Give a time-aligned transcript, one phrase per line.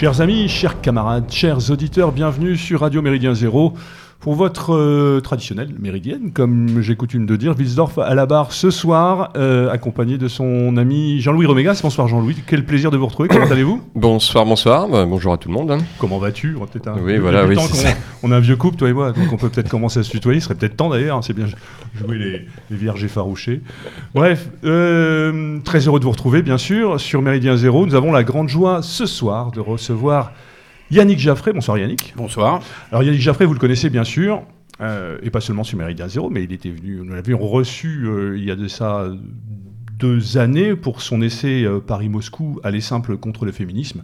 [0.00, 3.74] Chers amis, chers camarades, chers auditeurs, bienvenue sur Radio Méridien Zéro
[4.20, 8.70] pour votre euh, traditionnelle méridienne, comme j'ai coutume de dire, Wilsdorf à la barre ce
[8.70, 11.80] soir, euh, accompagné de son ami Jean-Louis Romégas.
[11.82, 15.48] Bonsoir Jean-Louis, quel plaisir de vous retrouver, comment allez-vous Bonsoir, bonsoir, bah, bonjour à tout
[15.48, 15.78] le monde.
[15.98, 16.54] Comment vas-tu?
[16.60, 17.96] On a peut-être un, Oui, voilà, oui, temps c'est qu'on- ça.
[18.22, 20.10] on a un vieux couple, toi et moi, donc on peut peut-être commencer à se
[20.10, 21.46] tutoyer, il serait peut-être temps d'ailleurs, hein, c'est bien
[21.94, 23.62] jouer les, les vierges effarouchées.
[24.14, 27.86] Bref, euh, très heureux de vous retrouver, bien sûr, sur Méridien Zéro.
[27.86, 30.32] Nous avons la grande joie ce soir de recevoir
[30.90, 31.52] Yannick Jaffré.
[31.52, 32.14] Bonsoir Yannick.
[32.16, 32.62] Bonsoir.
[32.90, 34.42] Alors Yannick Jaffré, vous le connaissez bien sûr,
[34.80, 38.36] euh, et pas seulement sur Méridien Zéro, mais il était venu, nous l'avions reçu euh,
[38.36, 39.08] il y a de ça
[40.00, 44.02] deux années pour son essai euh, Paris-Moscou, aller simple contre le féminisme.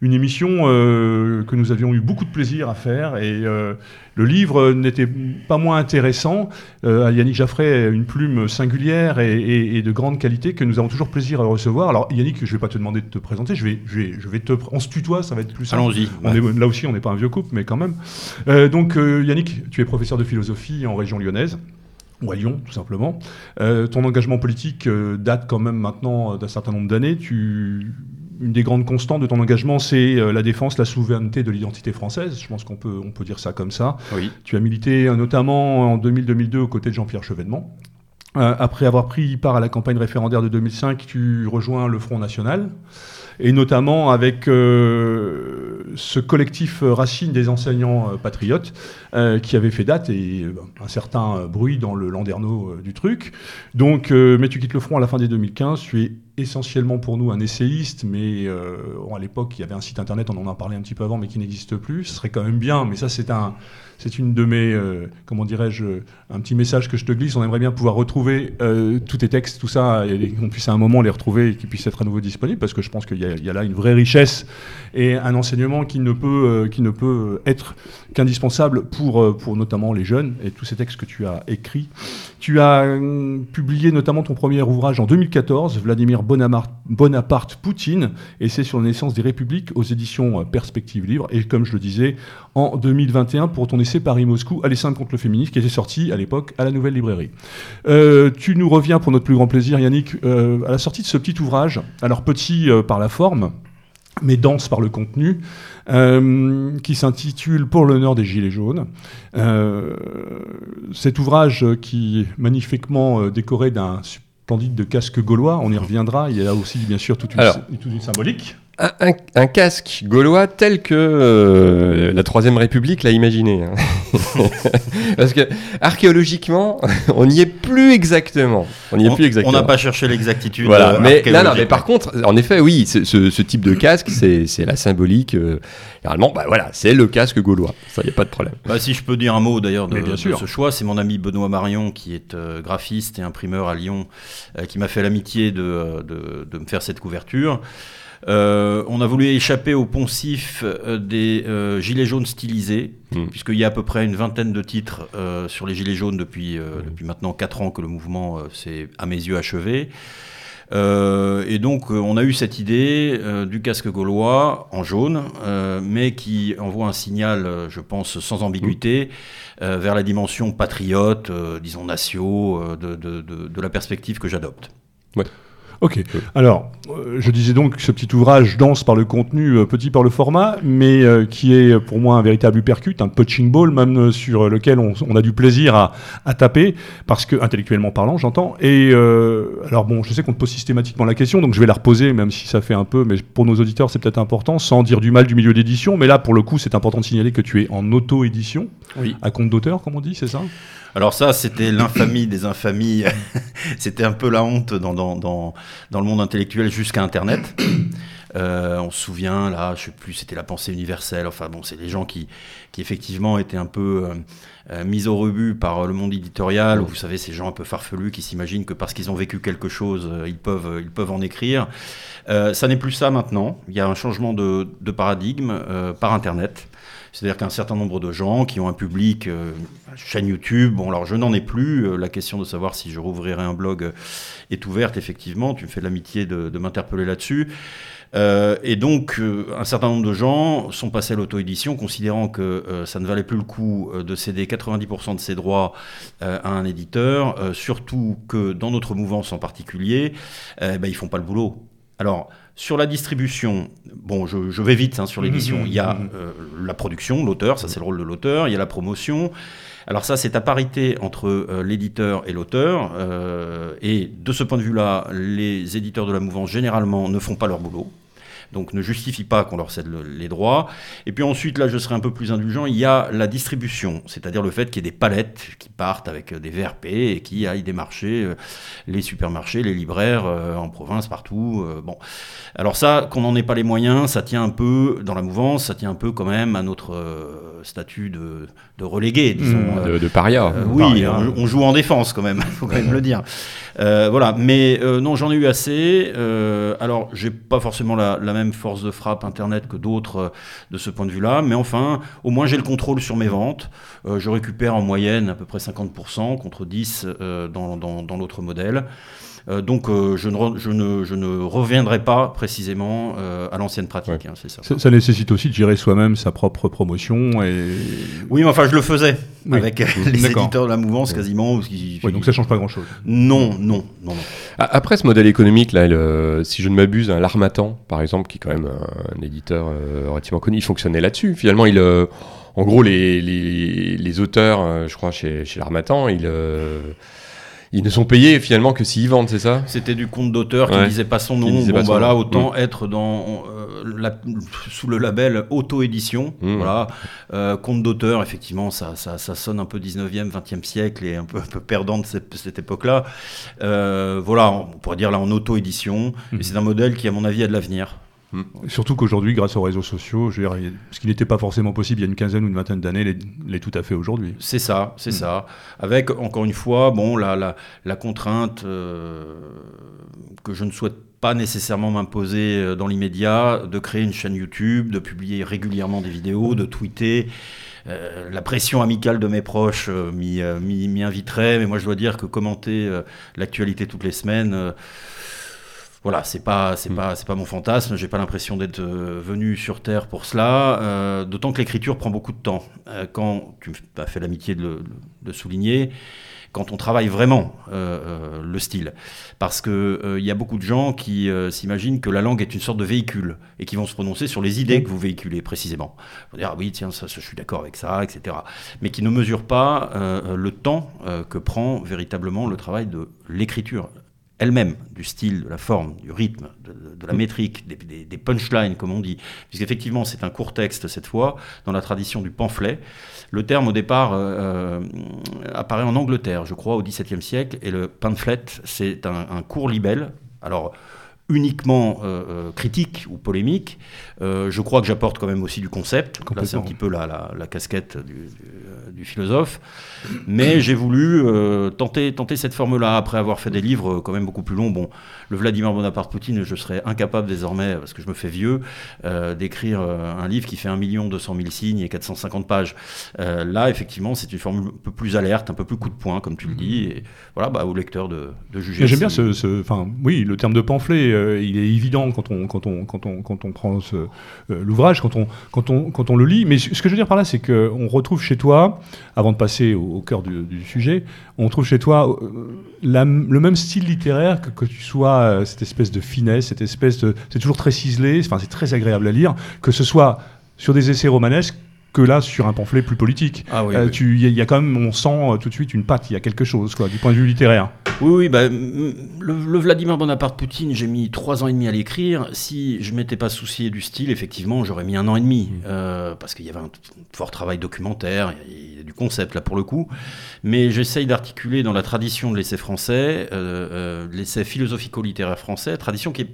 [0.00, 3.74] Une émission euh, que nous avions eu beaucoup de plaisir à faire et euh,
[4.16, 5.06] le livre n'était
[5.48, 6.48] pas moins intéressant.
[6.82, 10.88] Yannick Jaffray a une plume singulière et, et- et de grande qualité que nous avons
[10.88, 11.88] toujours plaisir à recevoir.
[11.88, 14.12] Alors Yannick, je ne vais pas te demander de te présenter, je vais, je vais,
[14.18, 14.52] je vais te...
[14.72, 15.82] On se tutoie, ça va être plus simple.
[15.82, 16.08] Allons-y.
[16.22, 17.94] On est- là aussi, on n'est pas un vieux couple, mais quand même.
[18.70, 21.58] Donc, Yannick, tu es professeur de philosophie en région lyonnaise.
[22.24, 23.18] Ou à Lyon, tout simplement.
[23.60, 27.16] Euh, ton engagement politique euh, date quand même maintenant euh, d'un certain nombre d'années.
[27.16, 27.92] Tu...
[28.40, 31.92] Une des grandes constantes de ton engagement, c'est euh, la défense, la souveraineté de l'identité
[31.92, 32.40] française.
[32.40, 33.96] Je pense qu'on peut, on peut dire ça comme ça.
[34.14, 34.30] Oui.
[34.42, 37.76] Tu as milité notamment en 2000-2002 aux côtés de Jean-Pierre Chevènement.
[38.36, 42.70] Après avoir pris part à la campagne référendaire de 2005, tu rejoins le Front National,
[43.40, 48.72] et notamment avec euh, ce collectif euh, Racine des enseignants euh, patriotes,
[49.42, 50.44] qui avait fait date et
[50.82, 53.32] un certain bruit dans le landerneau du truc.
[53.72, 57.16] Donc, mais tu quittes le Front à la fin des 2015, tu es essentiellement pour
[57.16, 60.56] nous un essayiste, mais à l'époque, il y avait un site internet, on en a
[60.56, 62.06] parlé un petit peu avant, mais qui n'existe plus.
[62.06, 63.54] Ce serait quand même bien, mais ça, c'est un,
[63.98, 65.84] c'est une de mes, euh, comment dirais-je,
[66.30, 67.36] un petit message que je te glisse.
[67.36, 70.72] On aimerait bien pouvoir retrouver euh, tous tes textes, tout ça, et qu'on puisse à
[70.72, 73.06] un moment les retrouver et qu'ils puissent être à nouveau disponibles, parce que je pense
[73.06, 74.46] qu'il y, a- là une vraie richesse
[74.94, 76.26] et un enseignement qui ne peut,
[76.64, 77.74] euh, qui ne peut être
[78.14, 81.88] qu'indispensable pour, pour notamment les jeunes et tous ces textes que tu as écrits.
[82.40, 88.10] Tu as euh, publié notamment ton premier ouvrage en 2014, Vladimir Bonaparte, Bonaparte Poutine,
[88.40, 91.26] et c'est sur la naissance des républiques aux éditions euh, Perspective Livre.
[91.30, 92.16] Et comme je le disais,
[92.54, 96.16] en 2021 pour ton essai Paris-Moscou, Aller simple contre le féminisme, qui était sorti à
[96.16, 97.30] l'époque à la Nouvelle Librairie.
[97.86, 101.06] Euh, tu nous reviens pour notre plus grand plaisir, Yannick, euh, à la sortie de
[101.06, 103.52] ce petit ouvrage, alors petit euh, par la forme,
[104.22, 105.40] mais dense par le contenu,
[105.90, 108.86] euh, qui s'intitule Pour l'honneur des Gilets jaunes.
[109.36, 109.94] Euh,
[110.92, 116.38] cet ouvrage qui est magnifiquement décoré d'un splendide de casque gaulois, on y reviendra, il
[116.38, 117.58] y a là aussi bien sûr toute une, Alors.
[117.66, 118.56] toute une symbolique.
[118.76, 123.62] Un, un- un casque gaulois tel que euh, la Troisième République l'a imaginé.
[123.62, 123.74] hein.
[125.16, 125.48] Parce que
[125.80, 126.80] archéologiquement,
[127.14, 128.66] on n'y est plus exactement.
[128.90, 129.52] On n'y est On- plus On exactement.
[129.52, 130.66] n'a pas cherché l'exactitude.
[130.66, 133.60] Voilà, euh, mais, non, non, mais par contre, en effet, oui, ce, ce- ce type
[133.64, 135.34] de casque, c'est c'est la symbolique.
[135.34, 135.60] euh,
[136.02, 137.74] généralement, bah voilà, c'est le casque gaulois.
[137.88, 138.54] Ça, y a pas de problème.
[138.66, 141.18] Bah, si je peux dire un mot d'ailleurs de, de ce choix, c'est mon ami
[141.18, 144.06] Benoît Marion qui est euh, graphiste et imprimeur à Lyon,
[144.58, 147.60] euh, qui m'a fait l'amitié de, de, de me faire cette couverture.
[148.26, 153.26] Euh, on a voulu échapper au poncif euh, des euh, gilets jaunes stylisés, Mm.
[153.26, 155.08] puisqu'il y a à peu près une vingtaine de titres
[155.48, 159.06] sur les gilets jaunes depuis, euh, depuis maintenant 4 ans que le mouvement s'est à
[159.06, 159.88] mes yeux achevé.
[160.72, 165.22] Euh, et donc, euh, on a eu cette idée euh, du casque gaulois en jaune,
[165.82, 169.10] mais qui envoie un signal, je pense, sans ambiguïté,
[169.62, 171.30] euh, vers la dimension patriote,
[171.62, 174.70] disons natio, de, de- de- de la perspective que j'adopte.
[175.84, 176.02] Ok.
[176.34, 179.90] Alors, euh, je disais donc que ce petit ouvrage dense par le contenu, euh, petit
[179.90, 183.70] par le format, mais euh, qui est pour moi un véritable uppercut, un punching ball
[183.70, 185.92] même sur lequel on, on a du plaisir à,
[186.24, 186.74] à taper,
[187.06, 188.54] parce que intellectuellement parlant, j'entends.
[188.60, 191.66] Et euh, alors bon, je sais qu'on te pose systématiquement la question, donc je vais
[191.66, 194.58] la reposer, même si ça fait un peu, mais pour nos auditeurs c'est peut-être important,
[194.58, 195.96] sans dire du mal du milieu d'édition.
[195.98, 199.16] Mais là, pour le coup, c'est important de signaler que tu es en auto-édition, Oui.
[199.20, 200.40] à compte d'auteur, comme on dit, c'est ça?
[200.96, 203.04] Alors ça, c'était l'infamie des infamies.
[203.78, 205.54] c'était un peu la honte dans,
[205.90, 207.60] le monde intellectuel jusqu'à Internet.
[208.36, 211.28] Euh, on se souvient, là, je sais plus, c'était la pensée universelle.
[211.28, 212.26] Enfin bon, c'est des gens qui,
[212.72, 214.14] qui effectivement étaient un peu euh,
[214.72, 216.80] euh, mis au rebut par le monde éditorial.
[216.80, 219.68] Vous savez, ces gens un peu farfelus qui s'imaginent que parce qu'ils ont vécu quelque
[219.68, 221.68] chose, ils peuvent, en écrire.
[222.26, 223.60] Ça n'est plus ça maintenant.
[223.68, 226.66] Il y a un changement de, paradigme par Internet.
[227.14, 229.52] C'est-à-dire qu'un certain nombre de gens qui ont un public, euh,
[229.94, 232.98] chaîne YouTube, bon alors je n'en ai plus, euh, la question de savoir si je
[232.98, 233.92] rouvrirai un blog euh,
[234.50, 237.48] est ouverte effectivement, tu me fais l'amitié de, m'interpeller là-dessus.
[238.62, 243.06] Et donc, un certain nombre de gens sont passés à l'auto-édition, considérant que ça ne
[243.06, 245.72] valait plus le coup de céder 90% de ses droits
[246.20, 250.12] à un éditeur, surtout que dans notre mouvance en particulier,
[250.62, 251.58] euh, ben, ils font pas le boulot.
[251.98, 255.58] Alors, sur la distribution, bon, je, je vais vite hein, sur l'édition.
[255.58, 256.10] Mhm, Il y a mhm.
[256.14, 256.32] euh,
[256.64, 258.48] la production, l'auteur, ça c'est le rôle de l'auteur.
[258.48, 259.30] Il y a la promotion.
[259.86, 262.92] Alors ça, c'est à parité entre euh, l'éditeur et l'auteur.
[262.96, 267.36] euh, et de ce point de vue-là, les éditeurs de la mouvance, généralement, ne font
[267.36, 267.90] pas leur boulot.
[268.54, 270.68] Donc ne justifie pas qu'on leur cède le- les droits.
[271.04, 274.02] Et puis ensuite, là, je serai un peu plus indulgent, il y a la distribution,
[274.06, 277.20] c'est-à-dire le fait qu'il y ait des palettes qui partent avec euh, des VRP et
[277.20, 278.34] qui aillent démarcher euh,
[278.86, 281.66] les supermarchés, les libraires euh, en province, partout.
[281.84, 281.96] bon.
[282.54, 285.64] Alors ça, qu'on n'en ait pas les moyens, ça tient un peu, dans la mouvance,
[285.66, 286.94] ça tient un peu quand même à notre
[287.64, 288.46] statut de,
[288.78, 289.58] de relégué, disons.
[289.58, 290.46] Mmh, euh, de, de paria.
[290.46, 293.22] euh, oui, on, on joue en défense quand même, faut quand même le dire.
[293.80, 296.12] Euh, voilà, mais euh, non, j'en ai eu assez.
[296.80, 300.28] Alors, j'ai pas forcément la, la même force de frappe Internet que d'autres euh,
[300.70, 303.70] de ce point de vue-là, mais enfin, au moins j'ai le contrôle sur mes ventes.
[304.06, 308.16] Euh, je récupère en moyenne à peu près 50% contre 10 euh, dans, dans- dans
[308.16, 308.84] l'autre modèle.
[309.46, 313.58] Euh, donc, euh, je, ne re- je, ne, je ne reviendrai pas précisément euh, à
[313.58, 314.62] l'ancienne pratique, hein, c'est ça.
[314.62, 317.42] Ça, ça nécessite aussi de gérer soi-même sa propre promotion.
[317.42, 317.66] Et...
[318.30, 319.58] Oui, mais enfin, je le faisais Oui.
[319.58, 321.56] avec les éditeurs de la mouvance quasiment.
[321.56, 322.84] parce qu'ils- Ouais, donc ça change pas grand-chose.
[323.04, 324.14] Non, non, non,
[324.58, 328.38] Après ce modèle économique, là, le- si je ne m'abuse, un L'Armatan, par exemple, qui
[328.38, 331.34] est quand même un, un éditeur euh, relativement connu, il fonctionnait là-dessus.
[331.34, 332.06] Finalement, il, euh,
[332.56, 336.80] en gros, les, les, les auteurs, je crois, chez, chez L'Armatan, ils, euh,
[337.76, 340.76] ils ne sont payés finalement que s'ils vendent, c'est ça C'était du compte d'auteur qui
[340.76, 340.82] Ouais.
[340.84, 341.50] ne disait pas son nom.
[341.50, 342.18] Bon, pas son bah là, nom.
[342.20, 344.18] autant être dans, euh, la-
[344.70, 346.34] sous le label auto-édition.
[346.40, 346.56] Mm.
[346.56, 346.86] Voilà.
[347.32, 351.24] Euh, compte d'auteur, effectivement, ça, ça, ça sonne un peu 19e, 20e siècle et un
[351.24, 353.04] peu, un peu perdant de cette, cette époque-là.
[353.62, 356.12] Euh, voilà, on pourrait dire là en auto-édition.
[356.38, 357.96] Et c'est un modèle qui, à mon avis, a de l'avenir.
[358.68, 361.72] Surtout qu'aujourd'hui, grâce aux réseaux sociaux, je veux dire, il- ce qui n'était pas forcément
[361.72, 363.16] possible il y a une quinzaine ou une vingtaine d'années,
[363.46, 364.34] l'est tout à fait aujourd'hui.
[364.38, 365.12] C'est ça, c'est Mm.
[365.12, 365.46] ça.
[365.78, 369.34] Avec, encore une fois, bon, la, la, la contrainte euh,
[370.42, 374.90] que je ne souhaite pas nécessairement m'imposer euh, dans l'immédiat, de créer une chaîne YouTube,
[374.90, 377.28] de publier régulièrement des vidéos, de tweeter.
[377.86, 382.16] Euh, la pression amicale de mes proches euh, m'y inviterait, mais moi je dois dire
[382.16, 382.90] que commenter
[383.36, 384.72] l'actualité toutes les semaines,
[386.04, 386.96] voilà, c'est pas c'est Mm.
[386.96, 387.96] pas c'est pas mon fantasme.
[387.96, 390.80] J'ai pas l'impression d'être euh, venu sur terre pour cela.
[390.82, 392.62] euh, D'autant que l'écriture prend beaucoup de temps.
[392.88, 394.84] Euh, quand tu m'as fait l'amitié de le
[395.22, 395.90] de souligner,
[396.52, 398.92] quand on travaille vraiment euh, le style,
[399.38, 402.60] parce que il y a beaucoup de gens qui s'imaginent que la langue est une
[402.60, 405.96] sorte de véhicule et qui vont se prononcer sur les idées que vous véhiculez précisément.
[405.98, 408.36] Ils vont dire ah oui tiens ça, je suis d'accord avec ça etc.
[408.82, 410.90] Mais qui ne mesurent pas le temps
[411.30, 413.88] que prend véritablement le travail de l'écriture
[414.38, 418.74] elle-même, du style, de la forme, du rythme, de, la métrique, des, des- des punchlines,
[418.76, 419.18] comme on dit.
[419.48, 422.78] Puisqu'effectivement, c'est un court texte cette fois, dans la tradition du pamphlet.
[423.30, 424.80] Le terme, au départ, euh, euh,
[425.54, 429.68] apparaît en Angleterre, je crois, au XVIIe siècle, et le pamphlet, c'est un, un court
[429.68, 430.12] libelle.
[430.42, 430.72] Alors,
[431.30, 433.78] uniquement euh, euh, critique ou polémique.
[434.20, 436.18] Euh, je crois que j'apporte quand même aussi du concept.
[436.36, 439.58] Là, c'est un petit peu la, la- la casquette du, du, du philosophe.
[440.26, 444.26] Mais j'ai voulu euh, tenter, tenter cette forme-là après avoir fait des livres quand même
[444.26, 444.70] beaucoup plus longs.
[444.70, 444.90] Bon,
[445.30, 448.60] le Vladimir Bonaparte Poutine, je serais incapable désormais, parce que je me fais vieux,
[449.38, 450.76] d'écrire un livre qui fait 1
[451.08, 452.74] 200 000 signes et 450 pages.
[453.18, 456.20] Là, effectivement, c'est une forme un peu plus alerte, un peu plus coup de poing,
[456.20, 456.84] comme tu le dis.
[456.84, 457.04] Et
[457.34, 458.86] voilà, bah, au lecteur de, de juger.
[458.86, 462.46] J'aime bien ce- enfin, oui, le terme de pamphlet, euh, il est évident quand on,
[462.46, 464.06] quand on, quand on, quand on prend euh,
[464.48, 466.44] l'ouvrage, quand on, quand on, quand on le lit.
[466.44, 468.80] Mais ce que je veux dire par là, c'est qu'on retrouve chez toi,
[469.16, 471.04] avant de passer au, cœur du, sujet,
[471.38, 475.90] on trouve chez toi euh, le même style littéraire que, que tu sois cette espèce
[475.90, 479.34] de finesse, cette espèce de, c'est toujours très ciselé, enfin c'est très agréable à lire,
[479.62, 480.18] que ce soit
[480.56, 481.56] sur des essais romanesques
[481.94, 483.46] que là sur un pamphlet plus politique.
[483.50, 483.90] Ah oui, Euh, oui.
[483.90, 485.72] tu- Il y, a- il y a quand même, on sent euh, tout de suite
[485.72, 487.70] une patte, il y a quelque chose, quoi, du point de vue littéraire.
[488.00, 491.68] Oui, oui, bah, mm, le, le Vladimir Bonaparte Poutine, j'ai mis trois ans et demi
[491.68, 492.28] à l'écrire.
[492.32, 496.16] Si je m'étais pas soucié du style, effectivement, j'aurais mis un an et demi, euh,
[496.16, 496.70] parce qu'il y avait un
[497.12, 499.88] fort travail documentaire, il y a du concept là pour le coup.
[500.42, 506.22] Mais j'essaye d'articuler dans la tradition de l'essai français, euh, l'essai philosophico-littéraire français, tradition qui
[506.22, 506.28] est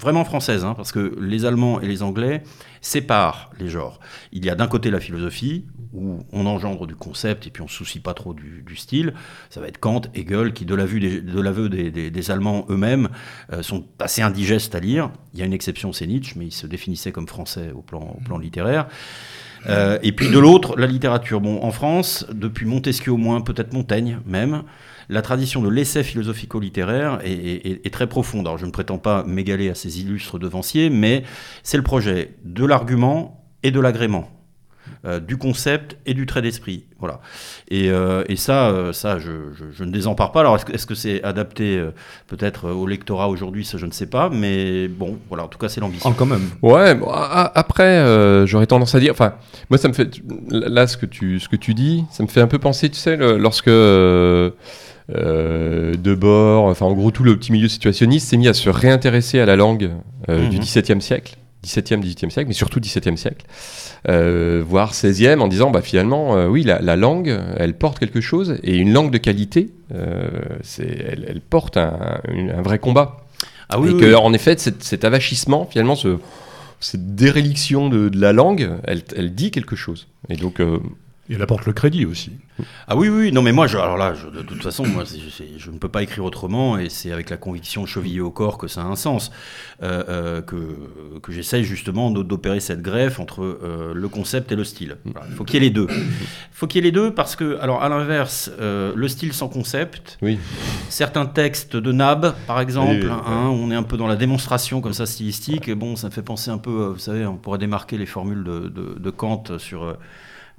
[0.00, 2.42] vraiment française, hein, parce que les Allemands et les Anglais
[2.80, 4.00] séparent les genres.
[4.32, 7.68] Il y a d'un côté la philosophie, où on engendre du concept et puis on
[7.68, 9.14] se soucie pas trop du, style.
[9.50, 13.08] Ça va être Kant, Hegel, qui de l'aveu des, de des, des- Allemands eux-mêmes
[13.52, 15.10] euh, sont assez indigestes à lire.
[15.32, 18.16] Il y a une exception, c'est Nietzsche, mais il se définissait comme français au plan,
[18.18, 18.86] au plan littéraire.
[19.66, 21.40] Euh, et puis de l'autre, la littérature.
[21.40, 24.62] Bon, en France, depuis Montesquieu au moins, peut-être Montaigne même,
[25.08, 28.46] la tradition de l'essai philosophico-littéraire est, est- est très profonde.
[28.46, 31.22] Alors je ne prétends pas m'égaler à ces illustres devanciers, mais
[31.62, 34.30] c'est le projet de l'argument et de l'agrément.
[35.04, 36.86] euh, du concept et du trait d'esprit.
[36.98, 37.20] Voilà.
[37.70, 40.40] Et, euh, et ça, euh, ça je, je, je ne désempare pas.
[40.40, 41.90] Alors, est-ce que est-ce que c'est adapté euh,
[42.26, 43.64] peut-être au lectorat aujourd'hui?
[43.66, 44.28] Ça, je ne sais pas.
[44.30, 46.10] Mais bon, voilà, en tout cas, c'est l'ambition.
[46.10, 46.48] Ah, quand même.
[46.62, 49.12] Ouais, bon, a- a- après, euh, j'aurais tendance à dire.
[49.12, 49.34] Enfin,
[49.70, 50.20] moi, ça me fait.
[50.50, 52.98] Là, ce que tu, ce que tu dis, ça me fait un peu penser, tu
[52.98, 53.68] sais, le- lorsque.
[55.10, 58.68] Euh, euh, Debord, enfin en gros tout le petit milieu situationniste s'est mis à se
[58.68, 59.90] réintéresser à la langue
[60.28, 60.62] euh, du Mhm.
[60.62, 63.46] XVIIe siècle, XVIIe, XVIIIe siècle, mais surtout XVIIe siècle,
[64.08, 68.20] euh, voire XVIe, en disant bah finalement euh, oui la, la langue elle porte quelque
[68.20, 70.28] chose et une langue de qualité, euh,
[70.62, 72.20] c'est elle, elle porte un,
[72.62, 73.24] vrai combat
[73.70, 74.14] Ah oui, et oui, que, oui.
[74.14, 76.18] en effet, cet, cet avachissement, finalement, ce-
[76.80, 80.06] cette déréliction de, de la langue, elle, elle dit quelque chose.
[80.28, 80.60] Et donc,
[81.30, 82.32] Et elle apporte le crédit aussi.
[82.88, 85.18] Ah oui, oui, non, mais moi, je, alors là, je- de toute façon, moi, c'est-
[85.30, 88.56] c'est- je ne peux pas écrire autrement, et c'est avec la conviction chevillée au corps
[88.56, 89.30] que ça a un sens,
[89.82, 90.56] euh, euh, que,
[91.22, 94.96] que j'essaye justement d'o- d'opérer cette greffe entre euh, le concept et le style.
[95.04, 95.86] Voilà, il faut qu'il y ait les deux.
[95.90, 95.96] Il
[96.52, 99.48] faut qu'il y ait les deux parce que, alors à l'inverse, euh, le style sans
[99.48, 100.38] concept, oui.
[100.88, 104.80] certains textes de Nab, par exemple, Oui, hein, on est un peu dans la démonstration
[104.80, 107.58] comme ça stylistique, et bon, ça me fait penser un peu, vous savez, on pourrait
[107.58, 109.96] démarquer les formules de, de- de Kant sur,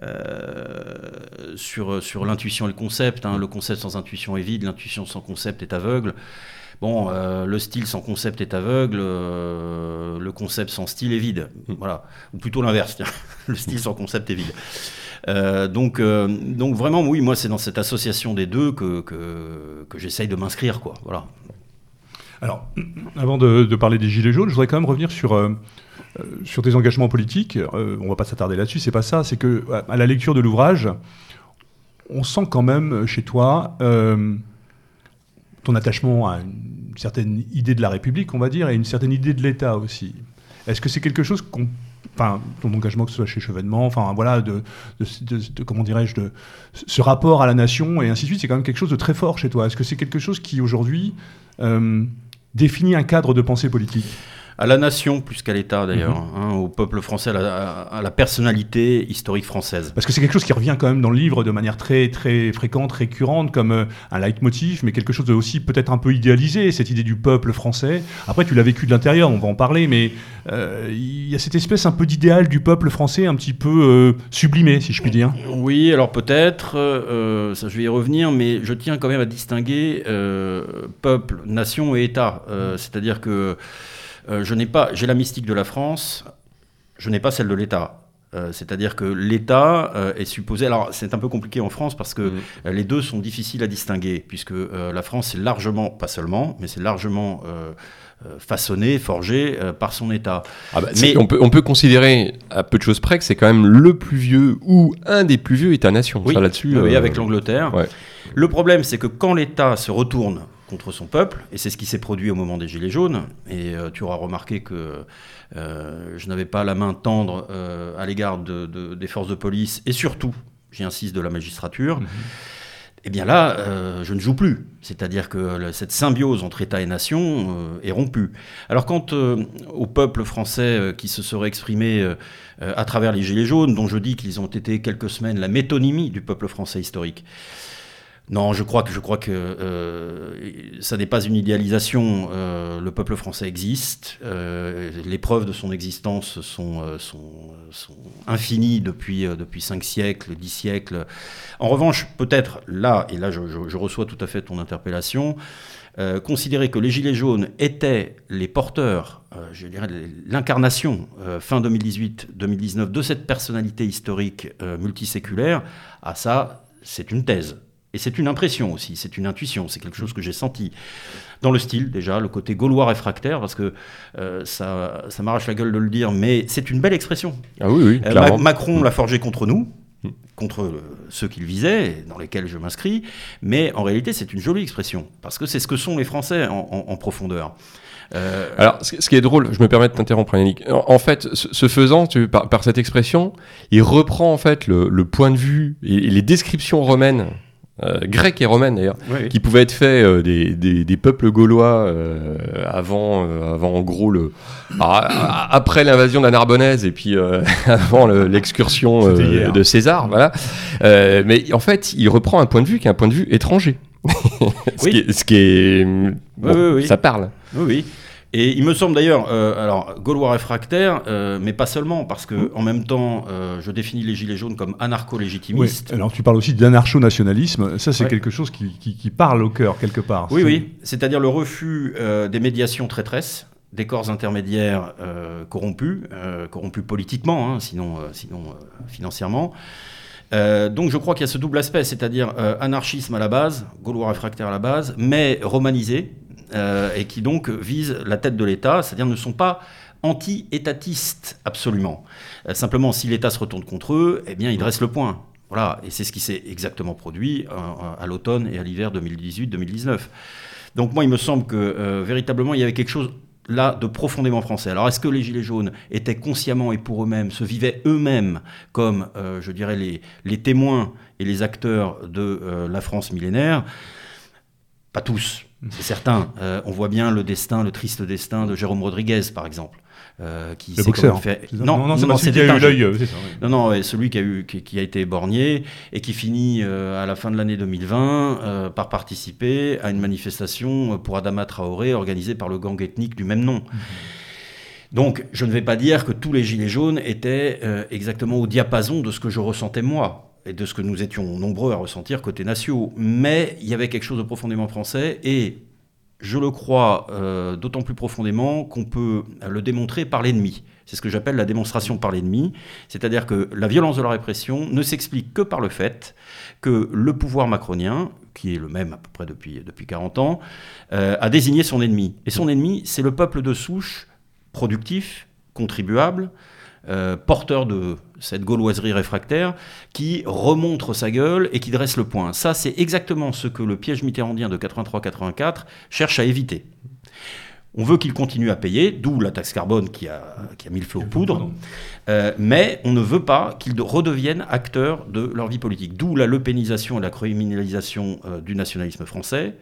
[0.02, 3.26] euh, sur, sur l'intuition et le concept.
[3.26, 3.38] hein.
[3.38, 6.14] Le concept sans intuition est vide, l'intuition sans concept est aveugle.
[6.82, 11.50] Bon, euh, le style sans concept est aveugle, euh, le concept sans style est vide.
[11.68, 12.04] Voilà.
[12.34, 13.06] Ou plutôt l'inverse, tiens.
[13.48, 14.54] le style sans concept est vide.
[15.28, 20.00] Euh, donc, donc vraiment, oui, moi, c'est dans cette association des deux que, que, que
[20.00, 20.94] j'essaye de m'inscrire, quoi.
[21.04, 21.26] Voilà.
[22.42, 22.70] Alors,
[23.18, 25.34] avant de, de parler des Gilets jaunes, je voudrais quand même revenir sur,
[26.44, 27.58] sur tes engagements politiques.
[27.58, 29.24] Euh, on va pas s'attarder là-dessus, c'est pas ça.
[29.24, 30.90] C'est que à- la lecture de l'ouvrage,
[32.10, 34.36] on sent quand même euh, chez toi euh,
[35.64, 39.12] ton attachement à une certaine idée de la République, on va dire, et une certaine
[39.12, 40.16] idée de l'État aussi.
[40.68, 41.68] Est-ce que c'est quelque chose qu'on
[42.16, 44.62] Enfin, ton engagement, que ce soit chez Chevènement, enfin voilà, de,
[45.66, 46.16] comment dirais-je,
[46.74, 48.96] ce rapport à la nation et ainsi de suite, c'est quand même quelque chose de
[48.96, 49.68] très fort chez toi.
[49.68, 51.14] Est-ce que c'est quelque chose qui aujourd'hui
[51.62, 52.04] euh,
[52.56, 54.06] définit un cadre de pensée politique?
[54.62, 56.28] À la nation, plus qu'à l'État d'ailleurs, Mhm.
[56.36, 59.94] hein, au peuple français, à la, à- à la personnalité historique française.
[59.96, 62.10] Parce que c'est quelque chose qui revient quand même dans le livre de manière très
[62.10, 66.14] très fréquente, récurrente, comme euh, un leitmotiv, mais quelque chose de aussi peut-être un peu
[66.14, 68.04] idéalisé, cette idée du peuple français.
[68.28, 70.12] Après, tu l'as vécu de l'intérieur, on va en parler, mais
[70.52, 73.70] euh, il y a cette espèce un peu d'idéal du peuple français, un petit peu
[73.70, 75.32] euh, sublimé, si je puis dire.
[75.54, 79.26] Oui, alors peut-être, euh, ça je vais y revenir, mais je tiens quand même à
[79.26, 80.04] distinguer
[81.02, 82.44] peuple, nation et État.
[82.78, 83.56] C'est-à-dire que
[84.28, 86.26] je n'ai pas, j'ai la mystique de la France,
[86.98, 87.96] je n'ai pas celle de l'État.
[88.36, 90.68] Euh, C'est-à-dire que l'État euh, est supposé.
[90.68, 92.40] Alors, c'est un peu compliqué en France parce que Mhm.
[92.68, 96.56] euh, les deux sont difficiles à distinguer, puisque euh, la France est largement, pas seulement,
[96.60, 97.72] mais c'est largement euh,
[98.28, 100.44] euh, façonné, forgé euh, par son État.
[100.74, 103.36] Ah bah, Mais- on, peut, on peut considérer, à peu de choses près, que c'est
[103.36, 106.22] quand même le plus vieux ou un des plus vieux États-nations.
[106.24, 106.78] Oui, là-dessus.
[106.80, 107.74] oui, euh, avec l'Angleterre.
[107.74, 107.88] ouais.
[108.36, 111.86] Le problème, c'est que quand l'État se retourne contre son peuple, et c'est ce qui
[111.86, 115.04] s'est produit au moment des Gilets jaunes, et euh, tu auras remarqué que
[115.56, 119.36] euh, je n'avais pas la main tendre euh, à l'égard de- de- des forces de
[119.36, 120.34] police, et surtout,
[120.72, 122.00] j'y insiste, de la magistrature,
[123.06, 124.68] eh bien là, euh, je ne joue plus.
[124.82, 128.32] C'est-à-dire que le- cette symbiose entre État et nation euh, est rompue.
[128.68, 132.14] Alors quant euh, au peuple français qui se serait exprimé
[132.62, 136.10] à travers les Gilets jaunes, dont je dis qu'ils ont été quelques semaines la métonymie
[136.10, 137.24] du peuple français historique,
[138.30, 140.36] non, je crois que, euh,
[140.82, 142.30] ça n'est pas une idéalisation.
[142.32, 144.20] euh, le peuple français existe.
[144.24, 146.84] euh, les preuves de son existence sont,
[148.28, 151.06] infinies depuis, depuis 5 siècles, 10 siècles.
[151.60, 155.36] En revanche, peut-être là, et là je, je- reçois tout à fait ton interpellation,
[156.24, 159.88] considérer que les Gilets jaunes étaient les porteurs, je dirais
[160.28, 161.10] l'incarnation,
[161.40, 165.64] fin 2018-2019, de cette personnalité historique multiséculaire,
[166.02, 167.58] ah ça, c'est une thèse.
[167.94, 170.72] Et c'est une impression aussi, c'est une intuition, c'est quelque chose que j'ai senti.
[171.42, 173.74] Dans le style, déjà, le côté gaulois réfractaire, parce que
[174.20, 177.36] euh, ça, ça m'arrache la gueule de le dire, mais c'est une belle expression.
[177.60, 178.14] Ah oui, oui, Euh.
[178.14, 179.72] Ma- Macron l'a forgé contre nous,
[180.04, 180.10] Mm.
[180.38, 183.04] contre euh, ceux qu'il visait, dans lesquels je m'inscris,
[183.42, 186.46] mais en réalité, c'est une jolie expression, parce que c'est ce que sont les Français
[186.48, 187.54] en, en- en profondeur.
[188.16, 190.64] Euh, Alors, ce qui est drôle, je me permets de t'interrompre, Yannick.
[190.70, 193.34] En, fait, ce, faisant, tu, par, par cette expression,
[193.72, 197.28] il reprend en fait le, le point de vue et les descriptions romaines,
[197.84, 201.32] euh, grecques et romaines d'ailleurs, oui, qui pouvaient être faits euh, des, des, des peuples
[201.32, 202.36] gaulois euh,
[202.68, 204.32] avant, euh, avant en gros le
[204.80, 207.16] ah, ah, après l'invasion de la Narbonnaise et puis
[207.66, 210.32] avant le- l'excursion de César, voilà.
[210.82, 213.28] Mais en fait, il reprend un point de vue qui est un point de vue
[213.32, 213.78] étranger.
[214.78, 214.92] ce, Oui.
[214.92, 215.86] qui est, ce qui est-
[216.38, 216.88] bon, oui, oui.
[216.88, 217.30] ça parle.
[217.56, 217.86] Oui, oui.
[218.32, 222.36] Et il me semble d'ailleurs, euh, alors gaulois réfractaire, euh, mais pas seulement, parce que
[222.36, 222.50] Mmh.
[222.54, 224.76] en même temps, euh, je définis les gilets jaunes comme Oui.
[224.80, 225.92] anarcho-légitimistes.
[225.94, 227.80] Alors tu parles aussi d'anarcho-nationalisme.
[227.80, 228.10] Ça, c'est Ouais.
[228.10, 230.28] quelque chose qui, qui- qui parle au cœur quelque part.
[230.32, 231.96] Oui, oui, c'est-à-dire le refus
[232.32, 234.94] des médiations traîtresses, des corps intermédiaires
[235.50, 236.02] corrompus,
[236.52, 238.44] corrompus politiquement, hein, sinon, sinon
[238.88, 239.54] financièrement.
[240.32, 243.28] Euh, donc je crois qu'il y a ce double aspect, c'est-à-dire euh, anarchisme à la
[243.28, 246.14] base, gaulois réfractaire à la base, mais romanisé,
[246.54, 249.62] euh, et qui donc vise la tête de l'État, c'est-à-dire ne sont pas
[250.02, 252.04] anti-étatistes absolument.
[252.48, 255.22] Euh, simplement, si l'État se retourne contre eux, eh bien, ils dressent le point.
[255.50, 257.56] Voilà, et c'est ce qui s'est exactement produit euh,
[258.00, 260.00] à l'automne et à l'hiver 2018-2019.
[260.76, 263.10] Donc moi, il me semble que véritablement, il y avait quelque chose
[263.48, 264.70] là de profondément français.
[264.70, 268.42] Alors est-ce que les Gilets jaunes étaient consciemment et pour eux-mêmes, se vivaient eux-mêmes
[268.72, 269.10] comme,
[269.42, 273.66] je dirais, les, témoins et les acteurs de la France millénaire?
[274.94, 276.32] Pas tous, c'est certain.
[276.42, 279.80] Euh, on voit bien le destin, le triste destin de Jérôme Rodriguez, par exemple.
[280.22, 281.22] euh, qui Le boxeur.
[281.22, 281.48] fait...
[281.52, 282.86] Ça non, non, c'est celui qui a eu l'œil.
[282.86, 283.08] oui.
[283.42, 285.64] Non, non, celui qui a, eu, qui, qui a été éborgné
[285.94, 290.00] et qui finit euh, à la fin de l'année 2020 euh, par participer à une
[290.00, 293.64] manifestation pour Adama Traoré organisée par le gang ethnique du même nom.
[294.92, 297.60] Donc, je ne vais pas dire que tous les gilets jaunes étaient
[297.92, 301.24] exactement au diapason de ce que je ressentais moi et de ce que nous étions
[301.38, 302.94] nombreux à ressentir côté nationaux.
[302.96, 305.60] Mais il y avait quelque chose de profondément français et
[306.20, 310.64] je le crois euh, d'autant plus profondément qu'on peut le démontrer par l'ennemi.
[310.86, 312.52] C'est ce que j'appelle la démonstration par l'ennemi.
[312.88, 316.16] C'est-à-dire que la violence de la répression ne s'explique que par le fait
[316.62, 320.40] que le pouvoir macronien, qui est le même à peu près depuis, depuis 40 ans,
[320.92, 322.16] euh, a désigné son ennemi.
[322.26, 324.08] Et son ennemi, c'est le peuple de souche
[324.52, 326.32] productif, contribuable,
[326.88, 329.56] euh, porteur de cette gauloiserie réfractaire,
[329.94, 332.34] qui remontre sa gueule et qui dresse le point.
[332.34, 336.66] Ça, c'est exactement ce que le piège mitterrandien de 83-84 cherche à éviter.
[337.76, 340.24] On veut qu'il continue à payer, d'où la taxe carbone qui a,
[340.58, 341.52] qui a mis le feu aux poudres,
[342.10, 345.96] euh, mais on ne veut pas qu'ils redeviennent acteurs de leur vie politique.
[345.96, 349.56] D'où la lepénisation et la criminalisation euh, du nationalisme français,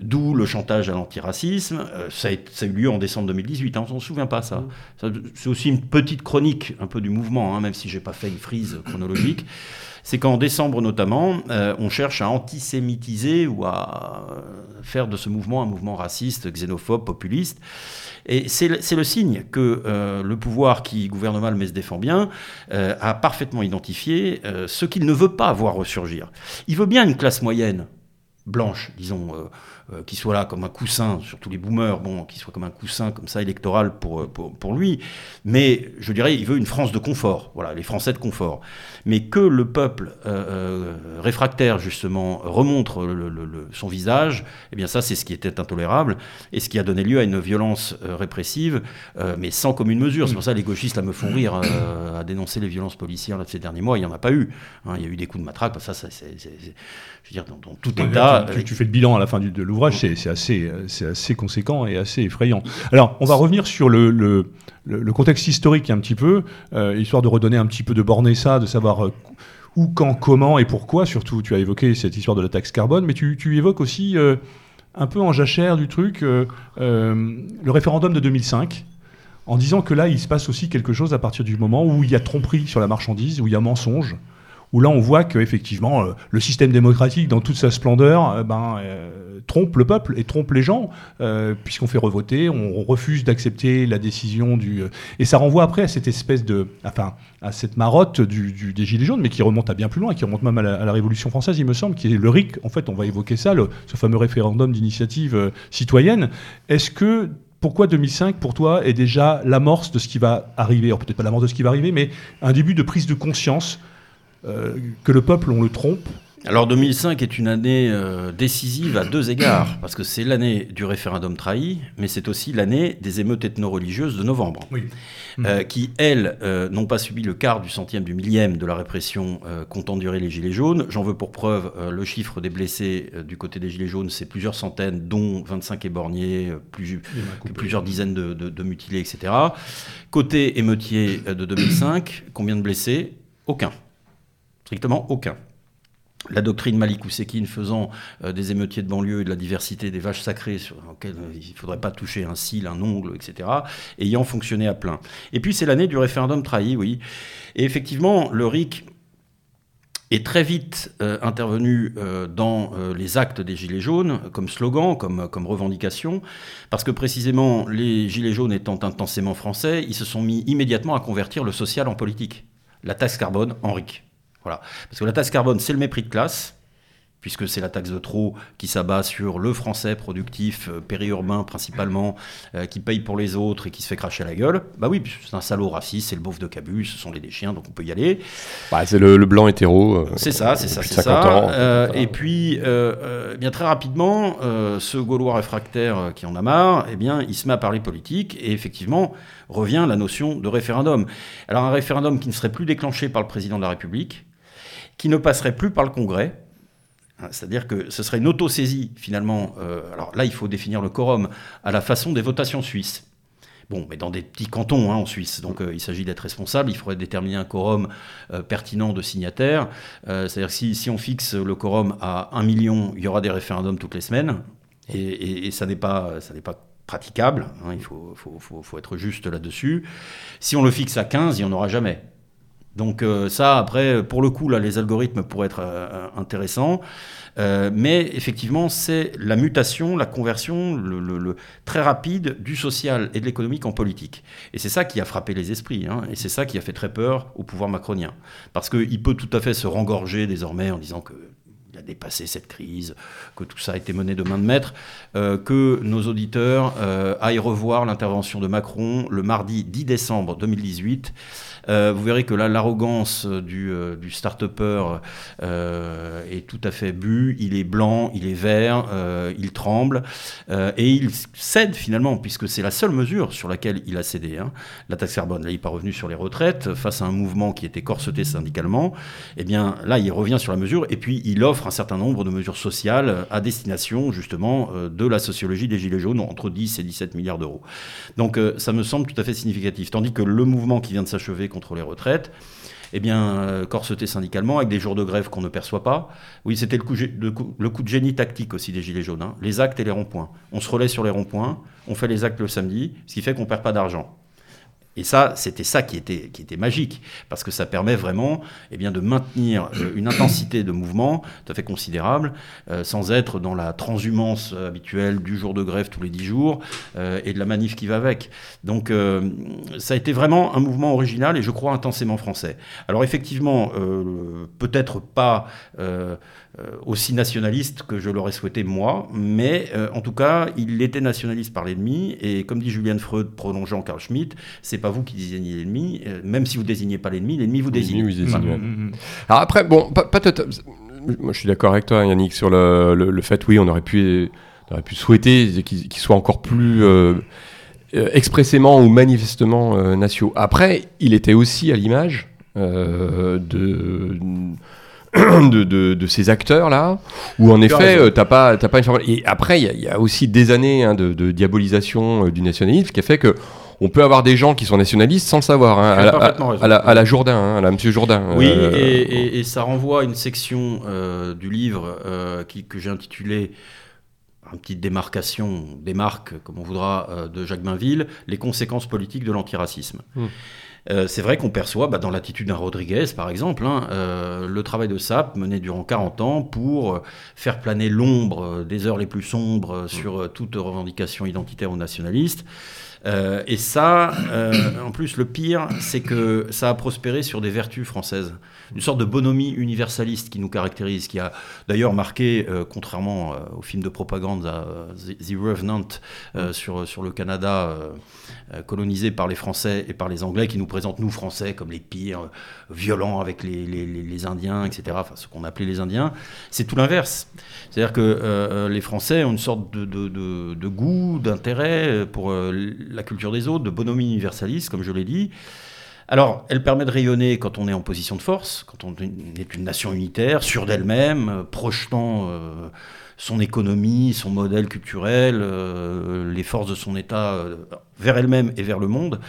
[0.00, 1.86] d'où le chantage à l'antiracisme.
[1.94, 4.64] Euh, ça, a, eu lieu en décembre 2018, hein, on s'en souvient pas ça.
[5.00, 8.12] ça C'est aussi une petite chronique un peu du mouvement, hein, même si j'ai pas
[8.12, 9.46] fait une frise chronologique.
[10.08, 14.28] C'est qu'en décembre notamment, euh, on cherche à antisémitiser ou à
[14.84, 17.58] faire de ce mouvement un mouvement raciste, xénophobe, populiste.
[18.26, 22.30] Et c'est le, signe que euh, le pouvoir qui gouverne mal mais se défend bien
[22.72, 26.30] euh, a parfaitement identifié euh, ce qu'il ne veut pas voir ressurgir.
[26.68, 27.86] Il veut bien une classe moyenne,
[28.46, 29.28] blanche, disons,
[29.92, 32.70] euh, qui soit là comme un coussin, surtout les boomers, bon, qui soit comme un
[32.70, 35.00] coussin comme ça électoral pour, pour, pour, lui.
[35.44, 38.60] Mais je dirais, il veut une France de confort, voilà, les Français de confort.
[39.04, 44.86] Mais que le peuple euh, réfractaire, justement, remontre le, le, le, son visage, eh bien
[44.86, 46.16] ça, c'est ce qui était intolérable
[46.52, 48.82] et ce qui a donné lieu à une violence euh, répressive,
[49.18, 50.28] euh, mais sans commune mesure.
[50.28, 52.96] C'est pour ça que les gauchistes là, me font rire euh, à dénoncer les violences
[52.96, 53.98] policières là, de ces derniers mois.
[53.98, 54.50] Il n'y en a pas eu.
[54.84, 56.36] Hein, il y a eu des coups de matraque, ça, ça c'est,
[57.26, 58.46] je veux dire, dans, dans tout ouais, état.
[58.54, 60.70] Tu, tu, fais le bilan à la fin du, de l'ouvrage, c'est assez,
[61.04, 62.62] assez conséquent et assez effrayant.
[62.92, 64.52] Alors, on va revenir sur le, le,
[64.84, 68.34] le contexte historique un petit peu, euh, histoire de redonner un petit peu de borner
[68.34, 69.12] ça, de savoir euh,
[69.74, 71.04] où, quand, comment et pourquoi.
[71.04, 74.16] Surtout, tu as évoqué cette histoire de la taxe carbone, mais tu, tu évoques aussi
[74.16, 74.36] euh,
[74.94, 78.84] un peu en jachère du truc euh, le référendum de 2005
[79.46, 82.02] en disant que là, il se passe aussi quelque chose à partir du moment où
[82.02, 84.16] il y a tromperie sur la marchandise, où il y a mensonge,
[84.72, 88.76] où là on voit qu'effectivement euh, le système démocratique dans toute sa splendeur euh, ben,
[88.78, 90.90] euh, trompe le peuple et trompe les gens,
[91.62, 94.82] puisqu'on fait revoter, on refuse d'accepter la décision du...
[95.20, 96.66] et ça renvoie après à cette espèce de...
[96.84, 100.14] enfin, à cette marotte du, des Gilets jaunes, mais qui remonte à bien plus loin,
[100.14, 102.68] qui remonte même à la, Révolution française, il me semble, qui est le RIC, en
[102.68, 106.30] fait on va évoquer ça, le, ce fameux référendum d'initiative citoyenne.
[106.68, 110.88] Est-ce que pourquoi 2005, pour toi, est déjà l'amorce de ce qui va arriver?
[110.88, 112.10] Alors peut-être pas l'amorce de ce qui va arriver, mais
[112.42, 113.78] un début de prise de conscience
[115.04, 116.08] que le peuple, on le trompe
[116.46, 120.84] alors 2005 est une année euh, décisive à deux égards, parce que c'est l'année du
[120.84, 124.84] référendum trahi, mais c'est aussi l'année des émeutes ethno-religieuses de novembre, oui.
[125.44, 128.76] euh, qui, elles, euh, n'ont pas subi le quart du centième du millième de la
[128.76, 130.86] répression qu'ont enduré les Gilets jaunes.
[130.88, 134.54] J'en veux pour preuve le chiffre des blessés du côté des Gilets jaunes, c'est plusieurs
[134.54, 137.02] centaines, dont 25 éborgnés, plus,
[137.54, 139.32] plusieurs dizaines de, de, de mutilés, etc.
[140.10, 143.14] Côté émeutier de 2005, combien de blessés?
[143.46, 143.72] Aucun.
[144.66, 145.36] Strictement aucun.
[146.30, 147.90] La doctrine Malik Oussekine faisant
[148.24, 151.32] euh, des émeutiers de banlieue et de la diversité des vaches sacrées sur lesquelles euh,
[151.32, 153.48] il ne faudrait pas toucher un cil, un ongle, etc.,
[153.98, 154.98] ayant fonctionné à plein.
[155.32, 156.98] Et puis c'est l'année du référendum trahi, oui.
[157.54, 158.86] Et effectivement, le RIC
[160.10, 161.94] est très vite euh, intervenu
[162.28, 166.22] dans les actes des Gilets jaunes, comme slogan, comme revendication,
[166.70, 171.00] parce que précisément les Gilets jaunes étant intensément français, ils se sont mis immédiatement à
[171.00, 172.46] convertir le social en politique.
[172.82, 174.05] La taxe carbone en RIC.
[174.46, 174.60] Voilà.
[174.88, 176.54] Parce que la taxe carbone, c'est le mépris de classe,
[177.20, 182.14] puisque c'est la taxe de trop qui s'abat sur le français productif, euh, périurbain principalement,
[182.54, 184.62] euh, qui paye pour les autres et qui se fait cracher la gueule.
[184.78, 187.52] Bah oui, c'est un salaud raciste, c'est le beauf de Cabu, ce sont les déchiens,
[187.52, 188.20] donc on peut y aller.
[188.70, 189.96] Bah, c'est le, blanc hétéro.
[189.96, 191.88] Euh, c'est ça, c'est ça, c'est ça.
[191.92, 192.60] et puis,
[193.40, 194.36] bien très rapidement,
[194.78, 198.36] ce Gaulois réfractaire qui en a marre, eh bien, il se met à parler politique
[198.40, 199.12] et effectivement
[199.48, 201.06] revient la notion de référendum.
[201.48, 204.25] Alors un référendum qui ne serait plus déclenché par le président de la République,
[204.96, 206.46] qui ne passerait plus par le Congrès,
[207.18, 209.54] Hein, c'est-à-dire que ce serait une autosaisie, finalement.
[209.58, 211.28] Euh, alors là, il faut définir le quorum
[211.64, 213.06] à la façon des votations suisses.
[213.68, 216.70] Bon, mais dans des petits cantons hein, en Suisse, donc euh, il s'agit d'être responsable,
[216.70, 217.88] il faudrait déterminer un quorum
[218.32, 219.68] euh, pertinent de signataires.
[220.04, 223.78] C'est-à-dire que si, on fixe le quorum à 1 million, il y aura des référendums
[223.78, 224.42] toutes les semaines,
[224.88, 229.84] et, ça n'est pas, pas praticable, hein, il faut, faut, être juste là-dessus.
[230.38, 232.04] Si on le fixe à 15, il n'y en aura jamais.
[232.76, 236.80] Donc euh, ça, après, pour le coup, là, les algorithmes pourraient être euh, intéressants.
[237.38, 243.26] Euh, mais effectivement, c'est la mutation, la conversion le, très rapide du social et de
[243.26, 244.24] l'économique en politique.
[244.54, 246.72] Et c'est ça qui a frappé les esprits, hein, et c'est ça qui a fait
[246.72, 248.14] très peur au pouvoir macronien.
[248.54, 251.12] Parce qu'il peut tout à fait se rengorger désormais en disant que
[251.76, 252.94] a dépassé cette crise,
[253.34, 254.74] que tout ça a été mené de main de maître,
[255.14, 256.74] que nos auditeurs
[257.20, 261.12] aillent revoir l'intervention de Macron le mardi 10 décembre 2018
[261.68, 265.00] euh, vous verrez que là, l'arrogance du, euh, du start-upper
[265.42, 267.36] euh, est tout à fait bu.
[267.38, 268.86] Il est blanc, il est vert,
[269.38, 270.02] il tremble
[270.48, 274.38] et il cède finalement, puisque c'est la seule mesure sur laquelle il a cédé.
[274.38, 274.52] Hein.
[274.88, 277.52] La taxe carbone, là, il n'est pas revenu sur les retraites face à un mouvement
[277.52, 278.92] qui était corseté syndicalement.
[279.36, 282.24] Eh bien, là, il revient sur la mesure et puis il offre un certain nombre
[282.24, 286.82] de mesures sociales à destination justement de la sociologie des Gilets jaunes, entre 10 et
[286.82, 287.62] 17 milliards d'euros.
[288.16, 289.90] Donc, ça me semble tout à fait significatif.
[289.90, 292.30] Tandis que le mouvement qui vient de s'achever contre les retraites,
[292.92, 296.08] eh bien, euh, corseté syndicalement, avec des jours de grève qu'on ne perçoit pas.
[296.44, 299.22] Oui, c'était le coup, le, coup, de génie tactique aussi des Gilets jaunes.
[299.22, 299.34] Hein.
[299.42, 300.30] Les actes et les ronds-points.
[300.52, 303.34] On se relaie sur les ronds-points, on fait les actes le samedi, ce qui fait
[303.34, 304.16] qu'on ne perd pas d'argent.
[304.96, 308.76] Et ça, c'était ça qui était, qui était magique, parce que ça permet vraiment eh
[308.76, 312.32] bien, de maintenir euh, une intensité de mouvement tout à fait considérable,
[312.70, 316.60] euh, sans être dans la transhumance habituelle du jour de grève tous les dix jours
[316.96, 318.30] euh, et de la manif qui va avec.
[318.64, 318.92] Donc
[319.78, 322.56] ça a été vraiment un mouvement original et je crois intensément français.
[322.88, 323.72] Alors effectivement,
[324.58, 325.48] peut-être pas
[326.86, 331.64] aussi nationaliste que je l'aurais souhaité moi, mais en tout cas, il était nationaliste par
[331.64, 336.00] l'ennemi, et comme dit Julian Freud, prolongeant Carl Schmitt, c'est vous qui désignez l'ennemi.
[336.06, 338.04] Euh, même si vous désignez pas l'ennemi, l'ennemi vous désigne.
[338.04, 338.92] Mm, mm.
[339.28, 340.46] Alors après, bon, peut-être.
[341.20, 344.28] Moi, je suis d'accord avec toi, Yannick, sur le, le, fait, oui, on aurait pu,
[344.68, 347.14] on aurait pu souhaiter qu'il soit encore plus euh,
[347.94, 350.32] euh, expressément ou manifestement nationaux.
[350.34, 354.18] Après, il était aussi à l'image de de,
[355.50, 356.98] de, ces acteurs-là,
[357.38, 360.50] où en effet, tu t'as pas, pas une Et après, il y, a aussi des
[360.50, 363.34] années hein, de, de, diabolisation du nationalisme qui a fait que
[363.80, 366.04] on peut avoir des gens qui sont nationalistes sans le savoir, hein, à,
[366.66, 368.34] la, à, la, Jourdain, hein, à la Monsieur Jourdain.
[368.36, 372.90] Oui, euh, et, ça renvoie à une section euh, du livre euh, qui, que j'ai
[372.90, 373.52] intitulé
[374.52, 380.02] une petite démarcation, démarque, comme on voudra, de Jacques Bainville, les conséquences politiques de l'antiracisme.
[380.88, 381.06] Hmm.
[381.08, 383.88] c'est vrai qu'on perçoit, bah, dans l'attitude d'un Rodriguez par exemple, hein,
[384.46, 387.02] le travail de SAP mené durant 40 ans pour
[387.34, 392.44] faire planer l'ombre des heures les plus sombres sur toute revendication identitaire ou nationaliste.
[393.06, 394.52] Euh, et ça, euh,
[394.84, 398.34] en plus, le pire, c'est que ça a prospéré sur des vertus françaises.
[398.74, 401.32] Une sorte de bonhomie universaliste qui nous caractérise, qui a
[401.68, 405.88] d'ailleurs marqué, euh, contrairement au film de propagande The Revenant
[406.52, 407.76] sur, sur le Canada
[408.66, 411.80] colonisé par les Français et par les Anglais, qui nous présentent, nous, Français, comme les
[411.80, 412.28] pires,
[412.70, 416.12] violents avec les, les, les Indiens, etc., enfin ce qu'on appelait les Indiens.
[416.50, 417.28] C'est tout l'inverse.
[417.70, 423.02] C'est-à-dire que les Français ont une sorte de, de, de, de goût, d'intérêt pour la
[423.02, 425.30] culture des autres, de bonhomie universaliste, comme je l'ai dit.
[426.08, 428.94] Alors, elle permet de rayonner quand on est en position de force, quand on
[429.36, 432.68] est une nation unitaire, sûre d'elle-même, euh, projetant euh,
[433.16, 437.44] son économie, son modèle culturel, euh, les forces de son État
[437.98, 439.20] vers elle-même et vers le monde.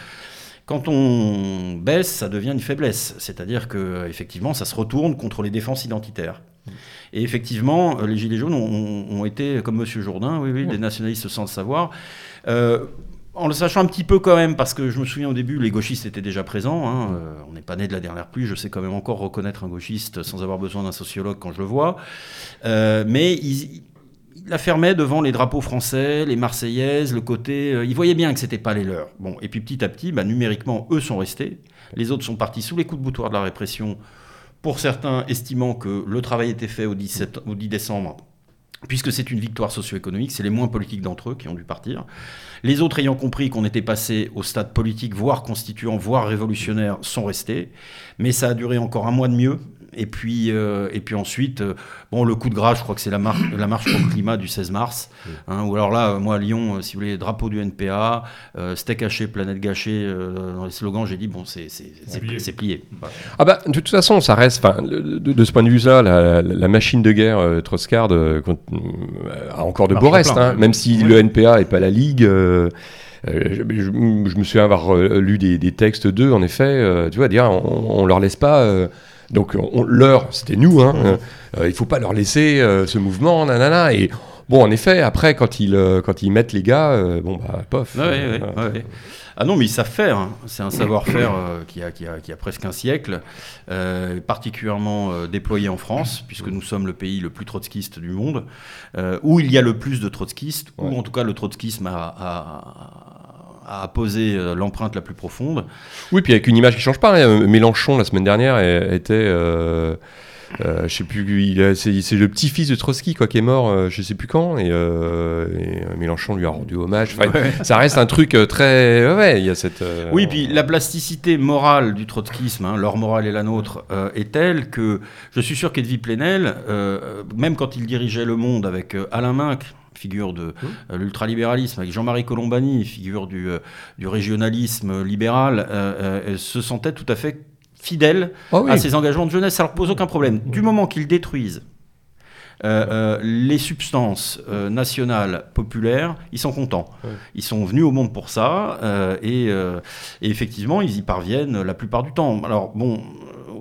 [0.66, 5.50] Quand on baisse, ça devient une faiblesse, c'est-à-dire que effectivement, ça se retourne contre les
[5.50, 6.42] défenses identitaires.
[7.14, 9.86] Et effectivement, les Gilets jaunes ont, été, comme M.
[9.86, 11.90] Jourdain, oui, oui, des nationalistes sans le savoir
[13.38, 15.58] en le sachant un petit peu quand même, parce que je me souviens au début,
[15.58, 16.88] les gauchistes étaient déjà présents.
[16.88, 18.46] Hein, euh, on n'est pas né de la dernière pluie.
[18.46, 21.58] Je sais quand même encore reconnaître un gauchiste sans avoir besoin d'un sociologue quand je
[21.58, 21.96] le vois.
[22.64, 23.82] Euh, mais il,
[24.46, 27.72] il affirmait devant les drapeaux français, les Marseillaises, le côté.
[27.74, 29.08] Euh, il voyait bien que c'était pas les leurs.
[29.18, 31.58] Bon, et puis petit à petit, bah, numériquement, eux sont restés.
[31.94, 33.98] Les autres sont partis sous les coups de boutoir de la répression.
[34.62, 38.16] Pour certains, estimant que le travail était fait au 17, au 10 décembre
[38.86, 42.04] puisque c'est une victoire socio-économique, c'est les moins politiques d'entre eux qui ont dû partir.
[42.62, 47.24] Les autres ayant compris qu'on était passé au stade politique, voire constituant, voire révolutionnaire, sont
[47.24, 47.72] restés.
[48.18, 49.58] Mais ça a duré encore un mois de mieux.
[49.96, 51.74] Et puis, euh, et puis ensuite, euh,
[52.12, 53.18] bon, le coup de grâce, je crois que c'est la,
[53.56, 55.10] la, marche pour le climat du 16 mars.
[55.46, 58.24] Hein, ou alors là, moi à Lyon, euh, si vous voulez, drapeau du NPA,
[58.74, 60.06] steak haché, planète gâchée,
[60.54, 61.68] dans les slogans, j'ai dit, bon, c'est
[62.20, 62.52] plié.
[62.52, 62.84] plié.
[63.38, 66.68] Ah bah, de toute façon, ça reste, de, de, ce point de vue-là, la, la,
[66.68, 71.64] machine de guerre Troscard a encore de beaux restes, hein, même si le NPA n'est
[71.64, 72.24] pas la Ligue.
[72.24, 72.68] Euh,
[73.26, 78.02] je, me souviens avoir lu des, des textes d'eux, en effet, tu vois, dire on,
[78.02, 78.88] on leur laisse pas
[79.30, 81.58] donc on, leur, c'était nous, hein, mmh.
[81.60, 83.92] euh, il faut pas leur laisser euh, ce mouvement, nanana.
[83.92, 84.10] Et
[84.48, 87.94] bon, en effet, après, quand ils, euh, quand ils mettent les gars, bon, bah, pof.
[87.96, 88.84] Ouais, ouais,
[89.40, 90.18] ah non, mais ils savent faire.
[90.18, 90.32] Hein.
[90.46, 91.32] C'est un savoir-faire
[91.68, 93.20] qui, a, qui, a, qui, a, presque un siècle,
[94.26, 98.46] particulièrement déployé en France, puisque nous sommes le pays le plus trotskiste du monde,
[99.22, 102.14] où il y a le plus de trotskistes, où en tout cas le trotskisme a,
[102.18, 103.07] a
[103.68, 105.64] à poser euh, l'empreinte la plus profonde.
[106.12, 107.16] Oui, puis avec une image qui change pas.
[107.16, 107.46] Hein.
[107.46, 109.28] Mélenchon la semaine dernière était
[110.60, 113.90] euh, euh, je sais plus, c'est le petit-fils de Trotsky quoi, qui est mort, euh,
[113.90, 114.70] je sais plus quand, et,
[115.98, 117.16] Mélenchon lui a rendu hommage.
[117.62, 119.14] Ça reste un truc très.
[119.14, 119.84] Ouais, il y a cette.
[120.12, 124.70] Oui, puis la plasticité morale du trotskisme, hein, leur morale et la nôtre, est telle
[124.70, 125.00] que
[125.32, 126.54] je suis sûr qu'Edwy Plenel,
[127.36, 129.64] même quand il dirigeait Le Monde avec Alain Minck,
[129.98, 130.54] figure de mmh.
[130.92, 133.58] euh, l'ultralibéralisme, avec Jean-Marie Colombani, figure du, euh,
[133.98, 137.44] du régionalisme libéral, euh, se sentait tout à fait
[137.80, 139.54] fidèle ah à ses engagements de jeunesse.
[139.54, 140.40] Ça leur pose aucun problème.
[140.46, 141.62] Du moment qu'ils détruisent
[142.64, 146.86] les substances nationales populaires, ils sont contents.
[147.36, 148.80] Ils sont venus au monde pour ça
[149.22, 149.52] et, et,
[150.22, 152.42] effectivement, ils y parviennent la plupart du temps.
[152.42, 153.00] Alors bon,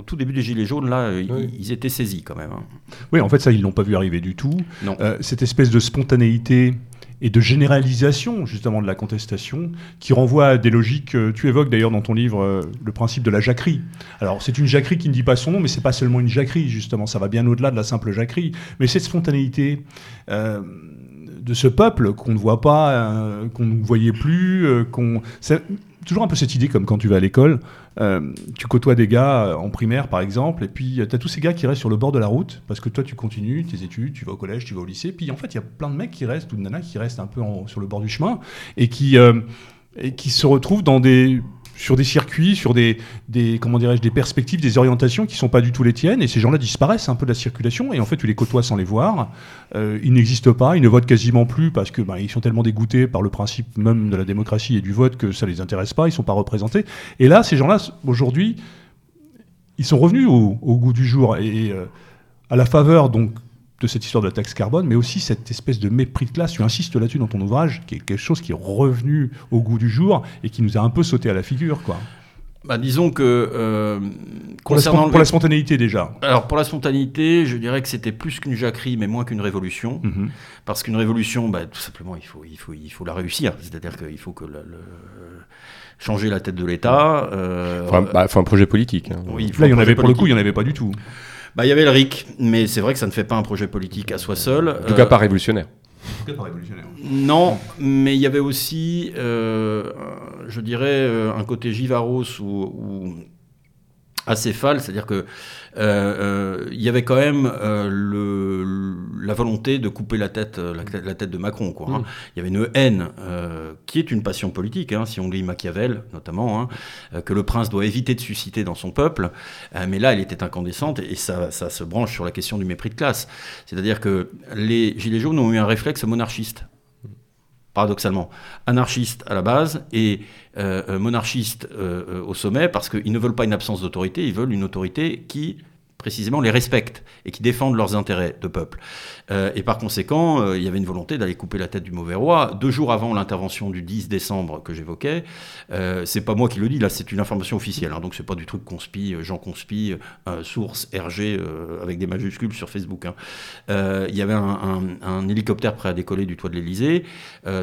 [0.07, 2.51] tout début des Gilets jaunes, là, ils, étaient saisis quand même.
[2.51, 2.63] Hein.
[3.11, 4.57] Oui, en fait, ça, ils l'ont pas vu arriver du tout.
[4.99, 6.73] Euh, cette espèce de spontanéité
[7.19, 11.15] et de généralisation justement de la contestation qui renvoie à des logiques.
[11.15, 13.81] Euh, tu évoques d'ailleurs dans ton livre euh, le principe de la jacquerie.
[14.19, 16.27] Alors c'est une jacquerie qui ne dit pas son nom, mais c'est pas seulement une
[16.27, 17.05] jacquerie justement.
[17.05, 18.53] Ça va bien au-delà de la simple jacquerie.
[18.79, 19.83] Mais cette spontanéité.
[20.27, 25.21] de ce peuple qu'on ne voit pas, qu'on ne voyait plus, qu'on
[26.07, 27.59] toujours un peu cette idée comme quand tu vas à l'école,
[27.99, 31.19] euh, tu côtoies des gars euh, en primaire par exemple, et puis euh, tu as
[31.19, 33.15] tous ces gars qui restent sur le bord de la route, parce que toi tu
[33.15, 35.55] continues tes études, tu vas au collège, tu vas au lycée, puis en fait il
[35.55, 37.79] y a plein de mecs qui restent, ou de nanas qui restent un peu sur
[37.79, 38.39] le bord du chemin,
[38.77, 39.17] et qui,
[39.97, 41.41] et qui se retrouvent dans des
[41.77, 42.97] sur des circuits, sur des,
[43.29, 43.59] des
[44.01, 47.07] des perspectives, des orientations qui sont pas du tout les tiennes, et ces gens-là disparaissent
[47.07, 49.31] un peu de la circulation, et en fait tu les côtoies sans les voir.
[49.75, 52.63] Euh, ils n'existent pas, ils ne votent quasiment plus parce que ben, ils sont tellement
[52.63, 55.93] dégoûtés par le principe même de la démocratie et du vote que ça les intéresse
[55.93, 56.83] pas, ils sont pas représentés.
[57.19, 58.55] Et là, ces gens-là, aujourd'hui,
[59.77, 61.85] ils sont revenus au, goût du jour et, euh,
[62.49, 63.31] à la faveur donc
[63.79, 66.53] de cette histoire de la taxe carbone, mais aussi cette espèce de mépris de classe.
[66.53, 69.77] Tu insistes là-dessus dans ton ouvrage, qui est quelque chose qui est revenu au goût
[69.77, 71.97] du jour et qui nous a un peu sauté à la figure, quoi.
[72.65, 73.99] Bah, disons que euh,
[74.65, 76.11] pour, la, spontanéité déjà.
[76.21, 80.01] Alors pour la spontanéité, je dirais que c'était plus qu'une jacquerie, mais moins qu'une révolution,
[80.03, 80.31] mhm.
[80.65, 83.53] parce qu'une révolution, bah, tout simplement, il faut, il faut, il faut la réussir.
[83.61, 84.65] C'est-à-dire qu'il faut que le,
[85.97, 87.29] changer la tête de l'État.
[87.31, 89.11] Euh, enfin, bah, un projet politique.
[89.11, 89.23] Hein.
[89.27, 90.73] Oui, Là, il y en avait pour le coup, il y en avait pas du
[90.73, 90.91] tout.
[91.57, 93.41] Bah, il y avait le RIC, mais c'est vrai que ça ne fait pas un
[93.41, 94.69] projet politique à soi seul.
[94.69, 95.65] En tout cas, pas révolutionnaire.
[95.65, 96.85] En tout cas, pas révolutionnaire.
[97.03, 99.91] Non, mais il y avait aussi, euh,
[100.47, 103.15] je dirais, euh, un côté Givaros ou,
[104.27, 105.23] acéphale, c'est-à-dire que euh,
[105.77, 111.37] il y avait quand même le, la volonté de couper la tête, la, tête de
[111.37, 111.71] Macron.
[111.71, 111.99] Quoi, hein.
[111.99, 112.05] mm.
[112.35, 113.09] Il y avait une haine
[113.85, 117.69] qui est une passion politique, hein, si on lit Machiavel notamment, hein, que le prince
[117.69, 119.31] doit éviter de susciter dans son peuple.
[119.87, 122.89] mais là, elle était incandescente et ça, ça se branche sur la question du mépris
[122.89, 123.27] de classe.
[123.65, 126.65] C'est-à-dire que les Gilets jaunes ont eu un réflexe monarchiste
[127.77, 128.31] paradoxalement,
[128.65, 130.21] anarchiste à la base et
[130.57, 134.51] euh, monarchiste euh, au sommet, parce qu'ils ne veulent pas une absence d'autorité, ils veulent
[134.51, 135.57] une autorité qui
[135.97, 138.79] précisément les respectent et qui défendent leurs intérêts de peuple.
[139.31, 141.91] Euh, et par conséquent, euh, il y avait une volonté d'aller couper la tête du
[141.91, 142.57] mauvais roi.
[142.59, 145.23] Deux jours avant l'intervention du 10 décembre que j'évoquais,
[145.71, 148.25] euh, c'est pas moi qui le dis, là c'est une information officielle, hein, donc c'est
[148.25, 149.95] pas du truc conspi, Jean conspi,
[150.43, 151.39] source RG
[151.81, 153.05] avec des majuscules sur Facebook.
[153.05, 153.15] Hein.
[154.09, 157.03] Il y avait un, un, hélicoptère prêt à décoller du toit de l'Elysée,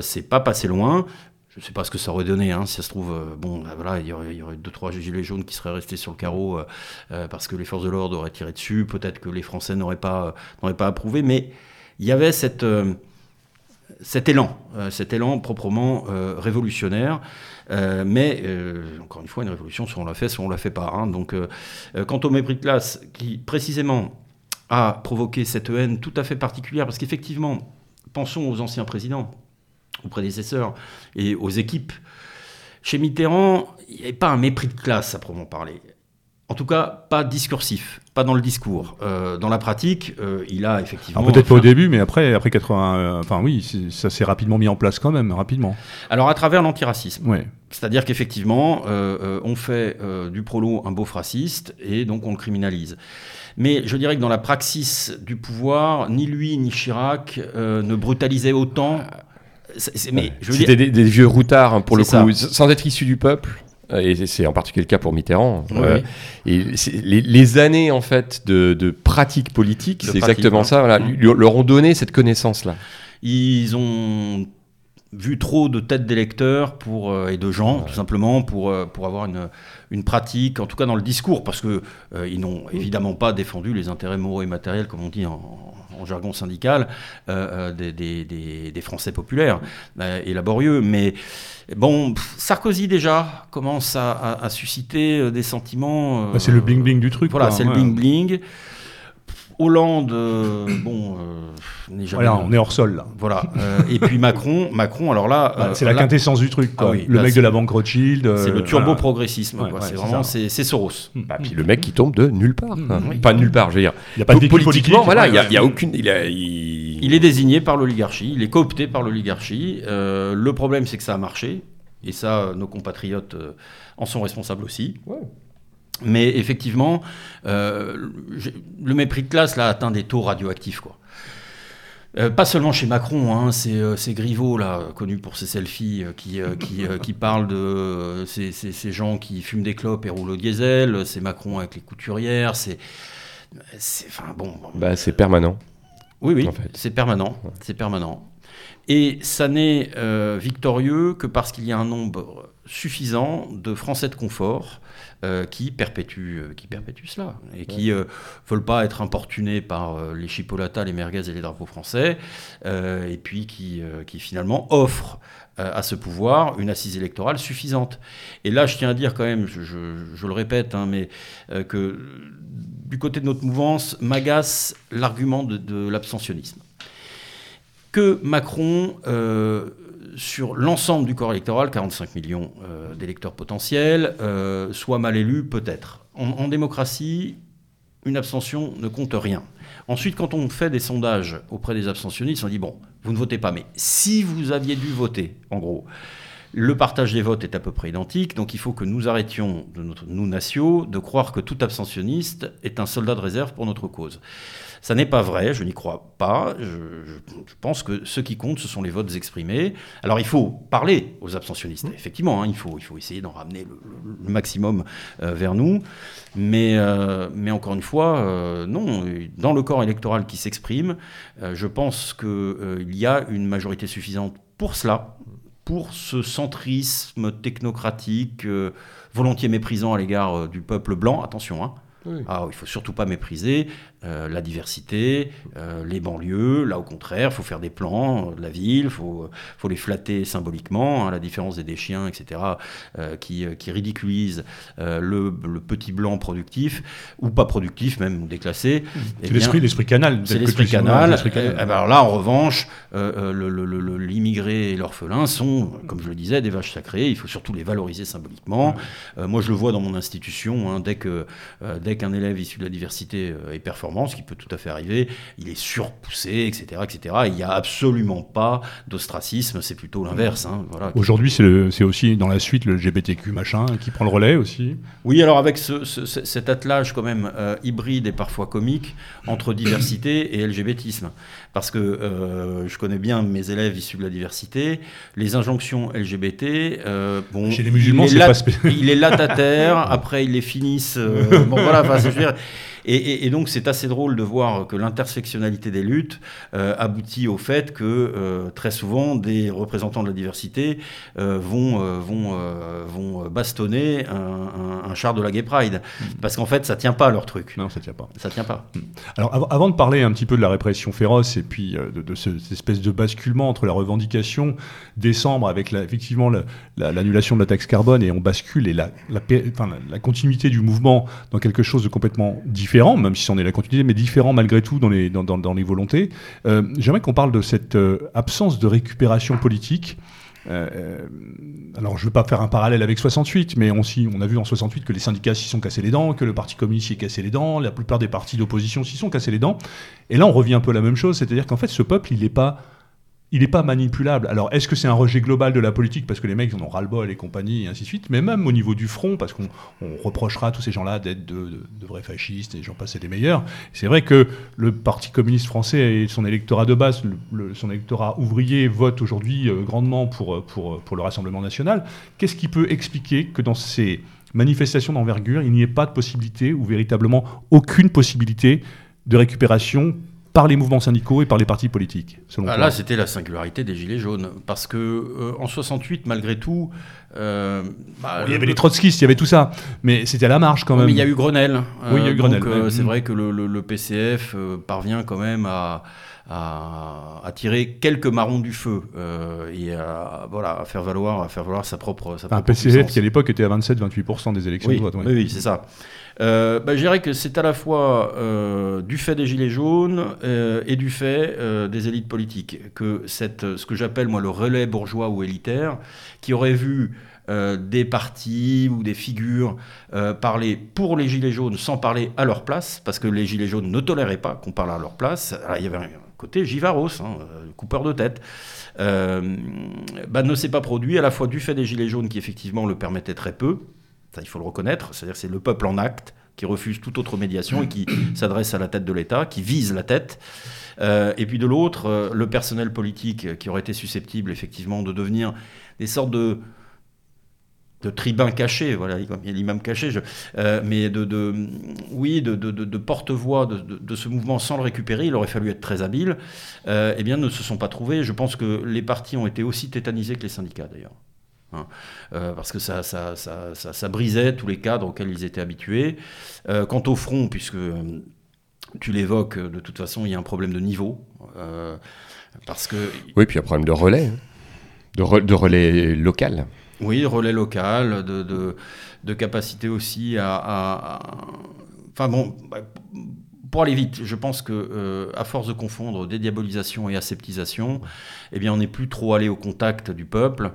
[0.00, 1.06] c'est pas passé loin.
[1.54, 3.36] Je ne sais pas ce que ça aurait donné, hein, si ça se trouve, euh,
[3.38, 5.70] bon, bah, voilà, il y, aurait, il y aurait deux, trois gilets jaunes qui seraient
[5.70, 6.64] restés sur le carreau euh,
[7.12, 9.94] euh, parce que les forces de l'ordre auraient tiré dessus, peut-être que les Français n'auraient
[9.94, 11.52] pas, pas approuvé, mais
[12.00, 12.64] il y avait cet
[14.26, 14.58] élan,
[14.90, 16.06] cet élan proprement
[16.38, 17.20] révolutionnaire.
[17.70, 18.42] mais
[19.00, 20.90] encore une fois, une révolution, soit on la fait, soit on la fait pas.
[20.92, 21.06] Hein.
[21.06, 21.36] donc,
[22.08, 24.20] quant au mépris de classe, qui précisément
[24.70, 27.76] a provoqué cette haine tout à fait particulière, parce qu'effectivement,
[28.12, 29.30] pensons aux anciens présidents
[30.04, 30.74] aux prédécesseurs
[31.16, 31.92] et aux équipes.
[32.83, 35.80] Chez Mitterrand, il n'y avait pas un mépris de classe à proprement parler.
[36.50, 38.98] En tout cas, pas discursif, pas dans le discours.
[39.00, 41.22] Euh, dans la pratique, euh, il a effectivement.
[41.24, 42.96] Peut-être pas au début, mais après, après 80.
[42.96, 45.74] Euh, enfin, oui, ça s'est rapidement mis en place quand même, rapidement.
[46.11, 47.35] Alors, à travers l'antiracisme.
[47.70, 49.98] C'est-à-dire qu'effectivement, on fait
[50.30, 52.98] du prolo un beau raciste et donc on le criminalise.
[53.57, 58.52] Mais je dirais que dans la praxis du pouvoir, ni lui ni Chirac ne brutalisaient
[58.52, 59.00] autant
[59.76, 63.64] c'était des, vieux routards, hein, pour le coup, sans être issus du peuple.
[63.92, 65.64] Euh, et c'est en particulier le cas pour Mitterrand.
[65.72, 66.00] Euh,
[66.46, 66.64] et
[67.02, 70.80] les, années en fait de, de pratique politique, c'est exactement ça.
[70.80, 71.32] Voilà, mmh.
[71.32, 72.76] leur ont donné cette connaissance-là.
[73.22, 74.46] Ils ont
[75.12, 79.26] vu trop de têtes d'électeurs pour euh, et de gens tout simplement pour pour avoir
[79.26, 79.48] une,
[79.94, 81.83] une pratique en tout cas dans le discours parce que
[82.26, 86.04] ils n'ont évidemment pas défendu les intérêts moraux et matériels comme on dit en, en
[86.04, 86.88] jargon syndical,
[87.28, 89.61] euh, euh, des, Français populaires
[90.00, 90.80] euh, et laborieux.
[90.80, 91.14] Mais
[91.76, 96.33] bon, Sarkozy déjà commence à, susciter des sentiments.
[96.33, 97.30] Bah, c'est le bling-bling du truc.
[97.30, 98.40] Voilà, c'est le bling-bling.
[99.58, 100.12] Hollande,
[100.82, 101.16] bon,
[102.12, 103.06] voilà, on est hors sol là.
[103.18, 103.44] Voilà.
[103.90, 106.74] et puis Macron, Macron, alors là, bah, c'est la quintessence du truc.
[106.74, 106.92] Quoi.
[106.94, 108.36] Ah le mec de la banque Rothschild.
[108.36, 109.68] c'est le turbo progressisme.
[109.80, 111.10] c'est vraiment, c'est Soros.
[111.14, 112.76] Bah, puis le mec qui tombe de nulle part.
[112.76, 113.20] Mmh.
[113.22, 113.92] Pas nulle part, je veux dire.
[114.16, 115.90] Il n'y a pas de politiquement, voilà, il y, a, aucune.
[115.94, 116.06] Il,
[117.02, 117.14] il...
[117.14, 119.82] est désigné par l'oligarchie, il est coopté par l'oligarchie.
[119.86, 121.62] le problème, c'est que ça a marché.
[122.06, 123.34] Et ça, nos compatriotes
[123.96, 124.96] en sont responsables aussi.
[125.06, 125.16] Ouais.
[126.02, 127.02] Mais effectivement,
[127.46, 128.11] euh,
[128.83, 130.80] le mépris de classe là, atteint des taux radioactifs.
[130.80, 130.98] Quoi.
[132.16, 136.40] Euh, pas seulement chez Macron, hein, c'est euh, Griveaux, là, connu pour ses selfies, qui,
[136.61, 141.07] qui, qui parle de ces, ces, gens qui fument des clopes et roulent au diesel,
[141.07, 142.78] c'est Macron avec les couturières, c'est.
[144.09, 144.54] Enfin bon.
[144.74, 145.59] Bah, c'est permanent.
[146.20, 147.37] Oui, oui, c'est permanent.
[147.61, 148.28] C'est permanent.
[148.88, 149.90] Et ça n'est
[150.38, 154.81] victorieux que parce qu'il y a un nombre suffisant de Français de confort
[155.24, 158.05] euh, qui, perpétuent, euh, qui perpétuent cela et qui ne euh,
[158.48, 162.18] veulent pas être importunés par les chipolatas, les merguez et les drapeaux français,
[162.64, 165.18] et puis qui, qui finalement offrent
[165.57, 168.00] à ce pouvoir une assise électorale suffisante.
[168.42, 171.09] Et là, je tiens à dire quand même, je, je, le répète, hein, mais
[171.68, 171.98] que
[172.50, 176.61] du côté de notre mouvance, m'agace l'argument de, de l'abstentionnisme.
[177.92, 178.96] Que Macron
[180.16, 186.05] sur l'ensemble du corps électoral, 45 millions euh, d'électeurs potentiels, euh, soit mal élus, peut-être.
[186.14, 187.37] En, démocratie,
[188.05, 189.42] une abstention ne compte rien.
[189.88, 193.38] Ensuite, quand on fait des sondages auprès des abstentionnistes, on dit, bon, vous ne votez
[193.38, 195.85] pas, mais si vous aviez dû voter, en gros,
[196.53, 199.66] le partage des votes est à peu près identique, donc il faut que nous arrêtions,
[199.74, 203.88] de nous nationaux, de croire que tout abstentionniste est un soldat de réserve pour notre
[203.88, 204.20] cause.
[204.84, 206.54] Ça n'est pas vrai, je n'y crois pas.
[206.60, 209.72] Je, pense que ce qui compte, ce sont les votes exprimés.
[210.02, 211.94] Alors il faut parler aux abstentionnistes, mmh.
[211.94, 214.84] effectivement, hein, il, faut, il faut essayer d'en ramener le, maximum
[215.22, 215.82] euh, vers nous.
[216.36, 219.06] Mais, euh, mais encore une fois, euh, non,
[219.38, 220.98] dans le corps électoral qui s'exprime,
[221.40, 225.16] je pense qu'il y a une majorité suffisante pour cela,
[225.64, 228.46] pour ce centrisme technocratique
[229.14, 231.22] volontiers méprisant à l'égard du peuple blanc.
[231.22, 231.74] Attention, hein,
[232.26, 233.68] ah, il ne faut surtout pas mépriser
[234.04, 236.64] euh, la diversité, euh, les banlieues.
[236.64, 239.76] Là, au contraire, il faut faire des plans de la ville, il faut, faut, les
[239.76, 242.40] flatter symboliquement, à hein, la différence des, chiens, etc.,
[242.98, 244.44] euh, qui, qui, ridiculisent
[244.78, 245.30] le,
[245.66, 246.82] petit blanc productif,
[247.18, 248.84] ou pas productif, même déclassé.
[249.22, 250.20] C'est l'esprit, l'esprit canal.
[250.24, 251.16] C'est l'esprit canal.
[251.24, 256.50] Eh ben, alors là, en revanche, l'immigré et l'orphelin sont, comme je le disais, des
[256.50, 257.08] vaches sacrées.
[257.08, 258.74] Il faut surtout les valoriser symboliquement.
[259.16, 260.96] moi, je le vois dans mon institution, hein, dès
[261.96, 264.70] qu'un élève issu de la diversité euh, est performant, ce qui peut tout à fait
[264.70, 266.82] arriver, il est surpoussé, etc.
[266.82, 267.14] etc.
[267.26, 270.46] il n'y a absolument pas d'ostracisme, c'est plutôt l'inverse.
[270.46, 270.92] Hein, voilà.
[270.94, 275.22] Aujourd'hui, c'est aussi dans la suite le LGBTQ machin qui prend le relais aussi Oui,
[275.22, 278.94] alors avec ce, cet attelage quand même euh, hybride et parfois comique
[279.26, 281.10] entre diversité et LGBTisme.
[281.52, 284.80] Parce que euh, je connais bien mes élèves issus de la diversité,
[285.16, 286.44] les injonctions LGBT,
[287.32, 288.32] bon, Chez les musulmans, c'est pas
[288.68, 290.98] Il est latataire, après ils les finissent.
[290.98, 291.82] bon voilà,
[292.87, 296.20] Et, donc c'est assez drôle de voir que l'intersectionnalité des luttes
[296.52, 300.78] aboutit au fait que très souvent des représentants de la diversité
[301.16, 302.38] vont, vont,
[302.87, 305.80] vont bastonner un, char de la Gay Pride.
[306.00, 306.04] Mm.
[306.20, 307.56] Parce qu'en fait, ça tient pas leur truc.
[307.56, 308.08] Non, ça tient pas.
[308.16, 308.66] Ça tient pas.
[308.74, 308.80] Mm.
[309.16, 312.52] Alors avant de parler un petit peu de la répression féroce et puis de, cette
[312.52, 314.56] espèce de basculement entre la revendication
[314.96, 316.30] décembre avec effectivement
[316.76, 321.38] l'annulation de la taxe carbone et on bascule et la, la, continuité du mouvement dans
[321.38, 324.79] quelque chose de complètement différent, même si c'en est la continuité, mais différent malgré tout
[324.79, 326.10] dans les, dans, dans, les volontés.
[326.46, 329.96] Euh, j'aimerais qu'on parle de cette euh, absence de récupération politique.
[330.50, 330.98] Euh,
[331.77, 333.81] alors, je ne veux pas faire un parallèle avec 68, mais on,
[334.14, 336.35] on a vu en 68 que les syndicats s'y sont cassés les dents, que le
[336.35, 339.31] Parti communiste s'y est cassé les dents, la plupart des partis d'opposition s'y sont cassés
[339.31, 339.56] les dents.
[340.10, 342.12] Et là, on revient un peu à la même chose, c'est-à-dire qu'en fait, ce peuple,
[342.12, 342.60] il n'est pas
[343.35, 344.28] il n'est pas manipulable.
[344.28, 346.60] Alors, est-ce que c'est un rejet global de la politique parce que les mecs en
[346.60, 349.32] ont ras-le-bol et compagnie et ainsi de suite Mais même au niveau du front, parce
[349.32, 349.48] qu'on
[350.04, 353.44] reprochera à tous ces gens-là d'être de, vrais fascistes et j'en passe des meilleurs.
[353.72, 357.02] C'est vrai que le Parti communiste français et son électorat de base,
[357.54, 361.82] son électorat ouvrier, vote aujourd'hui euh, grandement pour, pour, pour le Rassemblement national.
[362.18, 364.00] Qu'est-ce qui peut expliquer que dans ces
[364.32, 368.62] manifestations d'envergure, il n'y ait pas de possibilité ou véritablement aucune possibilité
[369.06, 369.96] de récupération
[370.35, 372.18] par les mouvements syndicaux et par les partis politiques.
[372.28, 374.30] Selon ah, là, c'était la singularité des Gilets jaunes.
[374.46, 376.70] Parce que euh, en 68, malgré tout.
[377.16, 377.62] Euh,
[378.02, 379.52] bah, il y avait les trotskistes, il y avait tout ça.
[379.85, 380.87] Mais c'était à la marge quand même.
[380.87, 381.62] mais il y a eu Grenelle.
[381.92, 382.42] oui, il y a eu Grenelle.
[382.44, 384.35] Euh, c'est vrai que le, PCF
[384.66, 385.85] parvient quand même à.
[386.29, 388.83] À, tirer quelques marrons du feu
[389.52, 392.16] et à, voilà, à faire valoir, à faire valoir sa propre.
[392.16, 394.94] Sa un PCF qui à l'époque était à 27-28% des élections de vote.
[394.96, 395.62] Oui, oui c'est ça.
[396.20, 400.16] Euh, bah, je dirais que c'est à la fois euh, du fait des Gilets jaunes
[400.22, 401.37] euh, et du fait
[401.68, 405.79] des élites politiques que cette, ce que j'appelle moi le relais bourgeois ou élitaire,
[406.20, 406.92] qui aurait vu
[407.27, 409.56] des partis ou des figures
[410.20, 413.70] parler pour les Gilets jaunes sans parler à leur place, parce que les Gilets jaunes
[413.70, 415.35] ne toléraient pas qu'on parle à leur place.
[415.58, 415.79] il y avait
[416.17, 417.19] côté Givaros, hein,
[417.56, 418.21] coupeur de tête.
[418.79, 422.67] Bah, ne s'est pas produit à la fois du fait des Gilets jaunes qui effectivement
[422.67, 423.58] le permettaient très peu,
[424.21, 427.62] il faut le reconnaître, c'est-à-dire c'est le peuple en acte qui refuse toute autre médiation
[427.62, 430.19] et qui s'adresse à la tête de l'État, qui vise la tête.
[430.81, 434.92] Euh, et puis de l'autre, euh, le personnel politique qui aurait été susceptible effectivement de
[434.92, 435.35] devenir
[435.79, 436.38] des sortes de,
[437.85, 439.90] de tribuns cachés, voilà, l'imam caché,
[440.38, 441.35] euh, mais de,
[441.90, 446.16] oui, de, porte-voix de, ce mouvement sans le récupérer, il aurait fallu être très habile,
[446.66, 448.02] eh bien ne se sont pas trouvés.
[448.02, 450.94] Je pense que les partis ont été aussi tétanisés que les syndicats d'ailleurs.
[451.54, 451.66] Hein.
[452.12, 455.96] Euh, parce que ça, ça, brisait tous les cadres auxquels ils étaient habitués.
[456.48, 458.00] Euh, quant au front, puisque euh,
[458.80, 461.04] tu l'évoques, de toute façon, il y a un problème de niveau.
[462.46, 462.76] parce que...
[463.16, 465.20] Oui, puis il y a un problème de relais, hein.
[465.20, 466.46] de, relais local.
[466.81, 470.98] Oui, relais local, de, capacité aussi à.
[471.92, 472.58] Enfin bon, bah,
[473.54, 477.81] pour aller vite, je pense que euh, à force de confondre dédiabolisation et aseptisation,
[478.33, 480.50] eh bien, on n'est plus trop allé au contact du peuple.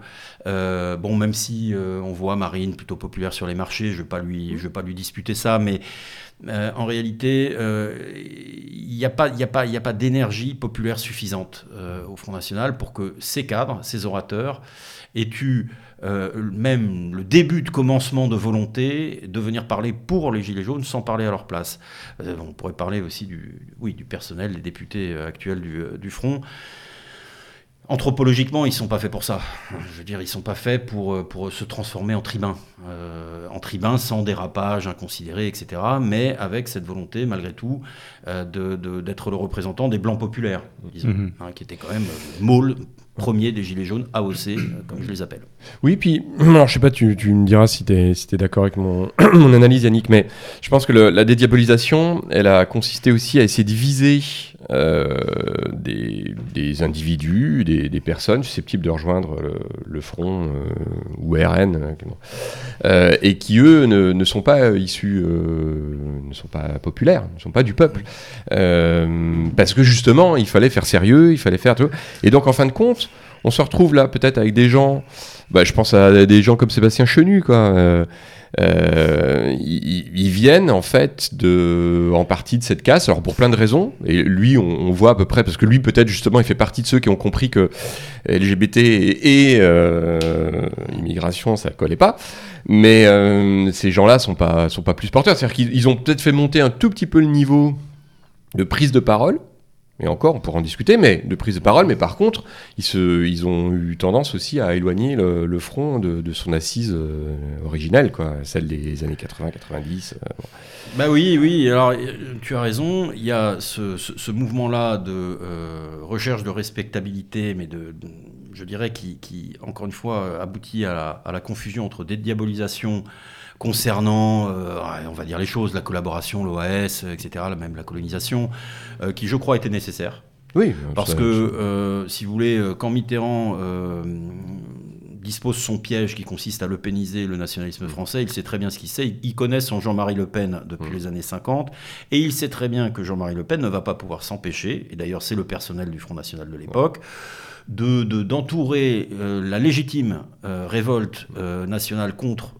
[0.47, 4.03] Euh, bon, même si euh, on voit Marine plutôt populaire sur les marchés, je ne
[4.03, 5.80] vais vais pas lui disputer ça, mais
[6.47, 11.65] en réalité, il n'y a pas, d'énergie populaire suffisante
[12.07, 14.61] au Front National pour que ces cadres, ces orateurs,
[15.15, 15.69] aient eu
[16.03, 20.83] euh, même le début de commencement de volonté de venir parler pour les Gilets jaunes
[20.83, 21.79] sans parler à leur place.
[22.21, 25.61] Euh, on pourrait parler aussi du, personnel, des députés euh, actuels
[25.99, 26.41] du Front.
[27.89, 29.41] Anthropologiquement, ils ne sont pas faits pour ça.
[29.71, 32.55] Je veux dire, ils ne sont pas faits pour, pour se transformer en tribun.
[33.51, 35.81] en tribun sans dérapage inconsidéré, etc.
[35.99, 37.81] Mais avec cette volonté, malgré tout,
[38.27, 40.61] d'être de, le représentant des Blancs populaires,
[40.93, 41.31] disons, mm-hmm.
[41.39, 42.05] hein, qui était quand même
[42.41, 42.73] euh,
[43.19, 45.41] premier des Gilets jaunes, AOC, euh, comme je les appelle.
[45.83, 48.77] Oui, puis, alors je sais pas, tu, me diras si tu es, si d'accord avec
[48.77, 50.27] mon, mon, analyse, Yannick, mais
[50.61, 54.21] je pense que la dédiabolisation, elle a consisté aussi à essayer de viser
[54.59, 59.36] euh, des, des, individus, des, des, personnes susceptibles de rejoindre
[59.86, 60.70] le, Front euh,
[61.17, 61.95] ou RN,
[63.22, 67.63] et qui, eux, ne, ne sont pas issus, ne sont pas populaires, ne sont pas
[67.63, 68.01] du peuple.
[68.49, 71.89] parce que justement, il fallait faire sérieux, il fallait faire tout.
[72.24, 73.09] Et donc, en fin de compte,
[73.43, 75.03] on se retrouve là peut-être avec des gens,
[75.51, 77.55] bah, je pense à des gens comme Sébastien Chenu, quoi.
[77.55, 78.05] Euh,
[78.60, 83.56] euh, ils, viennent en fait de, en partie de cette casse, alors pour plein de
[83.56, 83.93] raisons.
[84.06, 86.82] Et lui, on, voit à peu près, parce que lui peut-être justement, il fait partie
[86.82, 87.70] de ceux qui ont compris que
[88.28, 90.20] LGBT et, euh,
[90.97, 92.18] immigration, ça collait pas.
[92.68, 93.06] Mais
[93.72, 95.38] ces gens-là sont pas sont pas plus porteurs.
[95.38, 97.76] C'est-à-dire qu'ils ont peut-être fait monter un tout petit peu le niveau
[98.56, 99.39] de prise de parole
[100.00, 101.86] et encore, on pourra en discuter, mais de prise de parole.
[101.86, 102.43] Mais par contre,
[102.78, 107.36] ils, se, ils ont eu tendance aussi à éloigner le, front de, son assise euh,
[107.66, 110.14] originelle, quoi, celle des années 80-90.
[110.97, 111.93] Bah oui, oui, alors
[112.41, 115.38] tu as raison, il y a ce, mouvement-là de
[116.02, 117.93] recherche de respectabilité, mais de,
[118.54, 123.04] je dirais, qui, encore une fois, aboutit à la, confusion entre dédiabolisation
[123.60, 128.49] concernant, on va dire les choses, la collaboration, l'OAS, etc., même la colonisation,
[129.16, 130.24] qui je crois était nécessaire.
[130.55, 134.03] Oui, parce que euh, si vous voulez, euh, quand Mitterrand euh,
[135.22, 138.70] dispose son piège qui consiste à le péniser le nationalisme français, il sait très bien
[138.70, 139.18] ce qu'il sait.
[139.22, 140.93] Il connaît son Jean-Marie Le Pen depuis mm.
[140.93, 141.70] les années 50
[142.12, 144.95] et il sait très bien que Jean-Marie Le Pen ne va pas pouvoir s'empêcher, et
[144.95, 146.99] d'ailleurs c'est le personnel du Front National de l'époque,
[147.68, 151.28] de d'entourer la légitime révolte
[151.68, 152.55] nationale contre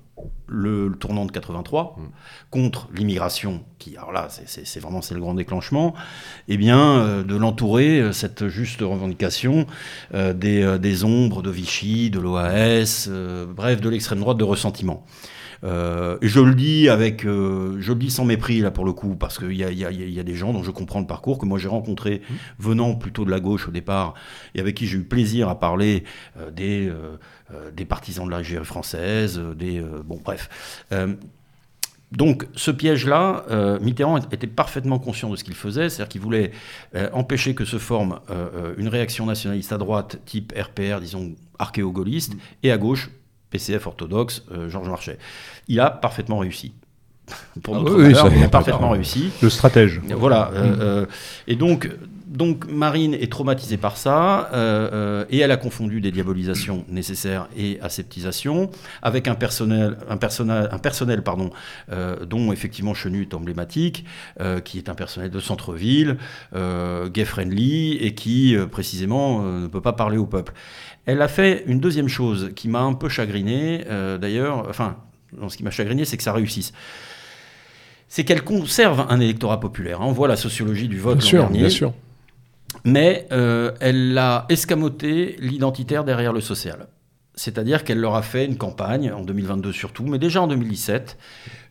[0.48, 2.04] le, tournant de 83 mm.
[2.50, 5.94] contre l'immigration, qui, alors là, c'est vraiment c'est le grand déclenchement,
[6.48, 9.68] et eh bien, euh, de l'entourer, euh, cette juste revendication
[10.14, 13.10] euh, des, des, ombres de Vichy, de l'OAS,
[13.56, 15.06] bref, de l'extrême droite de ressentiment.
[15.64, 18.94] Euh, et je le dis avec, euh, je le dis sans mépris là pour le
[18.94, 21.08] coup, parce qu'il y a, y, a, y a, des gens dont je comprends le
[21.08, 22.34] parcours que moi j'ai rencontré mmh.
[22.60, 24.14] venant plutôt de la gauche au départ
[24.56, 26.04] et avec qui j'ai eu plaisir à parler
[26.38, 26.92] euh, des,
[27.74, 30.50] des partisans de l'Algérie française, des bon bref.
[32.12, 33.46] Donc ce piège-là,
[33.82, 36.52] Mitterrand était parfaitement conscient de ce qu'il faisait, c'est-à-dire qu'il voulait
[37.14, 38.20] empêcher que se forme
[38.78, 42.40] une réaction nationaliste à droite type RPR, disons archéo-gaulliste, mmh.
[42.64, 43.10] et à gauche
[43.50, 45.18] PCF orthodoxe, euh, Georges Marchais.
[45.68, 46.74] Il a parfaitement réussi.
[47.64, 49.32] Pour ah notre il a parfaitement réussi.
[49.42, 50.02] Le stratège.
[50.16, 50.52] Voilà.
[50.54, 51.06] Euh, euh,
[51.48, 51.90] et donc,
[52.26, 54.50] donc Marine est traumatisée par ça
[55.30, 58.70] et elle a confondu des diabolisations nécessaires et aseptisation
[59.02, 61.50] avec un personnel, un personnel, un personnel pardon,
[62.28, 64.06] dont effectivement Chenu est emblématique,
[64.64, 66.18] qui est un personnel de centre-ville,
[66.54, 70.54] gay friendly et qui précisément ne peut pas parler au peuple.
[71.06, 74.98] Elle a fait une deuxième chose qui m'a un peu chagriné, euh, d'ailleurs, enfin,
[75.48, 76.74] ce qui m'a chagriné, c'est que ça réussisse.
[78.08, 80.02] C'est qu'elle conserve un électorat populaire.
[80.02, 80.06] Hein.
[80.08, 81.60] On voit la sociologie du vote bien dernier.
[81.60, 81.94] Bien sûr.
[82.84, 86.88] Mais euh, elle a escamoté l'identitaire derrière le social.
[87.36, 91.18] C'est-à-dire qu'elle leur a fait une campagne, en 2022 surtout, mais déjà en 2017,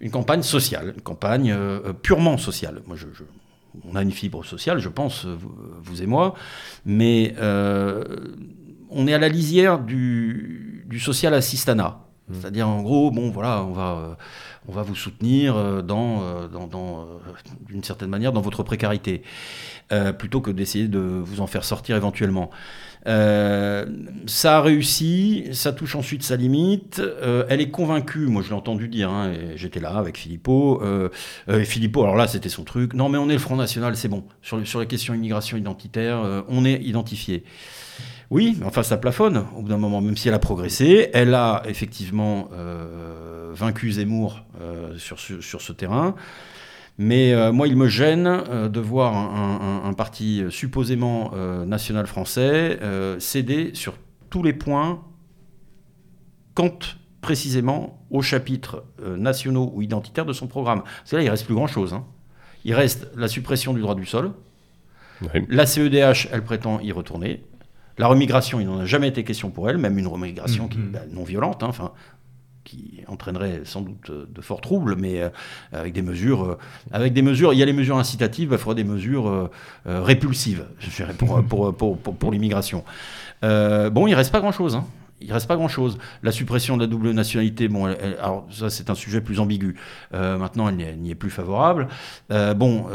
[0.00, 2.80] une campagne sociale, une campagne euh, purement sociale.
[2.86, 3.06] Moi, je,
[3.84, 6.34] on a une fibre sociale, je pense, vous, et moi,
[6.86, 7.34] mais
[8.90, 12.00] on est à la lisière du, social assistanat.
[12.28, 12.34] Mmh.
[12.34, 14.14] C'est-à-dire, en gros, bon, voilà, on va, euh,
[14.68, 17.06] on va vous soutenir euh, dans, euh, dans,
[17.66, 19.22] d'une certaine manière, dans votre précarité,
[20.18, 22.50] plutôt que d'essayer de vous en faire sortir éventuellement.
[23.06, 27.00] ça a réussi, ça touche ensuite sa limite.
[27.48, 30.82] elle est convaincue, moi je l'ai entendu dire, hein, j'étais là avec Philippot.
[31.48, 32.92] et Philippot, alors là c'était son truc.
[32.92, 34.24] Non mais on est le Front National, c'est bon.
[34.42, 37.44] Sur, sur les questions immigration identitaire, on est identifié.
[38.30, 41.08] Oui, enfin ça plafonne au bout d'un moment, même si elle a progressé.
[41.14, 46.14] Elle a effectivement euh, vaincu Zemmour euh, sur, sur, ce terrain.
[46.98, 48.24] Mais euh, moi, il me gêne
[48.68, 51.32] de voir un, parti supposément
[51.66, 52.78] national français
[53.18, 53.94] céder sur
[54.30, 55.02] tous les points
[56.54, 56.78] quant
[57.20, 58.84] précisément aux chapitres
[59.16, 60.82] nationaux ou identitaires de son programme.
[60.82, 61.94] Parce que là, il reste plus grand-chose.
[61.94, 62.04] Hein.
[62.64, 64.32] Il reste la suppression du droit du sol.
[65.48, 67.42] La CEDH, elle prétend y retourner.
[67.98, 70.90] La remigration, il n'en a jamais été question pour elle, même une remigration qui mm.
[70.92, 71.92] Bah, non violente, hein, enfin,
[72.68, 75.30] qui entraînerait sans doute euh, de forts troubles, mais euh,
[75.72, 76.58] avec des mesures, euh,
[76.92, 79.50] avec des mesures, il y a les mesures incitatives, il faudra des mesures
[79.86, 82.84] répulsives, je dirais, pour, pour, pour, pour, l'immigration.
[83.42, 84.76] bon, il reste pas grand-chose.
[84.76, 84.84] Hein
[85.20, 85.98] il reste pas grand-chose.
[86.22, 89.76] La suppression de la double nationalité, bon, alors ça c'est un sujet plus ambigu.
[90.12, 91.88] maintenant, elle n'y est, plus favorable.
[92.28, 92.86] bon,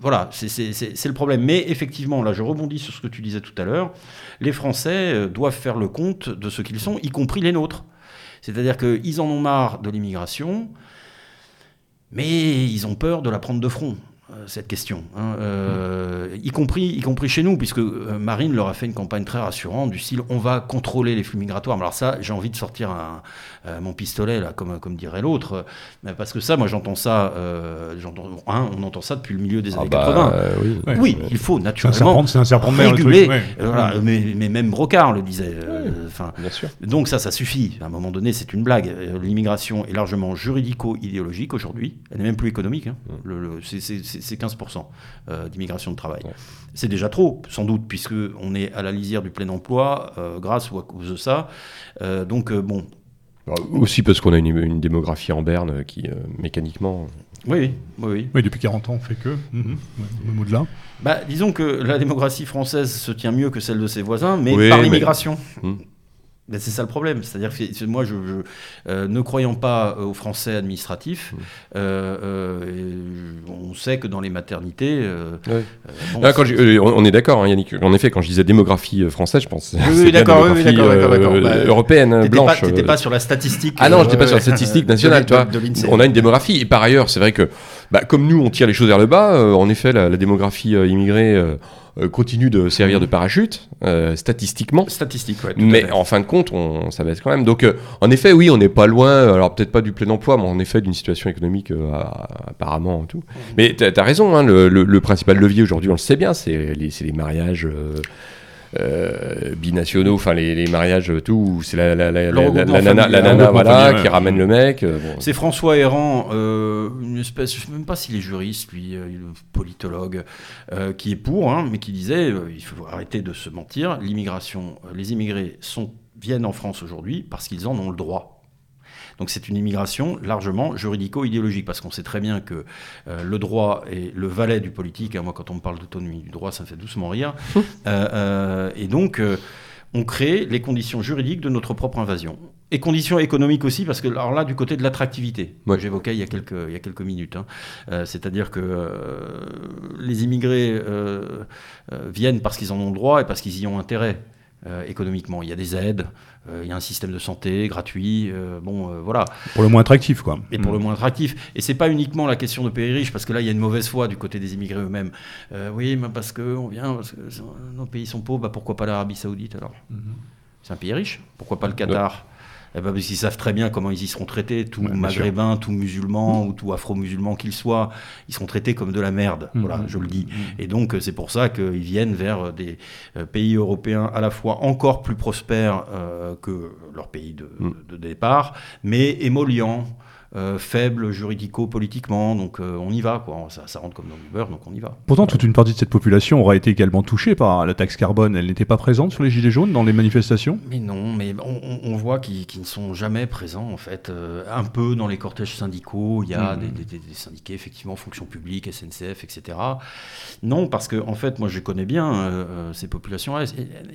[0.00, 1.44] voilà, c'est le problème.
[1.44, 3.92] Mais effectivement, là, je rebondis sur ce que tu disais tout à l'heure.
[4.40, 7.84] Les Français euh, doivent faire le compte de ce qu'ils sont, y compris les nôtres.
[8.40, 10.70] C'est-à-dire qu'ils en ont marre de l'immigration,
[12.10, 13.96] mais ils ont peur de la prendre de front.
[14.32, 18.68] Euh, cette question, hein, euh, y, compris, y compris chez nous, puisque euh, Marine leur
[18.68, 21.76] a fait une campagne très rassurante du style on va contrôler les flux migratoires.
[21.78, 22.90] Alors ça, j'ai envie de sortir
[23.80, 25.64] mon pistolet, là, comme, comme dirait l'autre,
[26.16, 27.32] parce que ça, moi j'entends ça,
[28.46, 30.32] on entend ça depuis le milieu des ah années 80.
[30.84, 33.28] Bah, oui, il faut naturellement un serpent, de réguler,
[34.02, 35.56] mais, même Brocard le disait.
[36.06, 36.32] Enfin,
[36.80, 37.78] donc ça, ça suffit.
[37.80, 38.94] À un moment donné, c'est une blague.
[39.22, 42.86] L'immigration est largement juridico-idéologique aujourd'hui, elle n'est même plus économique.
[42.86, 42.96] Hein.
[43.24, 44.84] Le, c'est c'est 15%
[45.28, 46.22] euh, d'immigration de travail.
[46.74, 50.38] C'est déjà trop, sans doute, puisque on est à la lisière du plein emploi euh,
[50.38, 51.48] grâce ou à cause de ça.
[52.02, 52.86] Euh, donc, bon.
[53.72, 56.04] Aussi parce qu'on a une, démographie en berne qui,
[56.38, 57.08] mécaniquement.
[57.46, 58.42] Oui, oui, oui.
[58.42, 59.36] depuis 40 ans, on fait que.
[59.52, 59.74] Mm
[60.40, 60.66] au-delà.
[61.02, 64.68] Bah, disons que la démographie française se tient mieux que celle de ses voisins, mais
[64.68, 65.38] par l'immigration.
[65.62, 65.76] Hmm.
[66.50, 67.22] Ben, c'est ça le problème.
[67.22, 68.14] C'est-à-dire que moi, je,
[68.88, 71.36] euh, ne croyant pas aux Français administratifs, mmh.
[71.76, 75.08] euh, euh, on sait que dans les maternités.
[76.16, 77.74] on est d'accord, hein, Yannick.
[77.80, 79.76] En effet, quand je disais démographie française, je pense.
[79.92, 81.34] Oui, d'accord, oui, d'accord,
[81.66, 82.58] européenne, blanche.
[82.58, 83.76] Tu n'étais pas sur la statistique.
[83.78, 85.24] Ah non, je n'étais pas sur la statistique nationale.
[85.24, 85.36] De,
[85.88, 86.58] on a une démographie.
[86.60, 87.48] Et par ailleurs, c'est vrai que,
[87.92, 89.40] bah, comme nous, on tire les choses vers le bas.
[89.54, 91.56] en effet, la, la démographie immigrée euh,
[92.08, 94.88] continue de servir de parachute, euh, statistiquement.
[94.88, 97.44] Statistique, Mais en fin de compte, on, ça baisse quand même.
[97.44, 100.36] Donc, euh, en effet, oui, on n'est pas loin, alors peut-être pas du plein emploi,
[100.36, 101.72] mais en effet d'une situation économique
[102.46, 103.22] apparemment tout.
[103.56, 106.74] Mais tu as, raison, hein, le, le, principal levier aujourd'hui, on le sait bien, c'est
[106.74, 107.66] les, les, mariages.
[108.78, 113.50] Euh, binationaux, enfin les, les, mariages, tout, c'est la, la, la, la, nana, la nana
[113.50, 114.84] voilà, qui ramène le mec.
[114.84, 118.70] Euh, c'est François Errand, euh, une espèce, je ne sais même pas s'il est juriste,
[118.72, 118.96] lui,
[119.52, 120.24] politologue,
[120.96, 125.12] qui est pour, hein, mais qui disait il faut arrêter de se mentir, l'immigration, les
[125.12, 128.39] immigrés sont, viennent en France aujourd'hui parce qu'ils en ont le droit.
[129.20, 132.64] Donc c'est une immigration largement juridico-idéologique, parce qu'on sait très bien que
[133.06, 135.14] euh, le droit est le valet du politique.
[135.14, 137.34] Hein, moi, quand on me parle d'autonomie du droit, ça me fait doucement rire.
[137.86, 139.22] Euh, euh, et donc,
[139.94, 142.38] on crée les conditions juridiques de notre propre invasion.
[142.70, 146.18] Et conditions économiques aussi, parce que alors là, du côté de l'attractivité, moi j'évoquais il,
[146.18, 147.46] y a quelques, il y a quelques minutes, hein.
[148.04, 148.92] c'est-à-dire que
[149.98, 150.80] les immigrés
[152.12, 154.20] viennent parce qu'ils en ont le droit et parce qu'ils y ont intérêt.
[154.66, 155.42] Euh, économiquement.
[155.42, 156.06] Il y a des aides,
[156.46, 159.24] euh, il y a un système de santé gratuit, euh, bon, voilà.
[159.54, 160.38] Pour le moins attractif, quoi.
[160.52, 160.82] Et pour le mm.
[160.82, 161.50] moins attractif.
[161.54, 163.52] Et c'est pas uniquement la question de pays riches, parce que là, il y a
[163.52, 165.12] une mauvaise foi du côté des immigrés eux-mêmes.
[165.72, 167.16] oui, mais parce qu'on vient, parce que
[167.74, 169.72] nos pays sont pauvres, bah pourquoi pas l'Arabie Saoudite alors?
[169.90, 170.14] Mm-hmm.
[170.62, 172.26] C'est un pays riche, pourquoi pas le Qatar?
[172.74, 175.72] Eh ben, parce qu'ils savent très bien comment ils y seront traités, tout maghrébin, tout
[175.72, 177.90] musulman ou tout afro-musulman qu'ils soient,
[178.28, 179.60] ils seront traités comme de la merde, mm.
[179.60, 180.26] voilà, je le dis.
[180.26, 180.62] Mm.
[180.62, 182.78] Et donc euh, c'est pour ça qu'ils viennent vers des
[183.16, 187.72] euh, pays européens à la fois encore plus prospères euh, que leur pays de, mm.
[187.88, 188.54] de départ,
[188.84, 189.86] mais émollients.
[190.36, 193.48] Euh, faible juridico-politiquement, donc euh, on y va, quoi.
[193.48, 194.96] Ça, rentre comme dans le beurre, donc on y va.
[195.06, 198.36] Pourtant, toute une partie de cette population aura été également touchée par la taxe carbone.
[198.36, 200.60] Elle n'était pas présente sur les Gilets jaunes dans les manifestations?
[200.68, 204.08] Mais non, mais on, voit qu'ils ne sont jamais présents, en fait.
[204.08, 206.60] Euh, un peu dans les cortèges syndicaux, il y a mmh.
[206.60, 209.58] des, syndiqués, effectivement, fonction publique, SNCF, etc.
[210.44, 213.46] Non, parce que, en fait, moi je connais bien ces populations-là,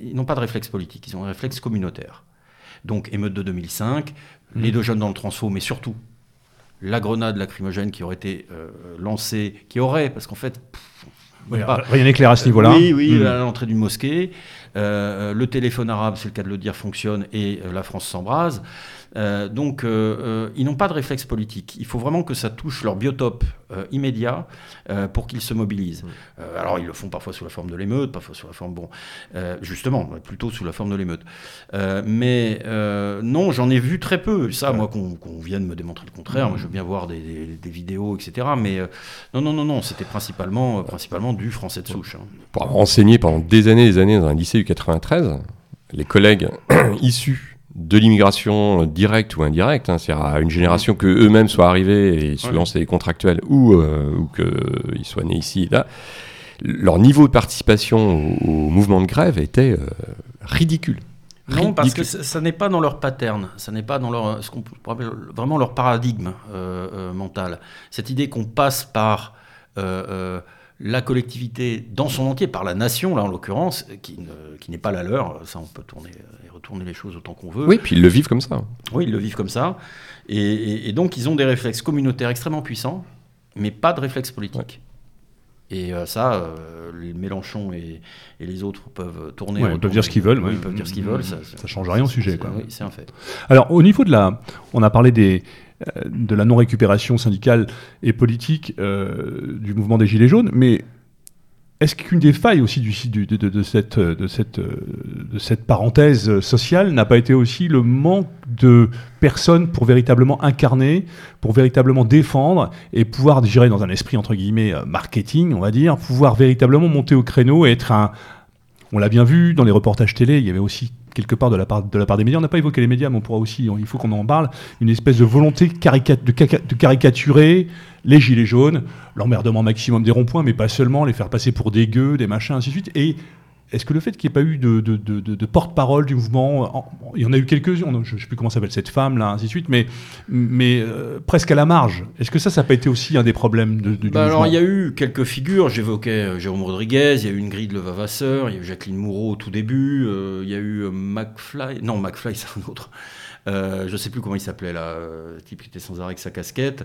[0.02, 2.24] ils n'ont pas de réflexe politique, ils ont un réflexe communautaire.
[2.84, 4.10] Donc, émeute de 2005,
[4.54, 4.60] mmh.
[4.60, 5.94] les deux jeunes dans le transfo, mais surtout
[6.82, 8.68] la grenade lacrymogène qui aurait été euh,
[8.98, 10.60] lancée, qui aurait, parce qu'en fait...
[11.50, 12.74] rien n'éclaire à ce niveau-là.
[12.76, 13.26] Oui, oui, hmm.
[13.26, 14.32] à l'entrée d'une mosquée.
[14.76, 18.06] Euh, le téléphone arabe, c'est le cas de le dire, fonctionne et euh, la France
[18.06, 18.62] s'embrase.
[19.16, 21.76] Euh, donc, euh, euh, ils n'ont pas de réflexe politique.
[21.78, 23.44] Il faut vraiment que ça touche leur biotope
[23.90, 24.46] immédiat
[25.12, 26.04] pour qu'ils se mobilisent.
[26.56, 28.88] Alors, ils le font parfois sous la forme de l'émeute, parfois sous la forme, bon,
[29.60, 31.22] justement, plutôt sous la forme de l'émeute.
[32.06, 34.52] mais non, j'en ai vu très peu.
[34.52, 38.16] Ça, moi, qu'on vienne me démontrer le contraire, moi, je veux bien voir des, vidéos,
[38.16, 38.46] etc.
[38.56, 38.78] Mais
[39.34, 42.14] non, non, non, non, c'était principalement, principalement du français de souche.
[42.14, 42.24] Hein.
[42.52, 45.40] Pour avoir enseigné pendant des années et des années dans un lycée du 93,
[45.92, 46.48] les collègues
[47.02, 52.32] issus de l'immigration directe ou indirecte, hein, c'est-à-dire à une génération que eux-mêmes soient arrivés
[52.32, 55.86] et suivant c'est contractuels ou, euh, ou qu'ils soient nés ici et là,
[56.62, 59.86] leur niveau de participation au, mouvement de grève était euh,
[60.40, 61.00] ridicule.
[61.48, 64.50] Non, parce que ça, n'est pas dans leur pattern, ça n'est pas dans leur, ce
[64.50, 64.64] qu'on
[65.36, 67.60] vraiment leur paradigme euh, mental.
[67.90, 69.34] Cette idée qu'on passe par
[69.76, 74.18] la collectivité dans son entier, par la nation, là en l'occurrence, qui,
[74.60, 76.10] qui n'est pas la leur, ça on peut tourner
[76.66, 77.64] tourner les choses autant qu'on veut.
[77.64, 78.64] Oui, puis ils le vivent comme ça.
[78.92, 79.78] Oui, ils le vivent comme ça.
[80.28, 83.04] Et, donc, ils ont des réflexes communautaires extrêmement puissants,
[83.54, 84.80] mais pas de réflexes politiques.
[85.70, 88.00] Et euh, ça, euh, Mélenchon et,
[88.40, 89.60] les autres peuvent tourner.
[89.60, 90.42] ils peuvent dire ce qu'ils veulent.
[90.50, 91.22] ils peuvent dire ce qu'ils veulent.
[91.22, 92.38] Ça, ça change rien au sujet.
[92.56, 93.12] Oui, c'est un fait.
[93.48, 94.42] Alors, au niveau de la.
[94.72, 95.44] On a parlé des,
[95.96, 97.68] euh, de la non-récupération syndicale
[98.02, 100.84] et politique du mouvement des Gilets jaunes, mais
[101.78, 102.92] est-ce qu'une des failles aussi de
[105.38, 108.88] cette parenthèse sociale n'a pas été aussi le manque de
[109.20, 111.04] personnes pour véritablement incarner,
[111.42, 115.70] pour véritablement défendre et pouvoir gérer dans un esprit entre guillemets euh, marketing, on va
[115.70, 118.12] dire, pouvoir véritablement monter au créneau et être un...
[118.92, 121.56] On l'a bien vu dans les reportages télé, il y avait aussi quelque part de
[121.56, 123.86] la part, des médias, on n'a pas évoqué les médias, mais on pourra aussi, il
[123.86, 124.50] faut qu'on en parle,
[124.82, 127.68] une espèce de volonté de, caricaturer
[128.04, 128.82] les gilets jaunes,
[129.14, 132.54] l'emmerdement maximum des ronds-points, mais pas seulement, les faire passer pour des gueux, des machins,
[132.54, 132.90] ainsi de suite.
[133.72, 136.14] Est-ce que le fait qu'il n'y ait pas eu de, de, de, de porte-parole du
[136.14, 139.18] mouvement, il y en a eu quelques-uns, je ne sais plus comment s'appelle cette femme,
[139.18, 139.86] là, ainsi de suite, mais,
[140.28, 142.04] mais euh, presque à la marge.
[142.20, 144.42] Est-ce que ça, ça n'a pas été aussi un des problèmes de, du bah mouvement
[144.42, 145.68] Alors, il y a eu quelques figures.
[145.68, 148.60] J'évoquais euh, Jérôme Rodriguez, il y a eu une grille de Levavasseur, il y a
[148.60, 151.82] eu Jacqueline Moureau au tout début, euh, il y a eu McFly.
[151.82, 152.90] Non, McFly, c'est un autre.
[153.46, 156.06] Euh, je ne sais plus comment il s'appelait là, le type qui était sans arrêt
[156.06, 156.84] avec sa casquette.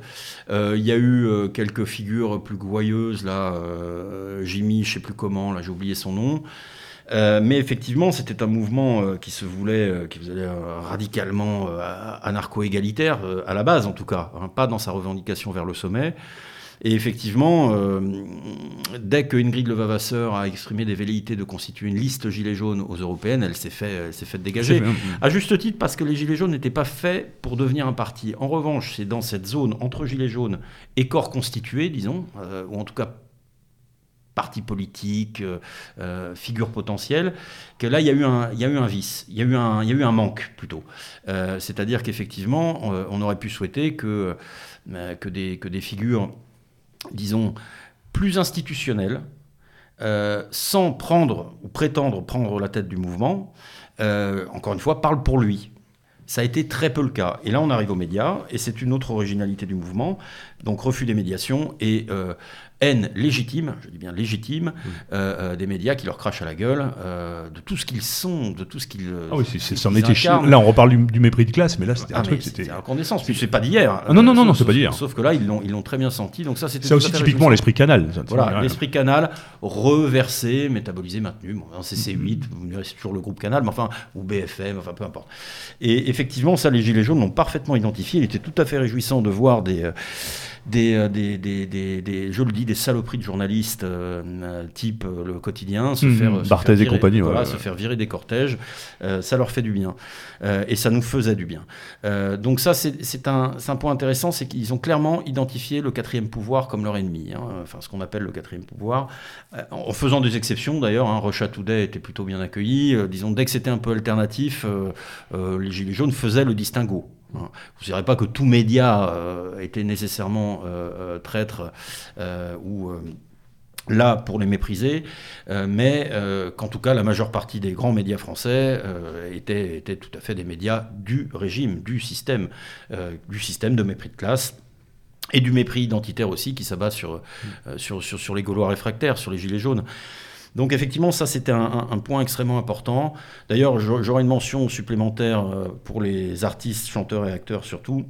[0.49, 3.53] Euh, il y a eu euh, quelques figures plus gouailleuses là,
[4.43, 6.43] Jimmy, je sais plus comment, là j'ai oublié son nom.
[7.11, 10.47] mais effectivement, c'était un mouvement qui se voulait, qui faisait
[10.81, 11.69] radicalement
[12.21, 16.15] anarcho-égalitaire, à la base en tout cas, hein, pas dans sa revendication vers le sommet.
[16.83, 18.01] Et effectivement, euh,
[18.99, 22.95] dès que Ingrid Levavasseur a exprimé des velléités de constituer une liste Gilets jaunes aux
[22.95, 24.81] européennes, elle s'est fait, s'est fait dégager.
[25.21, 28.33] À juste titre, parce que les Gilets jaunes n'étaient pas faits pour devenir un parti.
[28.39, 30.59] En revanche, c'est dans cette zone entre Gilets jaunes
[30.95, 33.13] et corps constitués, disons, euh, ou en tout cas
[34.33, 35.43] parti politique,
[35.99, 37.33] euh, figure potentielle,
[37.77, 39.41] que là, il y, a eu un, il y a eu un vice, il y
[39.41, 40.83] a eu un, il y a eu un manque plutôt.
[41.27, 44.35] C'est-à-dire qu'effectivement, on, aurait pu souhaiter que,
[45.19, 46.33] que, des, que des figures
[47.11, 47.53] disons,
[48.13, 49.21] plus institutionnel,
[50.01, 53.53] euh, sans prendre ou prétendre prendre la tête du mouvement,
[53.99, 55.71] euh, encore une fois, parle pour lui.
[56.25, 57.39] Ça a été très peu le cas.
[57.43, 60.17] Et là, on arrive aux médias, et c'est une autre originalité du mouvement.
[60.63, 62.33] Donc, refus des médiations et euh,
[62.81, 64.73] haine légitime, je dis bien légitime,
[65.13, 68.01] euh, euh, des médias qui leur crachent à la gueule, euh, de tout ce qu'ils
[68.01, 69.13] sont, de tout ce qu'ils.
[69.31, 70.15] Ah oui, c'est son métier.
[70.25, 72.41] Là, on reparle du, mépris de classe, mais là, c'était un ah, truc.
[72.41, 73.23] C'était incandescence.
[73.23, 74.03] Puis c'est pas d'hier.
[74.07, 74.93] Ah, non, non, non, non c'est pas d'hier.
[74.93, 76.43] Sauf que là, ils l'ont, ils l'ont très bien senti.
[76.43, 76.87] Donc ça, c'était.
[76.87, 78.07] C'est aussi typiquement l'esprit canal.
[78.27, 79.29] Voilà, l'esprit canal,
[79.61, 81.53] reversé, métabolisé, maintenu.
[81.53, 82.43] Bon, CC8,
[82.83, 85.27] c'est toujours le groupe canal, mais enfin, ou BFM, enfin, peu importe.
[85.79, 88.19] Et effectivement, ça, les Gilets jaunes l'ont parfaitement identifié.
[88.19, 89.91] Il était tout à fait réjouissant de voir des euh,
[90.65, 95.33] des, des, des, des, je le dis, des saloperies de journalistes euh, type euh, le
[95.39, 98.57] quotidien, se mmh, faire, se faire virer, et compagnie, voilà, se faire virer des cortèges,
[99.21, 99.95] ça leur fait du bien
[100.67, 101.65] et ça nous faisait du bien.
[102.37, 106.67] donc ça, c'est un, un, point intéressant, c'est qu'ils ont clairement identifié le quatrième pouvoir
[106.67, 109.07] comme leur ennemi, hein, enfin ce qu'on appelle le quatrième pouvoir,
[109.71, 111.07] en faisant des exceptions d'ailleurs.
[111.09, 112.95] Hein, Today était plutôt bien accueilli.
[113.09, 114.65] disons dès que c'était un peu alternatif,
[115.33, 117.09] les gilets jaunes faisaient le distinguo.
[117.33, 117.39] Vous
[117.81, 121.71] ne direz pas que tout média euh, était nécessairement euh, euh, traître
[122.63, 122.91] ou
[123.89, 125.03] là pour les mépriser,
[125.49, 126.11] mais
[126.55, 128.81] qu'en tout cas la majeure partie des grands médias français
[129.33, 132.49] étaient, étaient, tout à fait des médias du régime, du système,
[133.27, 134.57] du système de mépris de classe.
[135.33, 137.21] Et du mépris identitaire aussi qui s'abat sur,
[137.77, 139.85] sur, sur, sur les Gaulois réfractaires, sur les Gilets jaunes.
[140.55, 143.13] Donc effectivement, ça c'était un, point extrêmement important.
[143.49, 148.05] D'ailleurs, j'aurais une mention supplémentaire euh, pour les artistes, chanteurs et acteurs surtout.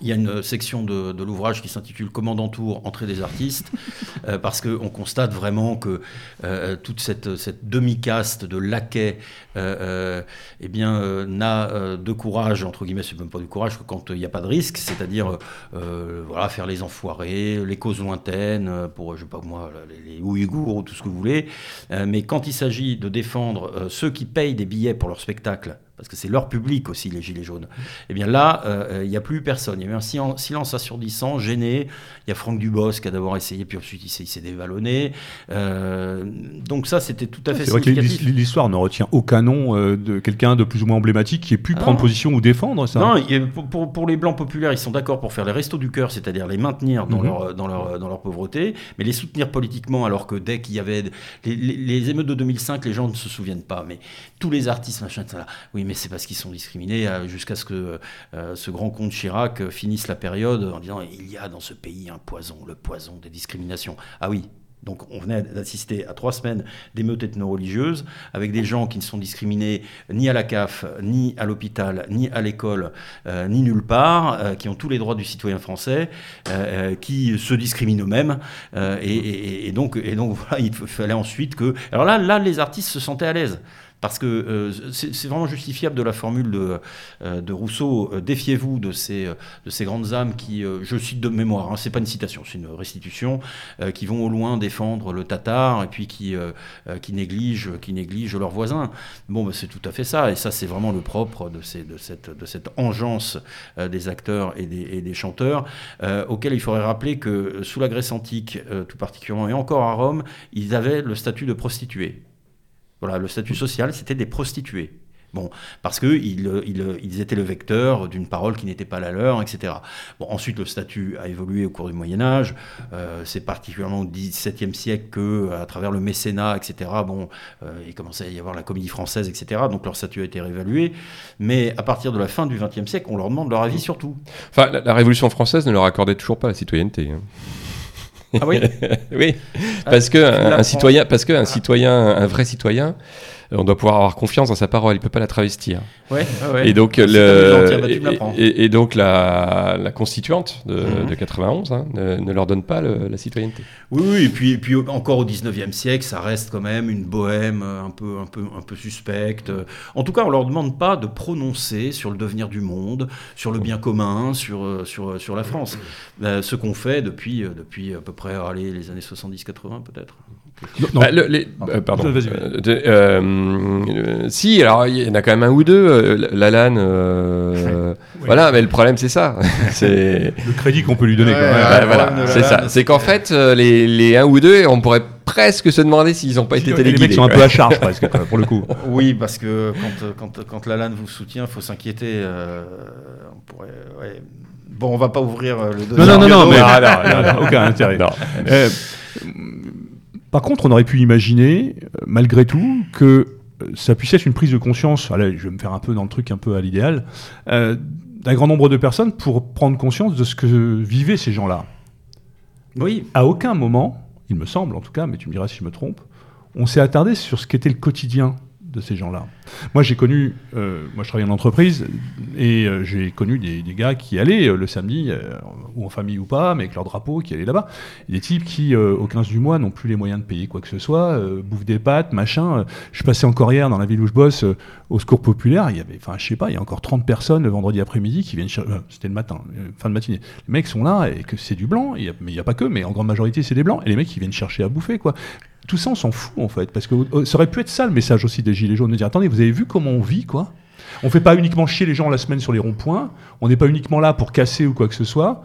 [0.00, 3.72] Il y a une section de, l'ouvrage qui s'intitule Commandant Tour, entrée des artistes,
[4.28, 6.00] euh, parce qu'on constate vraiment que
[6.44, 7.28] euh, toute cette,
[7.62, 9.18] demi-caste de laquais
[9.56, 10.22] euh,
[10.60, 14.16] eh bien, n'a de courage, entre guillemets, c'est même pas du courage, que quand il
[14.16, 15.38] n'y a pas de risque, c'est-à-dire
[15.72, 20.76] voilà, faire les enfoirés, les causes lointaines, pour, je sais pas moi, les, les Ouïghours
[20.76, 21.46] ou tout ce que vous voulez.
[21.90, 26.08] mais quand il s'agit de défendre ceux qui payent des billets pour leur spectacle, parce
[26.08, 27.66] que c'est leur public aussi, les Gilets jaunes.
[28.10, 29.80] Eh bien là, euh, il n'y a plus personne.
[29.80, 31.88] Il y a eu un silence assourdissant, gêné.
[32.26, 35.12] Il y a Franck Dubos qui a d'abord essayé, puis ensuite il s'est dévallonné.
[35.50, 36.24] Euh,
[36.68, 39.96] donc ça, c'était tout à fait C'est vrai que l'histoire ne retient aucun nom euh,
[39.96, 43.00] de quelqu'un de plus ou moins emblématique qui ait pu prendre position ou défendre ça.
[43.00, 43.14] Non,
[43.70, 46.46] pour, pour, les Blancs populaires, ils sont d'accord pour faire les restos du cœur, c'est-à-dire
[46.46, 47.24] les maintenir dans, mhm.
[47.24, 50.80] leur, dans, leur, dans leur pauvreté, mais les soutenir politiquement, alors que dès qu'il y
[50.80, 51.04] avait
[51.44, 53.84] les, les, émeutes de 2005, les gens ne se souviennent pas.
[53.86, 53.98] Mais
[54.38, 57.64] tous les artistes, machin, ça, oui, mais c'est parce qu'ils sont discriminés euh, jusqu'à ce
[57.64, 57.98] que
[58.34, 61.60] euh, ce grand comte Chirac euh, finisse la période en disant il y a dans
[61.60, 63.96] ce pays un poison, le poison des discriminations.
[64.20, 64.48] Ah oui,
[64.82, 66.64] donc on venait d'assister à trois semaines
[66.94, 69.82] d'émeutes ethno-religieuses avec des gens qui ne sont discriminés
[70.12, 72.92] ni à la CAF, ni à l'hôpital, ni à l'école,
[73.48, 76.08] ni nulle part, qui ont tous les droits du citoyen français,
[77.00, 78.38] qui se discriminent eux-mêmes.
[78.76, 81.74] Et, et, donc, et donc voilà, il fallait ensuite que...
[81.90, 83.58] Alors là, là, les artistes se sentaient à l'aise.
[84.06, 86.78] Parce que euh, c'est vraiment justifiable de la formule de,
[87.22, 91.72] euh, Rousseau, euh, défiez-vous de ces, de ces grandes âmes qui, je cite de mémoire,
[91.72, 93.40] hein, c'est pas une citation, c'est une restitution,
[93.94, 96.36] qui vont au loin défendre le tatar et puis qui,
[97.12, 98.92] négligent, qui négligent leurs voisins.
[99.28, 102.68] Bon, bah, c'est tout à fait ça, et ça c'est vraiment le propre de, cette,
[102.76, 103.38] engeance
[103.76, 105.64] des acteurs et des, et des chanteurs,
[106.28, 110.22] auquel il faudrait rappeler que sous la Grèce antique, tout particulièrement, et encore à Rome,
[110.52, 112.22] ils avaient le statut de prostituée.
[113.00, 114.92] Voilà, le statut social, c'était des prostituées.
[115.34, 115.50] Bon,
[115.82, 119.74] parce qu'ils ils, ils étaient le vecteur d'une parole qui n'était pas la leur, etc.
[120.18, 122.54] Bon, ensuite, le statut a évolué au cours du Moyen Âge.
[122.94, 127.28] Euh, c'est particulièrement au XVIIe siècle que, à travers le mécénat, etc., bon,
[127.62, 129.62] euh, il commençait à y avoir la comédie française, etc.
[129.70, 130.92] Donc leur statut a été réévalué.
[131.38, 133.98] Mais à partir de la fin du XXe siècle, on leur demande leur avis sur
[133.98, 134.16] tout.
[134.50, 137.10] Enfin, la, la Révolution française ne leur accordait toujours pas la citoyenneté.
[137.10, 137.20] hein.
[138.40, 138.60] Ah oui
[139.12, 139.34] oui,
[139.84, 140.58] Ah, parce que tu un, l'apprends.
[140.58, 142.94] un citoyen, parce que un citoyen, un vrai citoyen,
[143.52, 144.96] on doit pouvoir avoir confiance dans sa parole.
[144.96, 145.80] Il peut pas la travestir.
[146.10, 146.26] Ouais.
[146.64, 147.88] Et donc le,
[148.36, 152.80] et, et- et la, la constituante de, de 91 hein, ne, ne leur donne pas
[152.80, 153.62] le- la citoyenneté.
[153.90, 157.04] Oui, oui, et puis, et puis encore au 19e siècle, ça reste quand même une
[157.04, 159.50] bohème euh, un peu, un peu, un peu suspecte.
[159.94, 163.50] En tout cas, on leur demande pas de prononcer sur le devenir du monde, sur
[163.52, 165.78] le bien commun, sur, euh, sur, sur la France.
[166.22, 170.14] Euh, ce qu'on fait depuis, euh, depuis à peu près allez, les années 70-80 peut-être.
[170.80, 171.00] Non, non.
[171.02, 172.04] Bah, le- les- euh, pardon.
[172.10, 172.30] Vas-y, vas-y.
[172.30, 175.74] Euh, de- euh, si, alors il y en a quand même un ou deux.
[175.86, 179.36] euh, Lalanne, euh, voilà, mais le problème c'est ça.
[179.70, 181.32] c'est Le crédit qu'on peut lui donner.
[181.32, 181.46] Ouais, quoi.
[181.48, 182.64] ouais, Bah, voilà, c'est ça.
[182.68, 186.46] C'est qu'en fait, les, les un ou deux, on pourrait presque se demander s'ils n'ont
[186.46, 187.14] pas été les mecs téléguidés.
[187.14, 188.64] sont un peu à charge presque, pour le coup.
[188.86, 189.72] Oui, parce que
[190.18, 192.12] quand, quand, quand Lalanne vous soutient, il faut s'inquiéter.
[192.14, 192.62] euh,
[193.34, 193.68] on pourrait,
[194.00, 194.22] ouais.
[194.70, 196.06] Bon, on va pas ouvrir le Non, dossier.
[196.06, 197.98] non, non, non, mais Ah, non, non, non, aucun intérêt.
[197.98, 198.08] Non.
[200.30, 204.32] Par contre, on aurait pu imaginer, euh, malgré tout, que euh, ça puisse être une
[204.32, 205.10] prise de conscience.
[205.10, 207.04] Allez, je vais me faire un peu dans le truc, un peu à l'idéal,
[207.48, 207.76] euh,
[208.20, 210.46] d'un grand nombre de personnes pour prendre conscience de ce que
[210.82, 211.64] vivaient ces gens-là.
[212.76, 215.56] Oui, À aucun moment, il me semble en tout cas, mais tu me diras si
[215.56, 216.00] je me trompe,
[216.54, 219.26] on s'est attardé sur ce qu'était le quotidien de ces gens-là.
[219.74, 221.86] Moi, j'ai connu, euh, moi je travaille en entreprise,
[222.36, 225.10] et euh, j'ai connu des, gars qui allaient euh, le samedi,
[225.74, 227.68] ou en famille ou pas, mais avec leur drapeau, qui allaient là-bas.
[228.08, 230.68] Des types qui, au 15 du mois, n'ont plus les moyens de payer quoi que
[230.68, 232.64] ce soit, bouffent des pâtes, machin.
[232.92, 234.44] Je passais encore hier dans la ville où je bosse,
[234.88, 237.04] au secours populaire, il y avait, enfin, je sais pas, il y a encore 30
[237.04, 239.40] personnes le vendredi après-midi qui viennent chercher, c'était le matin,
[239.78, 240.20] fin de matinée.
[240.48, 242.64] Les mecs sont là, et que c'est du blanc, mais il n'y a pas que,
[242.64, 244.98] mais en grande majorité c'est des blancs, et les mecs qui viennent chercher à bouffer,
[244.98, 245.14] quoi.
[245.66, 247.86] Tout ça, on s'en fout, en fait, parce que euh, ça aurait pu être ça
[247.86, 250.24] le message aussi des Gilets jaunes, de dire, attendez, vous avez vu comment on vit,
[250.24, 250.52] quoi?
[251.02, 253.10] On fait pas uniquement chier les gens la semaine sur les ronds-points,
[253.40, 255.42] on n'est pas uniquement là pour casser ou quoi que ce soit,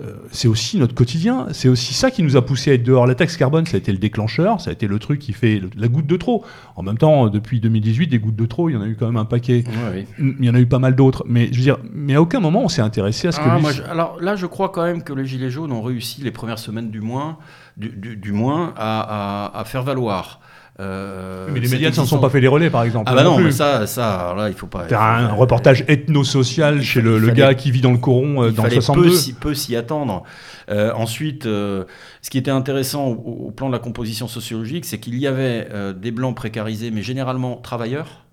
[0.00, 3.06] euh, c'est aussi notre quotidien, c'est aussi ça qui nous a poussé à être dehors.
[3.06, 5.60] La taxe carbone, ça a été le déclencheur, ça a été le truc qui fait
[5.60, 6.44] le- la goutte de trop.
[6.76, 9.06] En même temps, depuis 2018, des gouttes de trop, il y en a eu quand
[9.06, 9.62] même un paquet.
[9.66, 10.34] Ouais, oui.
[10.40, 12.40] Il y en a eu pas mal d'autres, mais je veux dire, mais à aucun
[12.40, 13.44] moment on s'est intéressé à ce que.
[13.46, 15.82] Ah, lui- moi, je- alors là, je crois quand même que les Gilets jaunes ont
[15.82, 17.36] réussi les premières semaines du moins,
[17.76, 20.40] du, du- du moins à, à- à faire valoir.
[20.82, 23.10] Euh, mais les médias ne s'en sont pas fait les relais, par exemple.
[23.10, 24.86] Ah bah non, mais ça, ça, là, il faut pas.
[24.88, 28.54] Faut- un reportage ethno-social chez le, le gars qui vit dans le coron euh, il
[28.54, 29.02] dans fallait 62.
[29.04, 30.24] peu s'y- peu s'y attendre.
[30.70, 31.84] Euh, ensuite, euh,
[32.20, 35.68] ce qui était intéressant au, au plan de la composition sociologique, c'est qu'il y avait
[35.96, 38.24] des blancs précarisés, mais généralement travailleurs.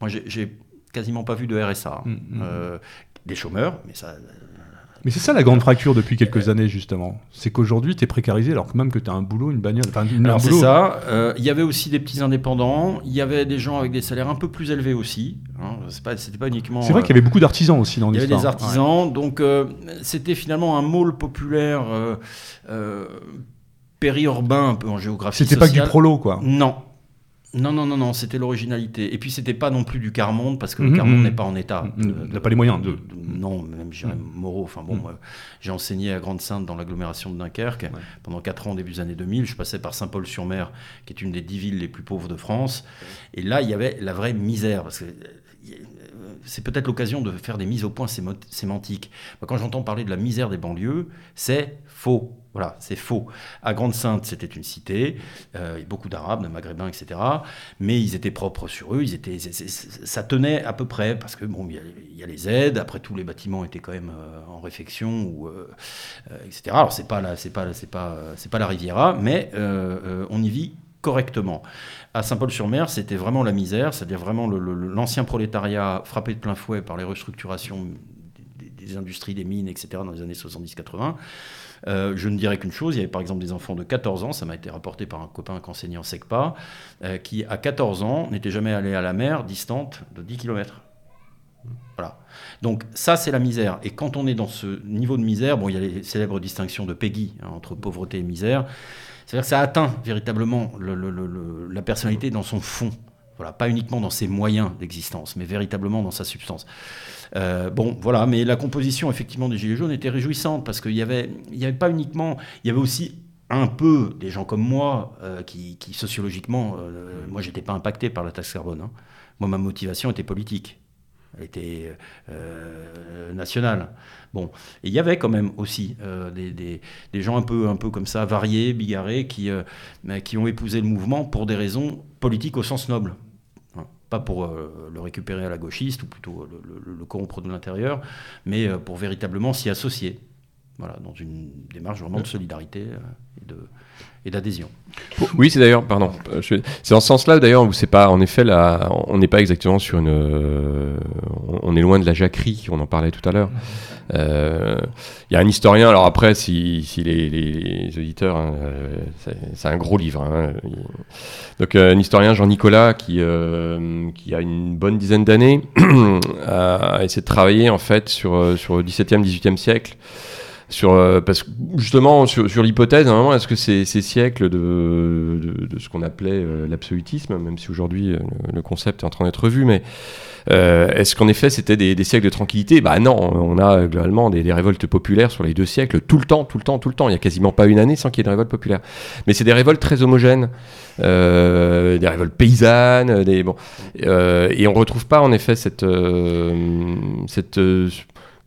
[0.00, 0.56] Moi, j'ai-
[0.92, 2.02] quasiment pas vu de RSA.
[2.06, 2.42] Mm, mm.
[2.42, 2.78] Euh,
[3.26, 4.14] des chômeurs, mais ça.
[5.04, 7.20] Mais c'est ça la grande fracture depuis quelques années, justement.
[7.30, 9.84] C'est qu'aujourd'hui, tu es précarisé alors que même que tu as un boulot, une bagnole.
[9.88, 11.00] Enfin, une- un Alors c'est ça.
[11.08, 13.00] Euh, Il y avait aussi des petits indépendants.
[13.04, 15.38] Il y avait des gens avec des salaires un peu plus élevés aussi.
[15.62, 15.76] Hein.
[15.88, 16.82] C'est pas, c'était pas uniquement.
[16.82, 18.56] C'est vrai euh, qu'il y avait beaucoup d'artisans aussi dans Il y avait l'histoire.
[18.56, 19.66] des artisans, donc euh,
[20.02, 21.84] c'était finalement un môle populaire
[22.68, 23.06] euh,
[24.00, 26.40] périurbain un peu en géographie C'était pas que du prolo, quoi.
[26.42, 26.74] Non.
[27.54, 29.14] Non, non, non, non, c'était l'originalité.
[29.14, 31.22] Et puis c'était pas non plus du quart-monde, parce que Mhm, le quart-monde mhm.
[31.24, 31.90] n'est pas en état.
[31.96, 33.90] Mhm, de- n'a pas les moyens de- Non, même
[34.34, 34.64] moraux.
[34.64, 35.16] Enfin bon, Mhm.
[35.60, 37.90] j'ai enseigné à Grande-Sainte dans l'agglomération de Dunkerque
[38.22, 39.46] pendant 4 ans, début des années 2000.
[39.46, 40.72] Je passais par Saint-Paul-sur-Mer,
[41.06, 42.84] qui est une des 10 villes les plus pauvres de France.
[43.32, 44.82] Et là, il y avait la vraie misère.
[44.82, 45.74] Parce que euh,
[46.44, 49.10] c'est peut-être l'occasion de faire des mises au point sémantiques.
[49.46, 52.32] Quand j'entends parler de la misère des banlieues, c'est faux.
[52.54, 53.26] Voilà, c'est faux.
[53.62, 55.16] À Grande-Sainte, c'était une cité,
[55.54, 57.20] euh, beaucoup d'Arabes, de Maghrébins, etc.
[57.78, 61.44] Mais ils étaient propres sur eux, ils étaient, ça tenait à peu près, parce que
[61.44, 64.60] bon, il y, a, les aides, après tout, les bâtiments étaient quand même euh, en
[64.60, 65.68] réfection, ou, euh,
[66.46, 66.70] etc.
[66.72, 68.16] Alors, c'est pas, la- pas, pas,
[68.50, 71.62] pas la Riviera, mais on y vit correctement.
[72.14, 76.96] À Saint-Paul-sur-Mer, c'était vraiment la misère, c'est-à-dire vraiment l'ancien prolétariat frappé de plein fouet par
[76.96, 77.86] les restructurations
[78.58, 79.88] des, des industries, des mines, etc.
[80.04, 81.14] dans les années 70-80.
[81.86, 84.24] Euh, je ne dirais qu'une chose, il y avait par exemple des enfants de 14
[84.24, 86.54] ans, ça m'a été rapporté par un copain en SECPA,
[87.04, 90.80] euh, qui à 14 ans n'était jamais allé à la mer distante de 10 km.
[91.96, 92.18] Voilà.
[92.62, 93.78] Donc ça, c'est la misère.
[93.82, 96.40] Et quand on est dans ce niveau de misère, bon, il y a les célèbres
[96.40, 98.66] distinctions de Peggy hein, entre pauvreté et misère.
[99.26, 102.90] C'est-à-dire que ça atteint véritablement le- le- le- le- la personnalité dans son fond.
[103.38, 106.66] Voilà, pas uniquement dans ses moyens d'existence, mais véritablement dans sa substance.
[107.36, 111.02] Euh, bon, voilà, mais la composition effectivement des Gilets jaunes était réjouissante parce qu'il y
[111.02, 113.14] avait, y avait pas uniquement, il y avait aussi
[113.50, 118.10] un peu des gens comme moi euh, qui, qui, sociologiquement, euh, moi j'étais pas impacté
[118.10, 118.82] par la taxe carbone.
[118.82, 118.90] hein.
[119.40, 120.80] Moi, ma motivation était politique.
[121.36, 121.96] Elle était
[122.30, 123.90] euh, nationale.
[124.34, 124.50] Bon,
[124.82, 125.96] et il y avait quand même aussi
[126.34, 126.80] des, des,
[127.12, 129.48] des, gens un peu, un peu comme ça, variés, bigarrés, qui,
[130.24, 133.14] qui ont épousé le mouvement pour des raisons politiques au sens noble.
[134.10, 137.48] Pas pour euh, le récupérer à la gauchiste, ou plutôt le, le, le corrompre de
[137.48, 138.00] l'intérieur,
[138.46, 140.18] mais euh, pour véritablement s'y associer.
[140.78, 142.98] Voilà, dans une démarche vraiment de solidarité euh,
[143.42, 143.68] et de,
[144.24, 144.68] et d'adhésion.
[145.36, 146.10] Oui, c'est d'ailleurs, pardon,
[146.42, 149.78] c'est dans ce sens-là d'ailleurs où c'est pas, en effet, là, on n'est pas exactement
[149.78, 150.96] sur une, euh,
[151.62, 153.50] on est loin de la jacquerie, on en parlait tout à l'heure.
[154.14, 154.76] Euh,
[155.30, 158.96] Il y a un historien, alors après, si, les, auditeurs, hein, euh,
[159.54, 160.22] c'est un gros livre.
[160.22, 160.52] hein.
[161.60, 163.20] Donc un historien Jean Nicolas qui,
[164.14, 165.62] qui a une bonne dizaine d'années
[166.46, 169.96] a essayé de travailler en fait sur sur le 17e, 18e siècle
[170.70, 175.40] sur euh, parce que justement sur, l'hypothèse est-ce que ces, ces siècles de,
[175.70, 178.18] de, ce qu'on appelait euh, l'absolutisme même si aujourd'hui euh,
[178.52, 179.82] le, concept est en train d'être revu mais
[180.50, 182.80] est-ce qu'en effet c'était des, siècles de tranquillité?
[182.80, 183.16] Bah non.
[183.18, 186.56] On a globalement des, des révoltes populaires sur les deux siècles tout le temps tout
[186.56, 187.10] le temps tout le temps.
[187.10, 188.80] Il y a quasiment pas une année sans qu'il y ait de révolte populaire.
[189.26, 190.48] Mais c'est des révoltes très homogènes.
[190.98, 193.56] Des révoltes paysannes des bon
[194.00, 195.84] et on retrouve pas en effet cette
[197.26, 197.60] cette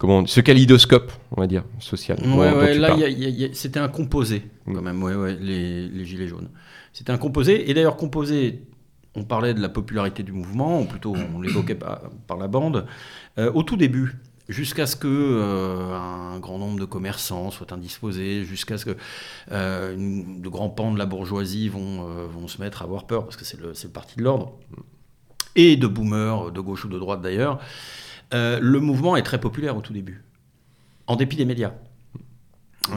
[0.02, 2.18] comment ce kaléidoscope, on va dire, social.
[2.26, 2.98] Ouais, ouais, là,
[3.54, 6.50] c'était un composé, quand même, ouais, ouais, les, les Gilets jaunes.
[6.92, 8.64] C'était un composé, et d'ailleurs, composé,
[9.14, 12.88] on parlait de la popularité du mouvement, ou plutôt on l'évoquait par, par la bande,
[13.38, 14.18] euh, au tout début,
[14.50, 18.98] jusqu'à ce que euh, un grand nombre de commerçants soient indisposés, jusqu'à ce que
[19.52, 23.06] euh, une- de grands pans de la bourgeoisie vont, euh, vont se mettre à avoir
[23.06, 24.54] peur, parce que c'est le, c'est le parti de l'ordre,
[25.56, 27.60] et de boomers, de gauche ou de droite d'ailleurs,
[28.34, 30.24] euh, le mouvement est très populaire au tout début,
[31.08, 31.72] en dépit des médias.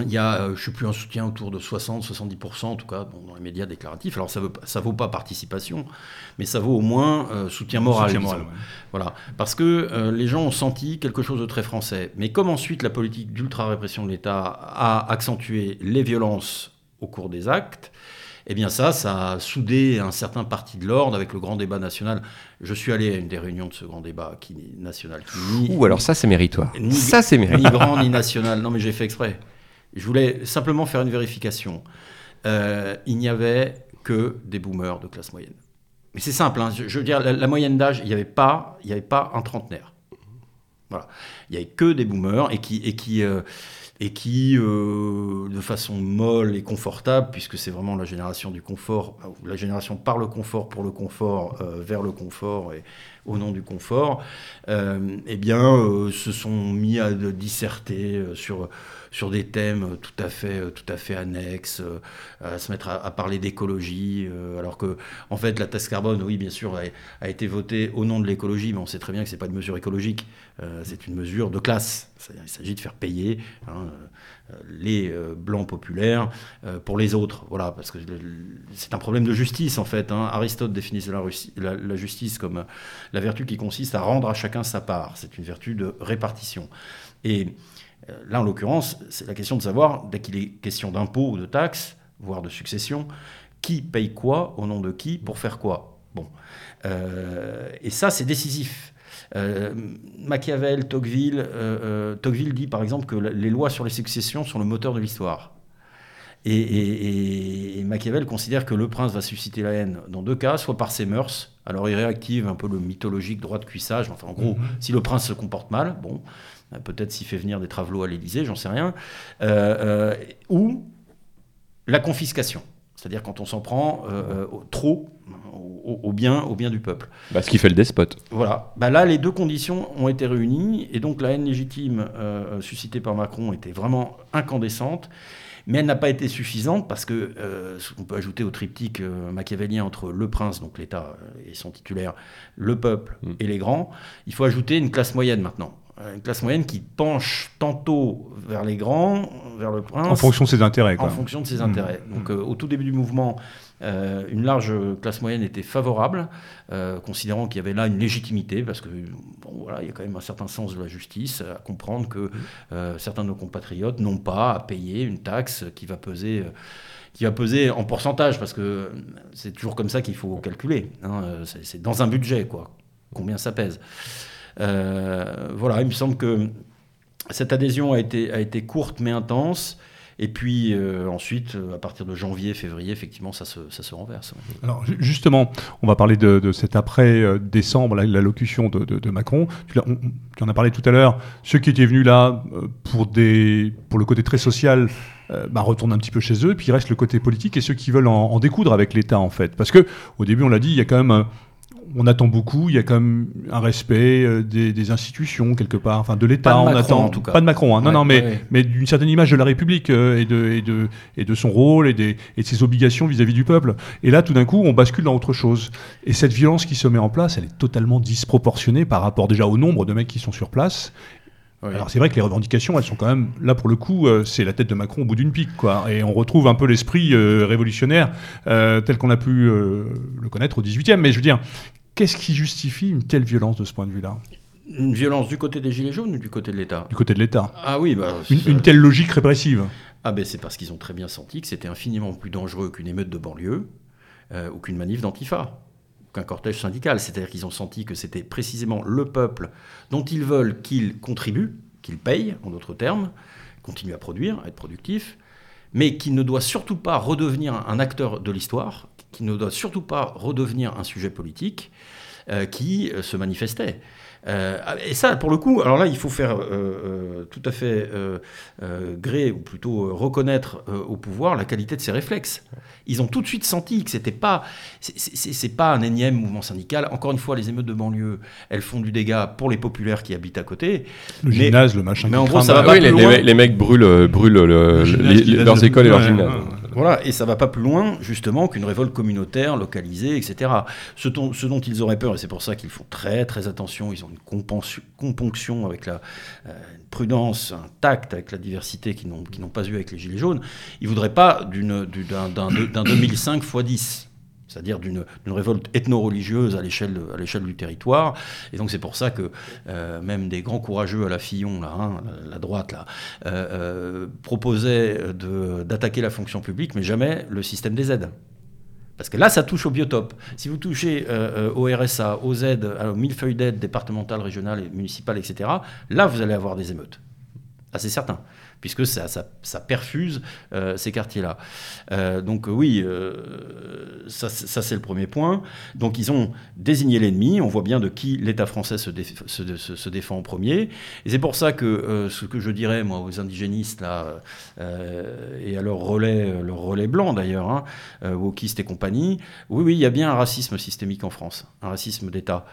[0.01, 2.87] Il y a, euh, je ne sais plus, un soutien autour de 60-70%, en tout
[2.87, 4.16] cas, bon, dans les médias déclaratifs.
[4.16, 5.85] Alors, ça ne vaut pas participation,
[6.39, 8.09] mais ça vaut au moins euh, soutien moral.
[8.09, 8.32] Soutien disons.
[8.32, 8.59] moral, ouais.
[8.93, 9.14] Voilà.
[9.37, 12.12] Parce que euh, les gens ont senti quelque chose de très français.
[12.16, 17.49] Mais comme ensuite la politique d'ultra-répression de l'État a accentué les violences au cours des
[17.49, 17.93] actes,
[18.47, 21.78] eh bien ça, ça a soudé un certain parti de l'ordre avec le grand débat
[21.78, 22.22] national.
[22.61, 25.22] Je suis allé à une des réunions de ce grand débat qui, national.
[25.24, 25.38] Qui,
[25.70, 26.72] ni- Ouh, alors ça c'est méritoire.
[26.78, 27.72] Ni- Ça c'est ni méritoire.
[27.72, 28.61] grand ni national.
[28.61, 29.38] Non, mais j'ai fait exprès.
[29.95, 31.82] Je voulais simplement faire une vérification.
[32.47, 35.55] Euh, il n'y avait que des boomers de classe moyenne.
[36.14, 36.61] Mais c'est simple.
[36.61, 36.70] hein.
[36.76, 39.30] Je, je veux dire, la, la moyenne d'âge, il n'y avait pas, il avait pas
[39.34, 39.92] un trentenaire.
[40.90, 41.09] Voilà.
[41.49, 43.40] Il n'y avait que des boomers et qui, et qui, euh,
[44.01, 49.16] et qui euh, de façon molle et confortable, puisque c'est vraiment la génération du confort,
[49.42, 52.82] ou la génération par le confort, pour le confort, euh, vers le confort et
[53.24, 54.22] au nom du confort,
[54.68, 58.68] euh, eh bien, euh, se sont mis à disserter euh, sur,
[59.15, 62.01] sur des thèmes tout à fait, euh, tout à fait annexes, euh,
[62.41, 64.97] à se mettre à, parler d'écologie, euh, alors que,
[65.31, 66.77] en fait, la taxe carbone, oui, bien sûr,
[67.21, 69.47] a, été votée au nom de l'écologie, mais on sait très bien que c'est pas
[69.47, 70.27] une mesure écologique,
[70.61, 72.11] euh, c'est une mesure de classe.
[72.43, 73.39] Il s'agit de faire payer
[73.69, 73.87] hein,
[74.51, 76.31] euh, les euh, blancs populaires
[76.65, 77.45] euh, pour les autres.
[77.51, 77.99] Voilà, parce que
[78.73, 80.11] c'est un problème de justice en fait.
[80.11, 80.29] hein.
[80.33, 82.65] Aristote définissait la, la- justice comme euh,
[83.12, 85.17] la vertu qui consiste à rendre à chacun sa part.
[85.17, 86.69] C'est une vertu de répartition.
[87.25, 87.51] Et euh,
[88.29, 91.47] là, en l'occurrence, c'est la question de savoir, dès qu'il est question d'impôts ou de
[91.47, 93.09] taxes, voire de succession,
[93.61, 95.99] qui paye quoi, au nom de qui, pour faire quoi.
[96.15, 96.29] Bon.
[96.85, 98.95] Euh, et ça, c'est décisif.
[99.37, 99.75] Euh,
[100.19, 101.45] Machiavel, Tocqueville, euh,
[101.83, 105.01] euh, Tocqueville dit par exemple que les lois sur les successions sont le moteur de
[105.01, 105.53] l'histoire.
[106.47, 110.91] Et Machiavel considère que le prince va susciter la haine dans deux cas, soit par
[110.91, 114.57] ses mœurs, alors il réactive un peu le mythologique droit de cuissage, enfin en gros,
[114.81, 116.21] si le prince se comporte mal, bon,
[116.73, 118.95] euh, peut-être s'il fait venir des travelots à l'Élysée, j'en sais rien,
[119.43, 120.15] euh, euh,
[120.49, 120.85] ou
[121.87, 122.62] la confiscation,
[122.97, 125.09] c'est-à-dire quand on s'en prend euh, euh, au- trop
[125.53, 127.09] au, au bien, au bien du peuple.
[127.31, 128.17] Bah, ce qui fait le despote.
[128.31, 128.73] Voilà.
[128.77, 133.01] Bah là, les deux conditions ont été réunies, et donc la haine légitime euh, suscitée
[133.01, 135.11] par Macron était vraiment incandescente,
[135.67, 139.31] mais elle n'a pas été suffisante parce que euh, on peut ajouter au triptyque euh,
[139.33, 142.15] machiavélien entre le prince, donc l'État euh, et son titulaire,
[142.57, 143.31] le peuple Mm.
[143.41, 143.91] et les grands,
[144.27, 145.75] il faut ajouter une classe moyenne maintenant.
[146.01, 150.45] Euh, Une classe moyenne qui penche tantôt vers les grands, vers le prince, En fonction
[150.45, 150.97] de ses intérêts.
[150.97, 151.07] Quoi.
[151.07, 151.61] en fonction de ses Mmh.
[151.62, 152.03] intérêts.
[152.12, 153.37] Donc, euh, au tout début du mouvement,
[153.85, 156.28] euh, une large classe moyenne était favorable,
[156.72, 158.89] euh, considérant qu'il y avait là une légitimité, parce que
[159.43, 162.30] voilà, il y a quand même un certain sens de la justice à comprendre que
[162.72, 166.45] euh, certains de nos compatriotes n'ont pas à payer une taxe qui va peser.
[167.12, 168.91] qui va peser en pourcentage, parce que
[169.35, 170.91] c'est toujours comme ça qu'il faut calculer.
[171.03, 172.70] hein, c'est dans un budget, quoi.
[173.12, 173.78] Combien ça pèse.
[174.57, 176.49] Voilà, il me semble que
[177.30, 179.78] cette adhésion a été courte mais intense.
[180.19, 183.95] Et puis euh, ensuite, euh, à partir de janvier, février, effectivement, ça se, ça se
[183.95, 184.35] renverse.
[184.62, 185.51] Alors justement,
[185.83, 189.49] on va parler de, de cet après-décembre, la, locution de, Macron.
[189.69, 191.19] Tu, en as parlé tout à l'heure.
[191.43, 192.43] Ceux qui étaient venus là
[192.85, 194.89] pour, des, pour le côté très social
[195.31, 197.61] euh, bah, retournent un petit peu chez eux, puis il reste le côté politique et
[197.61, 199.57] ceux qui veulent en, en découdre avec l'État en fait.
[199.57, 199.87] Parce que
[200.19, 201.25] au début, on l'a dit, il y a quand même
[201.97, 202.68] on attend beaucoup.
[202.68, 206.59] Il y a quand même un respect euh, des, institutions quelque part, enfin de l'État.
[206.59, 207.32] On attend en tout cas.
[207.32, 207.76] pas de Macron.
[207.76, 207.80] Hein.
[207.80, 210.88] Non, non, mais mais d'une certaine image de la République euh, et de et de
[211.16, 213.74] et de son rôle et des et de ses obligations vis-à-vis du peuple.
[214.03, 215.70] Et là, tout d'un coup, on bascule dans autre chose.
[216.05, 219.47] Et cette violence qui se met en place, elle est totalement disproportionnée par rapport déjà
[219.47, 220.92] au nombre de mecs qui sont sur place
[221.62, 224.22] alors c'est vrai que les revendications, elles sont quand même là pour le coup, euh,
[224.26, 225.86] c'est la tête de Macron au bout d'une pique, quoi.
[225.90, 228.11] Et on retrouve un peu l'esprit révolutionnaire
[228.45, 230.97] tel qu'on a pu le connaître au 18e.
[230.97, 231.40] Mais je veux dire,
[231.95, 234.18] Qu'est-ce qui justifie une telle violence de ce point de vue-là?
[234.66, 236.86] Une violence du côté des Gilets jaunes ou du côté de l'État?
[236.88, 237.53] Du côté de l'État.
[237.57, 239.64] Ah oui, bah, une, telle logique répressive.
[240.03, 242.88] Ah ben c'est parce qu'ils ont très bien senti que c'était infiniment plus dangereux qu'une
[242.88, 243.68] émeute de banlieue
[244.32, 245.61] euh, ou qu'une manif d'antifa
[246.12, 246.99] qu'un cortège syndical.
[246.99, 249.51] C'est-à-dire qu'ils ont senti que c'était précisément le peuple
[249.90, 253.11] dont ils veulent qu'il contribue, qu'il paye, en d'autres termes,
[253.62, 255.16] continue à produire, à être productif,
[255.72, 259.81] mais qu'il ne doit surtout pas redevenir un acteur de l'histoire, qui ne doit surtout
[259.81, 261.71] pas redevenir un sujet politique
[262.31, 263.81] euh, qui euh, se manifestait.
[264.27, 264.59] Euh,
[264.89, 266.39] et ça, pour le coup, alors là, il faut faire
[267.31, 267.91] tout à fait
[268.99, 272.43] gré, ou plutôt reconnaître au pouvoir la qualité de ses réflexes.
[272.87, 274.45] Ils ont tout de suite senti que c'était pas,
[274.81, 276.89] c'est pas un énième mouvement syndical.
[276.91, 280.15] Encore une fois, les émeutes de banlieue, elles font du dégât pour les populaires qui
[280.15, 280.87] habitent à côté.
[281.23, 282.09] Le gymnase, le machin.
[282.11, 283.19] Mais en gros, ça va pas plus les, loin.
[283.19, 286.33] les, mecs brûlent, brûlent leurs écoles et leurs gymnases.
[286.75, 290.51] Voilà, et ça va pas plus loin, justement, qu'une révolte communautaire, localisée, etc.
[290.97, 294.05] Ce, dont, ils auraient peur, et c'est pour ça qu'ils font très très attention, ils
[294.05, 294.43] ont une
[294.97, 296.01] componction avec la
[296.47, 296.53] euh,
[296.91, 300.41] prudence, un tact avec la diversité qu'ils n'ont pas eu avec les Gilets jaunes,
[300.81, 304.09] ils voudraient pas d'un 2005 x 10
[304.55, 308.15] c'est-à-dire d'une révolte ethno-religieuse à l'échelle du territoire.
[308.53, 309.33] Et donc c'est pour ça que
[309.69, 312.87] euh, même des grands courageux à la Fillon, là, hein, la, droite, là,
[313.27, 315.13] euh, euh, proposaient
[315.65, 318.11] d'attaquer la fonction publique, mais jamais le système des aides.
[318.97, 320.15] Parce que là, ça touche au biotope.
[320.37, 321.05] Si vous touchez
[321.57, 325.51] au RSA, aux aides, aux millefeuilles d'aides départementales, régionales, et municipales, etc.,
[325.91, 327.01] là, vous allez avoir des émeutes.
[327.73, 328.21] Ah, c'est certain
[328.65, 330.23] puisque ça, ça, perfuse
[330.55, 331.37] euh, ces quartiers-là.
[331.93, 335.43] Euh, donc oui, euh, ça, c'est le premier point.
[335.75, 338.91] Donc ils ont désigné l'ennemi, on voit bien de qui l'État français se,
[339.27, 340.71] se, défend en premier.
[341.05, 344.23] Et c'est pour ça que ce que je dirais, moi, aux indigénistes, là,
[344.59, 347.65] et à leur relais, leur relais blanc d'ailleurs, hein,
[348.15, 349.19] wokistes et compagnie,
[349.51, 352.47] oui, oui, il y a bien un racisme systémique en France, un racisme d'État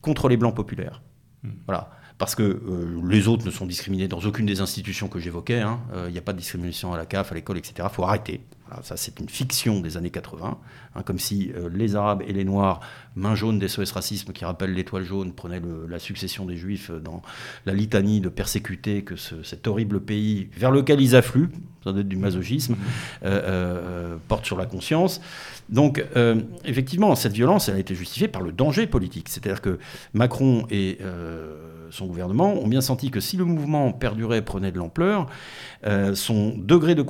[0.00, 1.02] contre les blancs populaires.
[1.42, 1.54] Hmm.
[1.66, 5.60] Voilà parce que euh, les autres ne sont discriminés dans aucune des institutions que j'évoquais.
[5.60, 5.80] Hein.
[5.92, 7.74] Euh, il n'y a pas de discrimination à la CAF, à l'école, etc.
[7.82, 8.40] Il faut arrêter.
[8.82, 10.58] ça, c'est une fiction des années 80,
[10.94, 12.78] hein, comme si euh, les Arabes et les Noirs,
[13.16, 17.20] main jaune des SOS Racisme qui rappellent l'étoile jaune, prenaient la succession des Juifs dans
[17.66, 21.50] la litanie de persécuter que cet horrible pays vers lequel ils affluent,
[21.82, 22.76] ça doit être du masochisme,
[24.28, 25.20] porte sur la conscience.
[25.68, 26.04] Donc,
[26.64, 29.28] effectivement, cette violence, elle a été justifiée par le danger politique.
[29.28, 29.78] C'est-à-dire que
[30.12, 30.98] Macron et
[31.94, 35.28] son gouvernement ont bien senti que si le mouvement perdurait, prenait de l'ampleur,
[35.86, 37.04] euh, son degré de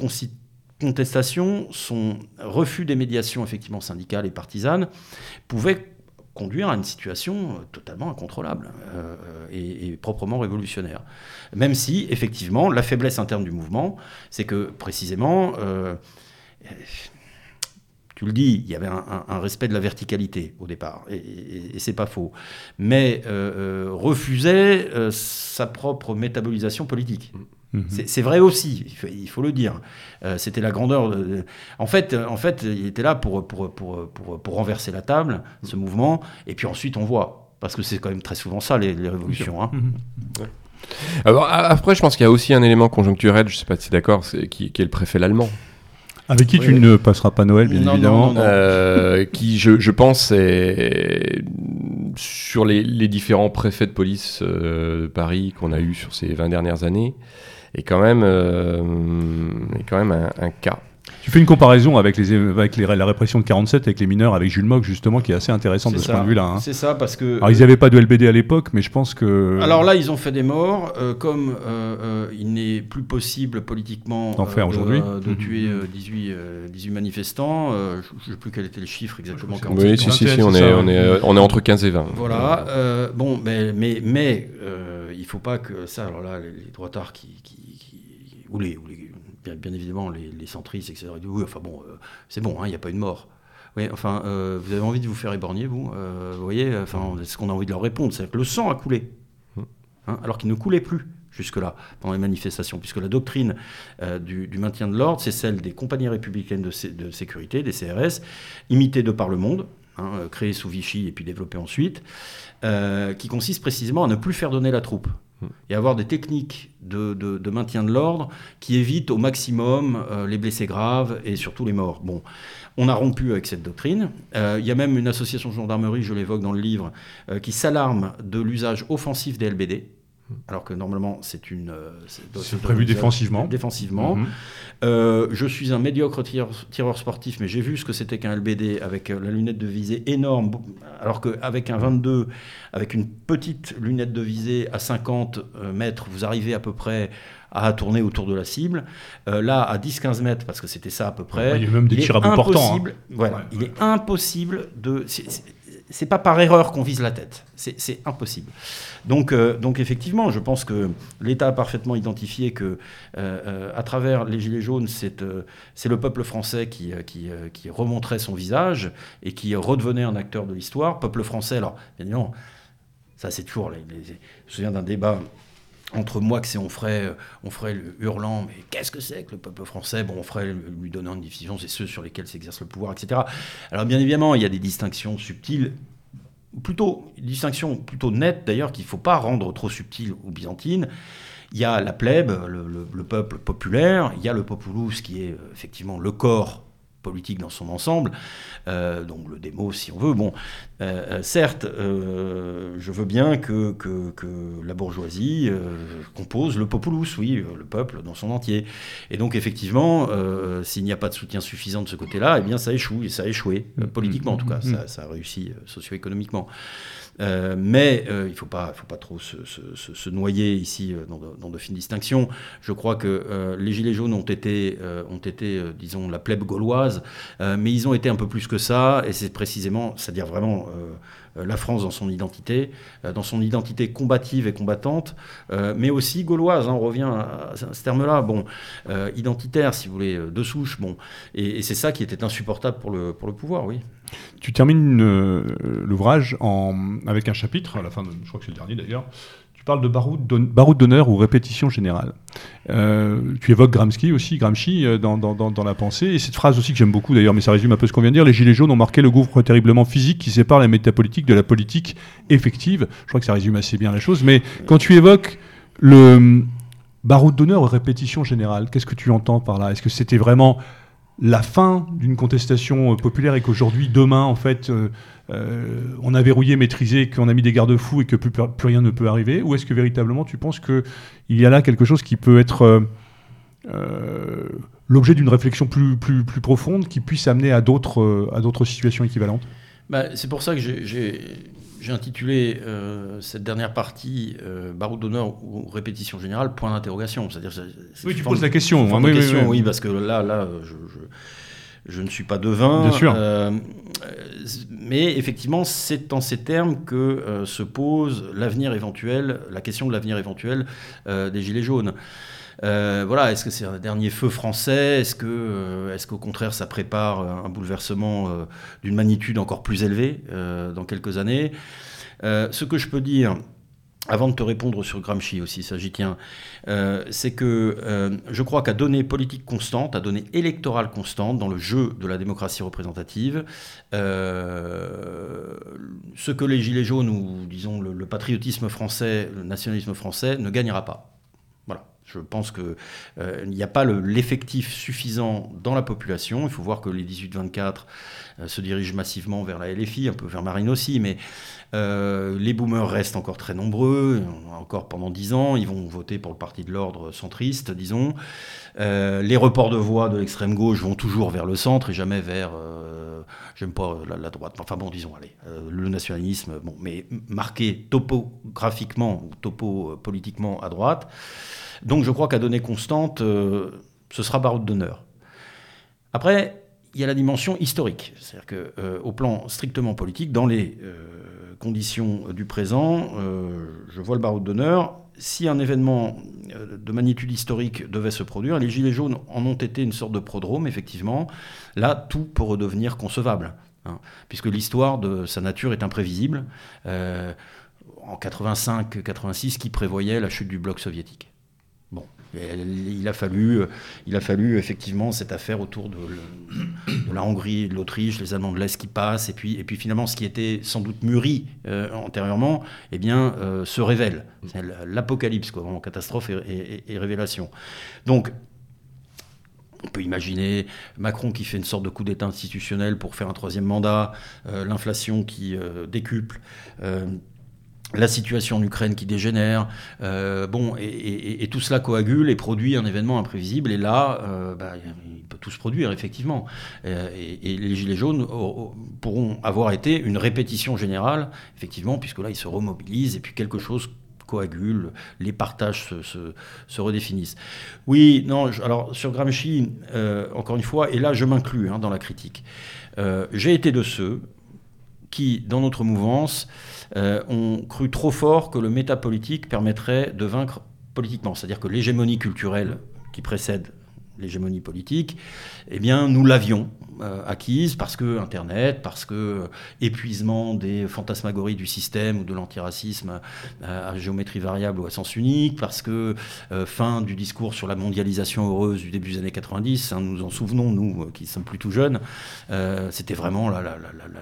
[0.80, 4.88] contestation, son refus des médiations effectivement syndicales et partisanes
[5.48, 5.90] pouvait
[6.34, 9.16] conduire à une situation totalement incontrôlable euh,
[9.50, 11.00] et, proprement révolutionnaire.
[11.54, 13.96] Même si, effectivement, la faiblesse interne du mouvement,
[14.30, 15.94] c'est que précisément, euh,
[18.14, 21.94] tu le dis, il y avait un, respect de la verticalité au départ, et, c'est
[21.94, 22.32] pas faux,
[22.78, 27.32] mais euh, euh, refusait euh, sa propre métabolisation politique.
[27.74, 28.06] Mm-hmm.
[28.06, 29.80] C'est vrai aussi, il faut, le dire.
[30.36, 31.10] C'était la grandeur.
[31.10, 31.44] De,
[31.80, 35.74] En, fait, en fait, il était là pour, pour, pour, pour, renverser la table, ce
[35.74, 38.92] mouvement, et puis ensuite on voit, parce que c'est quand même très souvent ça, les,
[38.92, 39.60] révolutions.
[39.60, 39.72] Hein.
[39.74, 40.46] Mm-hmm.
[41.24, 43.74] Alors, après, je pense qu'il y a aussi un élément conjoncturel, je ne sais pas
[43.74, 45.48] si c'est d'accord, qui, qui, est le préfet allemand.
[46.28, 48.34] Avec qui tu ne passeras pas Noël, bien évidemment.
[48.38, 51.42] Euh, qui, je, je, pense, est
[52.16, 56.32] sur les, les, différents préfets de police euh, de Paris qu'on a eu sur ces
[56.32, 57.14] 20 dernières années,
[57.74, 58.82] est quand même, euh,
[59.78, 60.80] est quand même un, un cas.
[61.24, 64.34] Tu fais une comparaison avec, les, avec les, la répression de 47 avec les mineurs,
[64.34, 66.44] avec Jules Mock, justement, qui est assez intéressante de ce point de vue-là.
[66.44, 66.60] Hein.
[66.60, 67.38] C'est ça, parce que.
[67.38, 69.58] Alors, ils n'avaient pas de LBD à l'époque, mais je pense que.
[69.62, 70.92] Alors là, ils ont fait des morts.
[70.98, 75.36] Euh, comme euh, euh, il n'est plus possible politiquement d'en faire aujourd'hui, de mhm.
[75.38, 76.34] tuer 18,
[76.68, 77.72] 18 manifestants.
[77.72, 79.56] je ne sais plus quel était le chiffre exactement.
[79.70, 82.04] Oui, si, si, si, on, est, on, est, on est entre 15 et 20.
[82.16, 82.66] Voilà.
[83.14, 84.50] bon, mais, mais, mais
[85.14, 86.04] il ne faut pas que ça.
[86.04, 87.56] Alors là, les, les droitards qui, qui
[88.50, 88.78] ou les,
[89.44, 91.08] bien, évidemment les, centristes, etc.
[91.24, 91.82] oui, enfin bon,
[92.28, 93.28] c'est bon, hein, il n'y a pas eu de mort.
[93.76, 97.50] Oui, enfin, vous avez envie de vous faire éborgner, vous Vous voyez, enfin, ce qu'on
[97.50, 99.10] a envie de leur répondre C'est que le sang a coulé,
[99.56, 99.62] mmh.
[100.06, 101.06] hein, alors qu'il ne coulait plus
[101.36, 103.56] jusque-là, pendant les manifestations, puisque la doctrine
[104.02, 108.20] euh, du, maintien de l'ordre, c'est celle des compagnies républicaines de, sécurité, des CRS,
[108.70, 109.66] imitées de par le monde,
[109.98, 112.02] hein, euh, créées sous Vichy et puis développées ensuite,
[112.62, 115.08] euh, qui consiste précisément à ne plus faire donner la troupe.
[115.70, 118.28] Et avoir des techniques de, maintien de l'ordre
[118.60, 122.00] qui évitent au maximum les blessés graves et surtout les morts.
[122.02, 122.22] Bon,
[122.76, 124.10] on a rompu avec cette doctrine.
[124.34, 126.92] Il y a même une association de gendarmerie, je l'évoque dans le livre,
[127.42, 129.93] qui s'alarme de l'usage offensif des LBD
[130.48, 131.70] alors que normalement c'est une.
[131.70, 133.46] Euh, c'est prévu défensivement.
[133.46, 134.16] Défensivement.
[134.16, 134.26] Mhm.
[134.82, 138.80] Euh, je suis un médiocre tireur, sportif, mais j'ai vu ce que c'était qu'un LBD
[138.80, 140.50] avec euh, la lunette de visée énorme,
[141.00, 142.28] alors qu'avec un 22,
[142.72, 145.40] avec une petite lunette de visée à 50
[145.74, 147.10] mètres, vous arrivez à peu près
[147.52, 148.84] à tourner autour de la cible.
[149.26, 151.56] là, à 10-15 mètres, parce que c'était ça à peu près.
[151.56, 152.76] il y a même des tirs à bout portant.
[152.76, 152.90] Hein.
[153.10, 155.04] Voilà, il est impossible de
[155.90, 157.44] c'est pas par erreur qu'on vise la tête.
[157.56, 158.50] C'est impossible.
[159.06, 160.90] Donc, euh, donc effectivement, je pense que
[161.20, 162.76] l'État a parfaitement identifié que, euh,
[163.16, 166.92] euh, à travers les Gilets jaunes, c'est le peuple français qui,
[167.70, 171.00] remontrait son visage et qui redevenait un acteur de l'histoire.
[171.00, 172.32] Peuple français, alors, bien évidemment,
[173.16, 173.72] ça c'est toujours.
[173.72, 174.16] je me
[174.48, 175.20] souviens d'un débat
[175.92, 177.14] entre moi que c'est on ferait,
[177.44, 180.02] on le hurlant, mais qu'est-ce que c'est que le peuple français?
[180.02, 183.20] Bon, on ferait lui donnant une décision, c'est ceux sur lesquels s'exerce le pouvoir, etc.
[183.70, 185.72] Alors bien évidemment, il y a des distinctions subtiles,
[186.62, 190.88] plutôt distinction plutôt nette d'ailleurs qu'il ne faut pas rendre trop subtile ou byzantine.
[191.52, 195.24] Il y a la plèbe, le, le peuple populaire, il y a le populus qui
[195.24, 196.64] est euh, effectivement le corps
[197.04, 198.10] politique dans son ensemble,
[198.66, 200.14] euh, donc le démo si on veut.
[200.14, 200.32] Bon,
[200.80, 204.12] euh, euh, certes, je veux bien que, que,
[204.64, 205.50] la bourgeoisie
[206.14, 208.66] compose le populus, oui, le peuple dans son entier.
[209.10, 210.08] Et donc effectivement,
[210.62, 213.08] s'il n'y a pas de soutien suffisant de ce côté-là, eh bien ça échoue, et
[213.08, 216.48] ça a échoué, politiquement en tout cas, ça, ça a réussi socio-économiquement.
[217.20, 221.74] Euh, mais euh, il ne faut pas, trop se, noyer ici euh, dans de, fines
[221.74, 222.28] distinctions.
[222.60, 224.78] Je crois que les Gilets jaunes ont été,
[225.10, 227.02] ont été disons, la plèbe gauloise,
[227.40, 230.66] mais ils ont été un peu plus que ça, et c'est précisément, c'est-à-dire vraiment
[231.36, 232.70] la France dans son identité,
[233.04, 235.16] euh, dans son identité combative et combattante,
[235.50, 236.68] euh, mais aussi gauloise.
[236.68, 238.44] Hein, on revient à, ce terme-là, bon,
[239.16, 240.96] identitaire, si vous voulez, de souche, bon,
[241.34, 243.80] et, c'est ça qui était insupportable pour le, pour le pouvoir, oui.
[244.40, 244.98] Tu termines
[245.62, 246.36] l'ouvrage
[247.06, 249.04] avec un chapitre, à la fin, de, je crois que c'est le dernier d'ailleurs,
[249.64, 252.12] tu parles de baroud d'honneur ou répétition générale.
[252.68, 256.08] Euh, tu évoques Gramsci aussi, Gramsci euh, dans, dans, la pensée.
[256.08, 258.02] Et cette phrase aussi que j'aime beaucoup d'ailleurs, mais ça résume un peu ce qu'on
[258.02, 258.26] vient de dire.
[258.26, 261.42] Les Gilets jaunes ont marqué le gouffre terriblement physique qui sépare la métapolitique de la
[261.42, 261.96] politique
[262.28, 262.86] effective.
[263.04, 264.22] Je crois que ça résume assez bien la chose.
[264.22, 265.38] Mais quand tu évoques
[265.80, 266.48] le hum,
[267.02, 269.72] baroud d'honneur ou répétition générale, qu'est-ce que tu entends par là?
[269.72, 270.58] Est-ce que c'était vraiment
[271.20, 274.88] la fin d'une contestation euh, populaire et qu'aujourd'hui, demain, en fait, euh,
[275.30, 278.32] euh, on a verrouillé, maîtrisé, qu'on a mis des garde-fous et que plus,
[278.62, 280.82] rien ne peut arriver Ou est-ce que véritablement tu penses qu'il
[281.30, 282.82] y a là quelque chose qui peut être
[284.88, 289.46] l'objet d'une réflexion plus, plus, plus profonde qui puisse amener à d'autres situations équivalentes?
[289.88, 291.20] Bah, C'est pour ça que j'ai
[291.84, 297.28] j'ai intitulé euh, cette dernière partie euh, Baroud d'honneur ou répétition générale point d'interrogation.
[297.28, 297.52] C'est-à-dire,
[298.04, 298.96] oui, tu poses la question.
[298.96, 300.72] Hein, oui, question, oui, parce que là, là, je,
[301.84, 302.88] je, ne suis pas devin.
[302.88, 303.14] Bien sûr.
[303.14, 303.50] Euh,
[304.70, 310.16] mais effectivement, c'est en ces termes que se pose l'avenir éventuel, la question de l'avenir
[310.16, 310.64] éventuel
[311.06, 311.92] des Gilets jaunes.
[312.62, 315.00] Euh, voilà, est-ce que c'est un dernier feu français?
[315.00, 318.44] Est-ce euh, qu'au contraire, ça prépare un bouleversement euh,
[318.82, 321.52] d'une magnitude encore plus élevée dans quelques années?
[322.22, 323.36] Ce que je peux dire.
[324.06, 326.18] Avant de te répondre sur Gramsci aussi, ça j'y tiens,
[327.10, 331.94] c'est que je crois qu'à donner politique constante, à donner électorale constante dans le jeu
[331.98, 333.46] de la démocratie représentative,
[333.92, 333.96] ce
[336.36, 341.13] que les Gilets jaunes ou disons le patriotisme français, le nationalisme français ne gagnera pas.
[342.04, 342.76] Je pense qu'il
[343.18, 346.44] euh, n'y a pas l'effectif suffisant dans la population.
[346.44, 347.86] Il faut voir que les 18-24
[348.40, 351.16] euh, se dirigent massivement vers la LFI, un peu vers Marine aussi, mais
[351.74, 354.22] euh, les boomers restent encore très nombreux,
[354.58, 355.56] encore pendant 10 ans.
[355.56, 358.14] Ils vont voter pour le parti de l'ordre centriste, disons.
[358.78, 362.52] les reports de voix de l'extrême gauche vont toujours vers le centre et jamais vers,
[363.56, 365.36] j'aime pas la, droite, enfin bon, disons, allez,
[365.68, 371.08] le nationalisme, bon, mais marqué topographiquement ou topo politiquement à droite.
[371.82, 375.04] Donc je crois qu'à donner constante, euh, ce sera baroud d'honneur.
[376.12, 376.63] Après,
[376.94, 378.14] il y a la dimension historique.
[378.20, 383.12] C'est-à-dire qu'au euh, plan strictement politique, dans les euh, conditions du présent,
[383.88, 386.16] je vois le baroud d'honneur si un événement
[386.54, 390.12] euh, de magnitude historique devait se produire, les Gilets jaunes en ont été une sorte
[390.12, 391.28] de prodrome, effectivement.
[391.76, 393.54] Là, tout peut redevenir concevable,
[393.84, 393.98] hein,
[394.28, 396.44] puisque l'histoire de sa nature est imprévisible.
[396.86, 397.32] Euh,
[398.02, 401.33] en 85-86, qui prévoyait la chute du bloc soviétique
[402.36, 403.66] il a fallu, euh,
[404.06, 405.98] il a fallu effectivement cette affaire autour de,
[407.12, 410.06] la Hongrie, de l'Autriche, les Allemands de l'Est qui passent, et puis, et puis finalement
[410.06, 412.62] ce qui était sans doute mûri euh, antérieurement,
[412.92, 414.26] eh bien, euh, se révèle.
[414.86, 417.50] L'apocalypse, quoi, vraiment catastrophe et, révélation.
[418.06, 418.30] Donc,
[419.82, 420.66] on peut imaginer
[420.96, 424.12] Macron qui fait une sorte de coup d'État institutionnel pour faire un troisième mandat,
[424.46, 425.56] l'inflation qui
[425.88, 426.40] décuple
[427.94, 429.68] la situation en Ukraine qui dégénère,
[430.02, 433.70] euh, bon, et, tout cela coagule et produit un événement imprévisible.
[433.70, 434.72] Et là, euh, bah,
[435.06, 436.46] il peut tout se produire, effectivement.
[436.84, 438.26] Euh, et, les Gilets jaunes
[439.00, 443.58] pourront avoir été une répétition générale, effectivement, puisque là, ils se remobilisent et puis quelque
[443.58, 443.90] chose
[444.26, 444.90] coagule,
[445.20, 447.36] les partages se, redéfinissent.
[447.86, 449.70] Oui, non, alors sur Gramsci,
[450.34, 452.42] encore une fois, et là, je m'inclus hein, dans la critique.
[453.32, 454.22] J'ai été de ceux
[455.14, 456.48] qui, dans notre mouvance,
[456.96, 460.62] euh, ont cru trop fort que le métapolitique permettrait de vaincre
[460.92, 461.36] politiquement.
[461.36, 462.78] C'est-à-dire que l'hégémonie culturelle
[463.12, 463.68] qui précède
[464.18, 465.16] l'hégémonie politique,
[465.68, 466.70] eh bien, nous l'avions
[467.00, 469.46] euh, acquise parce que Internet, parce que euh,
[469.80, 473.20] épuisement des fantasmagories du système ou de l'antiracisme
[473.62, 476.14] à, géométrie variable ou à sens unique, parce que
[476.66, 480.30] fin du discours sur la mondialisation heureuse du début des années 90, hein, nous en
[480.30, 482.00] souvenons, nous qui sommes plutôt jeunes,
[482.90, 483.62] c'était vraiment la,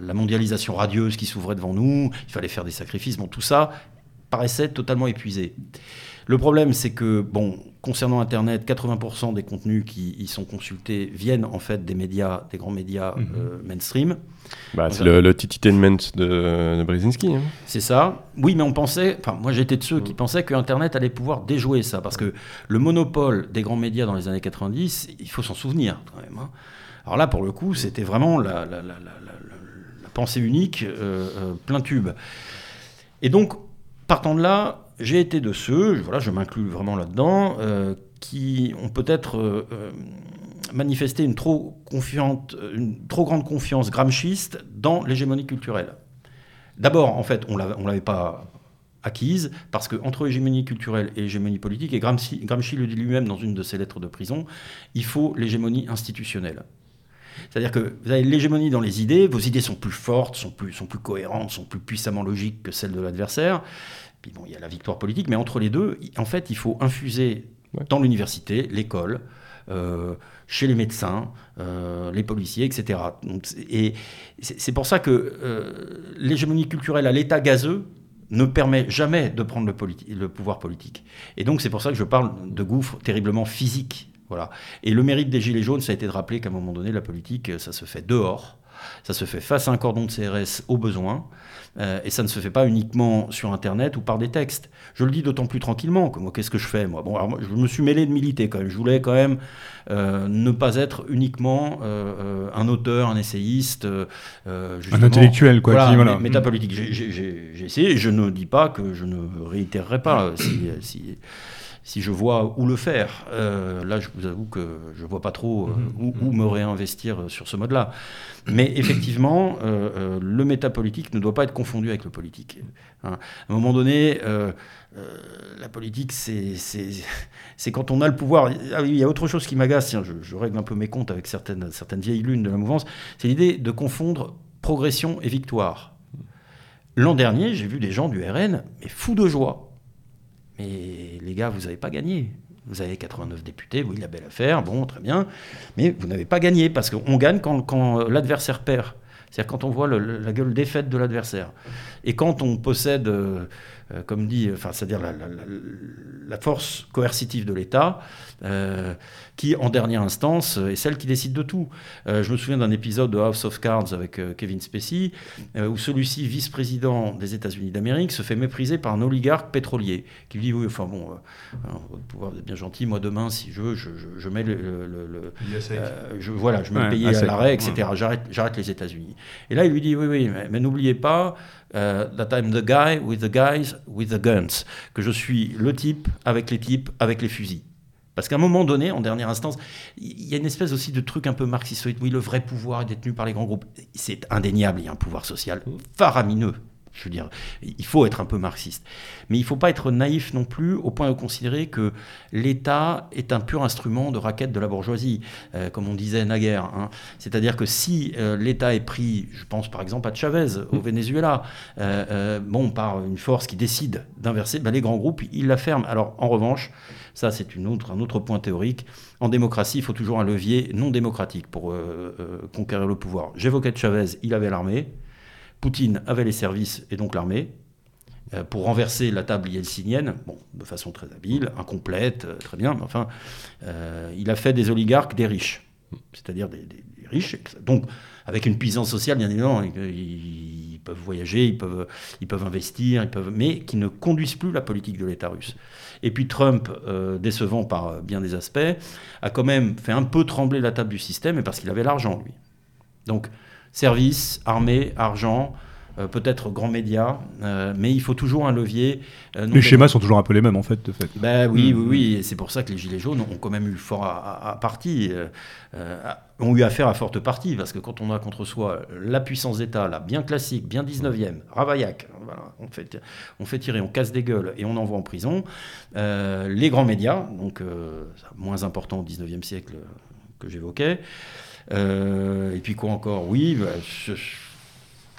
[0.00, 3.72] la, mondialisation radieuse qui s'ouvrait devant nous, il fallait faire des sacrifices, bon, tout ça
[4.32, 5.54] paraissait totalement épuisé.
[6.26, 11.44] Le problème, c'est que, bon, concernant Internet, 80% des contenus qui y sont consultés viennent
[11.44, 13.26] en fait des médias, des grands médias mhm.
[13.36, 14.16] euh, mainstream.
[14.74, 17.34] Bah, c'est le, le tititainment de, de Brzezinski.
[17.34, 17.42] Hein.
[17.66, 18.24] C'est ça.
[18.36, 20.16] Oui, mais on pensait, enfin moi j'étais de ceux qui mhm.
[20.16, 22.32] pensaient que Internet allait pouvoir déjouer ça, parce que
[22.68, 26.38] le monopole des grands médias dans les années 90, il faut s'en souvenir quand même.
[26.38, 26.50] Hein.
[27.04, 31.54] Alors là, pour le coup, c'était vraiment la, la, la, la, pensée unique, euh, euh,
[31.66, 32.10] plein tube.
[33.22, 33.54] Et donc,
[34.06, 38.88] partant de là, j'ai été de ceux, voilà, je m'inclus vraiment là-dedans, euh, qui ont
[38.88, 39.90] peut-être euh, euh,
[40.72, 45.94] manifesté une trop, grande confiance gramschiste dans l'hégémonie culturelle.
[46.78, 48.46] D'abord, en fait, on ne l'avait pas
[49.02, 53.36] acquise, parce qu'entre hégémonie culturelle et hégémonie politique, et Gramsci, Gramsci le dit lui-même dans
[53.36, 54.46] une de ses lettres de prison,
[54.94, 56.62] il faut l'hégémonie institutionnelle.
[57.50, 60.98] C'est-à-dire que vous avez l'hégémonie dans les idées, vos idées sont plus fortes, sont plus
[61.02, 63.62] cohérentes, sont plus puissamment logiques que celles de l'adversaire.
[64.22, 66.56] Puis bon, il y a la victoire politique, mais entre les deux, en fait, il
[66.56, 67.48] faut infuser
[67.88, 69.20] dans l'université, l'école,
[69.68, 70.14] euh,
[70.46, 72.98] chez les médecins, euh, les policiers, etc.
[73.70, 73.94] et
[74.40, 77.86] c'est pour ça que euh, l'hégémonie culturelle à l'état gazeux
[78.30, 81.04] ne permet jamais de prendre le, le pouvoir politique.
[81.36, 84.10] Et donc c'est pour ça que je parle de gouffre terriblement physique.
[84.28, 84.50] Voilà.
[84.82, 86.90] Et le mérite des Gilets jaunes, ça a été de rappeler qu'à un moment donné,
[86.90, 88.58] la politique, ça se fait dehors,
[89.04, 91.26] ça se fait face à un cordon de CRS au besoin.
[91.78, 94.68] Euh, et ça ne se fait pas uniquement sur Internet ou par des textes.
[94.94, 97.02] Je le dis d'autant plus tranquillement que moi, qu'est-ce que je fais moi?
[97.02, 98.68] Bon, alors, je me suis mêlé de militer quand même.
[98.68, 99.38] Je voulais quand même
[99.90, 103.86] euh, ne pas être uniquement euh, un auteur, un essayiste,
[104.46, 105.72] un intellectuel, quoi.
[105.72, 106.72] Voilà, métapolitique.
[106.72, 107.96] J'ai essayé.
[107.96, 109.16] Je ne dis pas que je ne
[109.46, 111.18] réitérerai pas si, si
[111.84, 113.26] si je vois où le faire.
[113.32, 116.12] Euh, là, je vous avoue que je ne vois pas trop euh, mhm.
[116.22, 117.92] où, me réinvestir sur ce mode-là.
[118.46, 122.60] Mais effectivement, euh, le métapolitique ne doit pas être confondu avec le politique.
[123.02, 123.18] Hein.
[123.48, 124.20] À un moment donné,
[125.58, 128.50] la politique, c'est quand on a le pouvoir.
[128.74, 131.10] Ah il y a autre chose qui m'agace, je, je, règle un peu mes comptes
[131.10, 132.84] avec certaines, certaines vieilles lunes de la mouvance,
[133.18, 135.96] c'est l'idée de confondre progression et victoire.
[136.94, 139.71] L'an dernier, j'ai vu des gens du RN, mais fous de joie
[140.62, 142.30] les gars, vous n'avez pas gagné.
[142.66, 145.26] Vous avez 89 députés, oui, la belle affaire, bon, très bien.
[145.76, 148.94] Mais vous n'avez pas gagné parce qu'on gagne quand, l'adversaire perd.
[149.30, 151.50] C'est-à-dire quand on voit la gueule défaite de l'adversaire.
[152.04, 153.44] Et quand on possède, euh,
[153.92, 158.00] euh, comme dit, enfin, c'est-à-dire la, force coercitive de l'État,
[158.42, 158.94] euh,
[159.36, 161.68] qui, en dernière instance, est celle qui décide de tout.
[162.06, 165.12] je me souviens d'un épisode de House of Cards avec Kevin Spacey,
[165.56, 170.46] où celui-ci, vice-président des États-Unis d'Amérique, se fait mépriser par un oligarque pétrolier, qui lui
[170.46, 171.18] dit Oui, enfin bon,
[171.90, 175.32] votre pouvoir est bien gentil, moi demain, si je veux, je, mets le.
[176.18, 177.88] je, voilà, je me payer à l'arrêt, etc.
[177.94, 179.16] J'arrête les États-Unis.
[179.50, 181.36] Et là, il lui dit Oui, oui, mais n'oubliez pas
[181.74, 185.74] euh, that I'm the guy with the guys with the guns, que je suis le
[185.74, 187.62] type avec les types avec les fusils.
[188.14, 189.56] Parce qu'à un moment donné, en dernière instance,
[189.96, 191.86] il y a une espèce aussi de truc un peu marxiste.
[191.86, 193.64] Oui, le vrai pouvoir est détenu par les grands groupes.
[193.94, 195.62] C'est indéniable, il y a un pouvoir social
[195.96, 196.54] faramineux,
[196.92, 197.28] je veux dire,
[197.62, 198.84] il faut être un peu marxiste.
[199.28, 201.92] Mais il ne faut pas être naïf non plus au point de considérer que
[202.32, 205.20] l'État est un pur instrument de raquette de la bourgeoisie,
[205.54, 206.64] euh, comme on disait naguère.
[206.64, 206.90] Hein.
[207.18, 210.80] C'est-à-dire que si euh, l'État est pris, je pense par exemple à Chavez au mm.
[210.80, 211.42] Venezuela,
[211.78, 215.86] euh, bon, par une force qui décide d'inverser, ben, les grands groupes, ils la ferment.
[215.86, 216.70] Alors en revanche,
[217.14, 218.86] ça c'est autre, un autre point théorique,
[219.20, 221.74] en démocratie, il faut toujours un levier non démocratique pour
[222.54, 223.32] conquérir le pouvoir.
[223.36, 224.88] J'évoquais Chavez, il avait l'armée.
[225.62, 227.48] Poutine avait les services et donc l'armée
[228.34, 232.74] euh, pour renverser la table yeltsinienne, bon, de façon très habile, incomplète, euh, très bien,
[232.74, 233.06] mais enfin,
[233.62, 235.62] euh, il a fait des oligarques des riches,
[236.12, 236.66] c'est-à-dire des,
[237.08, 237.84] riches, donc
[238.24, 241.86] avec une puissance sociale, bien évidemment, ils, peuvent voyager, ils peuvent,
[242.20, 245.54] ils peuvent investir, ils peuvent, mais qui ne conduisent plus la politique de l'État russe.
[246.02, 246.70] Et puis Trump,
[247.20, 248.58] décevant par bien des aspects,
[249.20, 251.84] a quand même fait un peu trembler la table du système, et parce qu'il avait
[251.84, 252.32] l'argent, lui.
[253.06, 253.28] Donc,
[253.72, 255.54] services, armée, argent,
[255.98, 259.02] euh, peut-être grands médias, euh, mais il faut toujours un levier.
[259.36, 260.82] Euh, les schémas sont toujours un peu les mêmes en fait.
[260.82, 261.10] De fait.
[261.16, 261.76] Ben, oui, mm.
[261.76, 264.04] oui, oui, et c'est pour ça que les Gilets jaunes ont quand même eu fort
[264.06, 265.12] à, partie,
[266.40, 269.58] ont eu affaire à forte partie, parce que quand on a contre soi la puissance
[269.58, 272.08] d'État, là, bien classique, bien 19e, Ravaillac,
[272.58, 272.98] on, fait,
[273.38, 275.44] on fait tirer, on casse des gueules et on envoie en prison,
[275.94, 277.62] les grands médias, donc
[278.36, 279.74] moins important au 19e siècle
[280.38, 281.00] que j'évoquais,
[281.72, 283.28] et puis quoi encore?
[283.28, 283.70] Oui, bah,
[284.06, 284.14] je,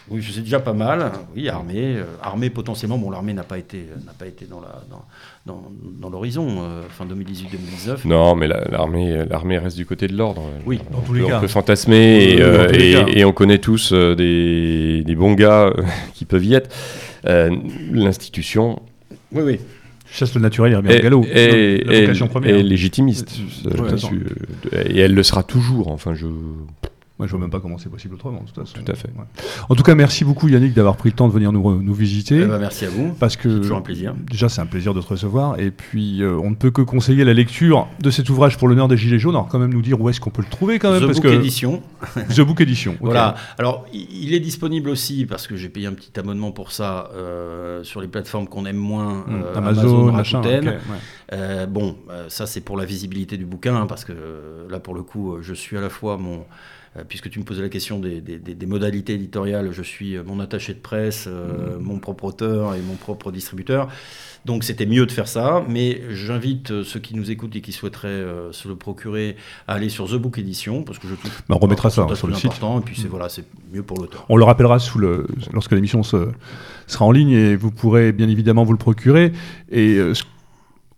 [0.09, 1.11] oui, je sais déjà pas mal.
[1.33, 2.97] Oui, armée, euh, armée potentiellement.
[2.97, 4.81] Bon, l'armée n'a pas été n'a pas été dans la
[5.45, 5.63] dans,
[5.99, 8.05] dans, l'horizon euh, fin 2018-2019.
[8.05, 10.43] Non, mais l'armée l'armée reste du côté de l'ordre.
[10.65, 11.37] Oui, dans tous les cas.
[11.37, 12.37] On peut fantasmer
[12.73, 15.71] et, et, on connaît tous des, des, bons gars
[16.13, 16.69] qui peuvent y être.
[17.23, 18.81] L'institution.
[19.31, 19.59] Oui, oui
[20.13, 21.25] chasse le naturel, il revient au galop.
[21.25, 23.39] Et, et, légitimiste.
[24.73, 25.89] et elle le sera toujours.
[25.89, 26.27] Enfin, je.
[27.19, 28.83] Moi, je vois même pas comment c'est possible autrement, de toute façon.
[28.83, 29.09] Tout à fait.
[29.69, 32.41] En tout cas, merci beaucoup Yannick d'avoir pris le temps de venir nous, nous visiter.
[32.41, 33.13] Eh ben, merci à vous.
[33.19, 34.15] Parce que toujours un plaisir.
[34.31, 35.59] Déjà, c'est un plaisir de te recevoir.
[35.59, 38.87] Et puis, euh, on ne peut que conseiller la lecture de cet ouvrage pour l'honneur
[38.87, 39.35] des Gilets jaunes.
[39.35, 41.03] Alors, quand même, nous dire où est-ce qu'on peut le trouver quand même.
[41.03, 41.83] The parce Book Edition.
[42.15, 42.97] The Book Edition.
[43.03, 43.35] Voilà.
[43.59, 47.83] Alors, il est disponible aussi parce que j'ai payé un petit abonnement pour ça euh,
[47.83, 49.25] sur les plateformes qu'on aime moins.
[49.27, 49.43] Hmm.
[49.43, 50.41] Euh, Amazon, machin.
[51.67, 51.97] bon,
[52.29, 54.13] ça c'est pour la visibilité du bouquin hein, parce que
[54.69, 56.45] là, pour le coup, je suis à la fois mon
[57.07, 58.21] puisque tu me posais la question des,
[58.67, 61.81] modalités éditoriales, je suis mon attaché de presse, euh, mmh.
[61.81, 63.89] mon propre auteur et mon propre distributeur.
[64.45, 67.71] Donc c'était mieux de faire ça, mais j'invite euh, ceux qui nous écoutent et qui
[67.71, 69.37] souhaiteraient se le procurer
[69.67, 72.27] à aller sur The Book Edition, parce que je trouve bah, on remettra ça sur
[72.27, 72.51] le site.
[72.51, 73.09] Et puis c'est mmh.
[73.09, 74.25] voilà, c'est mieux pour l'auteur.
[74.29, 76.25] On le rappellera sous le, lorsque l'émission sera
[76.99, 79.31] en ligne et vous pourrez bien évidemment vous le procurer.
[79.71, 79.97] Et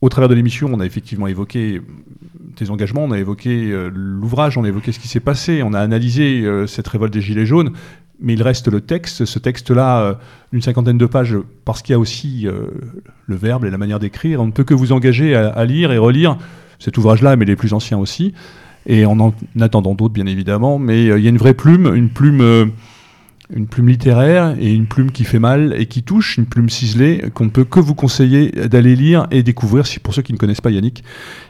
[0.06, 1.82] au travers de l'émission, on a effectivement évoqué
[2.56, 5.74] tes engagements, on a évoqué euh, l'ouvrage, on a évoqué ce qui s'est passé, on
[5.74, 7.72] a analysé euh, cette révolte des Gilets jaunes,
[8.20, 10.14] mais il reste le texte, ce texte-là, euh,
[10.52, 14.42] d'une cinquantaine de pages, parce qu'il y a aussi le verbe et la manière d'écrire.
[14.42, 16.38] On ne peut que vous engager à, lire et relire
[16.78, 18.36] cet ouvrage-là, mais les plus anciens aussi,
[18.86, 20.78] et en en attendant d'autres, bien évidemment.
[20.78, 22.72] Mais il y a une vraie plume, une plume
[23.54, 27.24] une plume littéraire et une plume qui fait mal et qui touche, une plume ciselée
[27.34, 30.38] qu'on ne peut que vous conseiller d'aller lire et découvrir, si pour ceux qui ne
[30.38, 31.04] connaissent pas Yannick.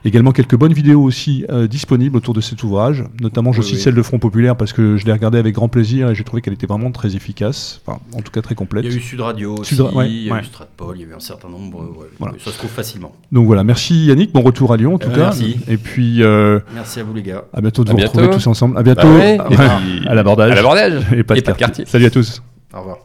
[0.03, 3.95] Également quelques bonnes vidéos aussi euh, disponibles autour de cet ouvrage, notamment je cite celle
[3.95, 6.53] de Front Populaire parce que je l'ai regardée avec grand plaisir et j'ai trouvé qu'elle
[6.53, 8.83] était vraiment très efficace, enfin, en tout cas très complète.
[8.85, 11.07] Il y a eu Sud Radio aussi, il y a eu Stratpol, il y a
[11.07, 12.07] eu un certain nombre,
[12.43, 13.15] ça se trouve facilement.
[13.31, 15.23] Donc voilà, merci Yannick, bon retour à Lyon en tout euh, cas.
[15.25, 15.57] Merci.
[15.67, 16.23] Et puis...
[16.23, 17.45] Euh, merci à vous les gars.
[17.53, 18.77] À bientôt de vous retrouver tous ensemble.
[18.77, 19.07] À bientôt.
[19.07, 21.05] Bah à l'abordage.
[21.15, 21.84] Et pas de quartier.
[21.85, 22.41] Salut à tous.
[22.73, 23.04] Au revoir.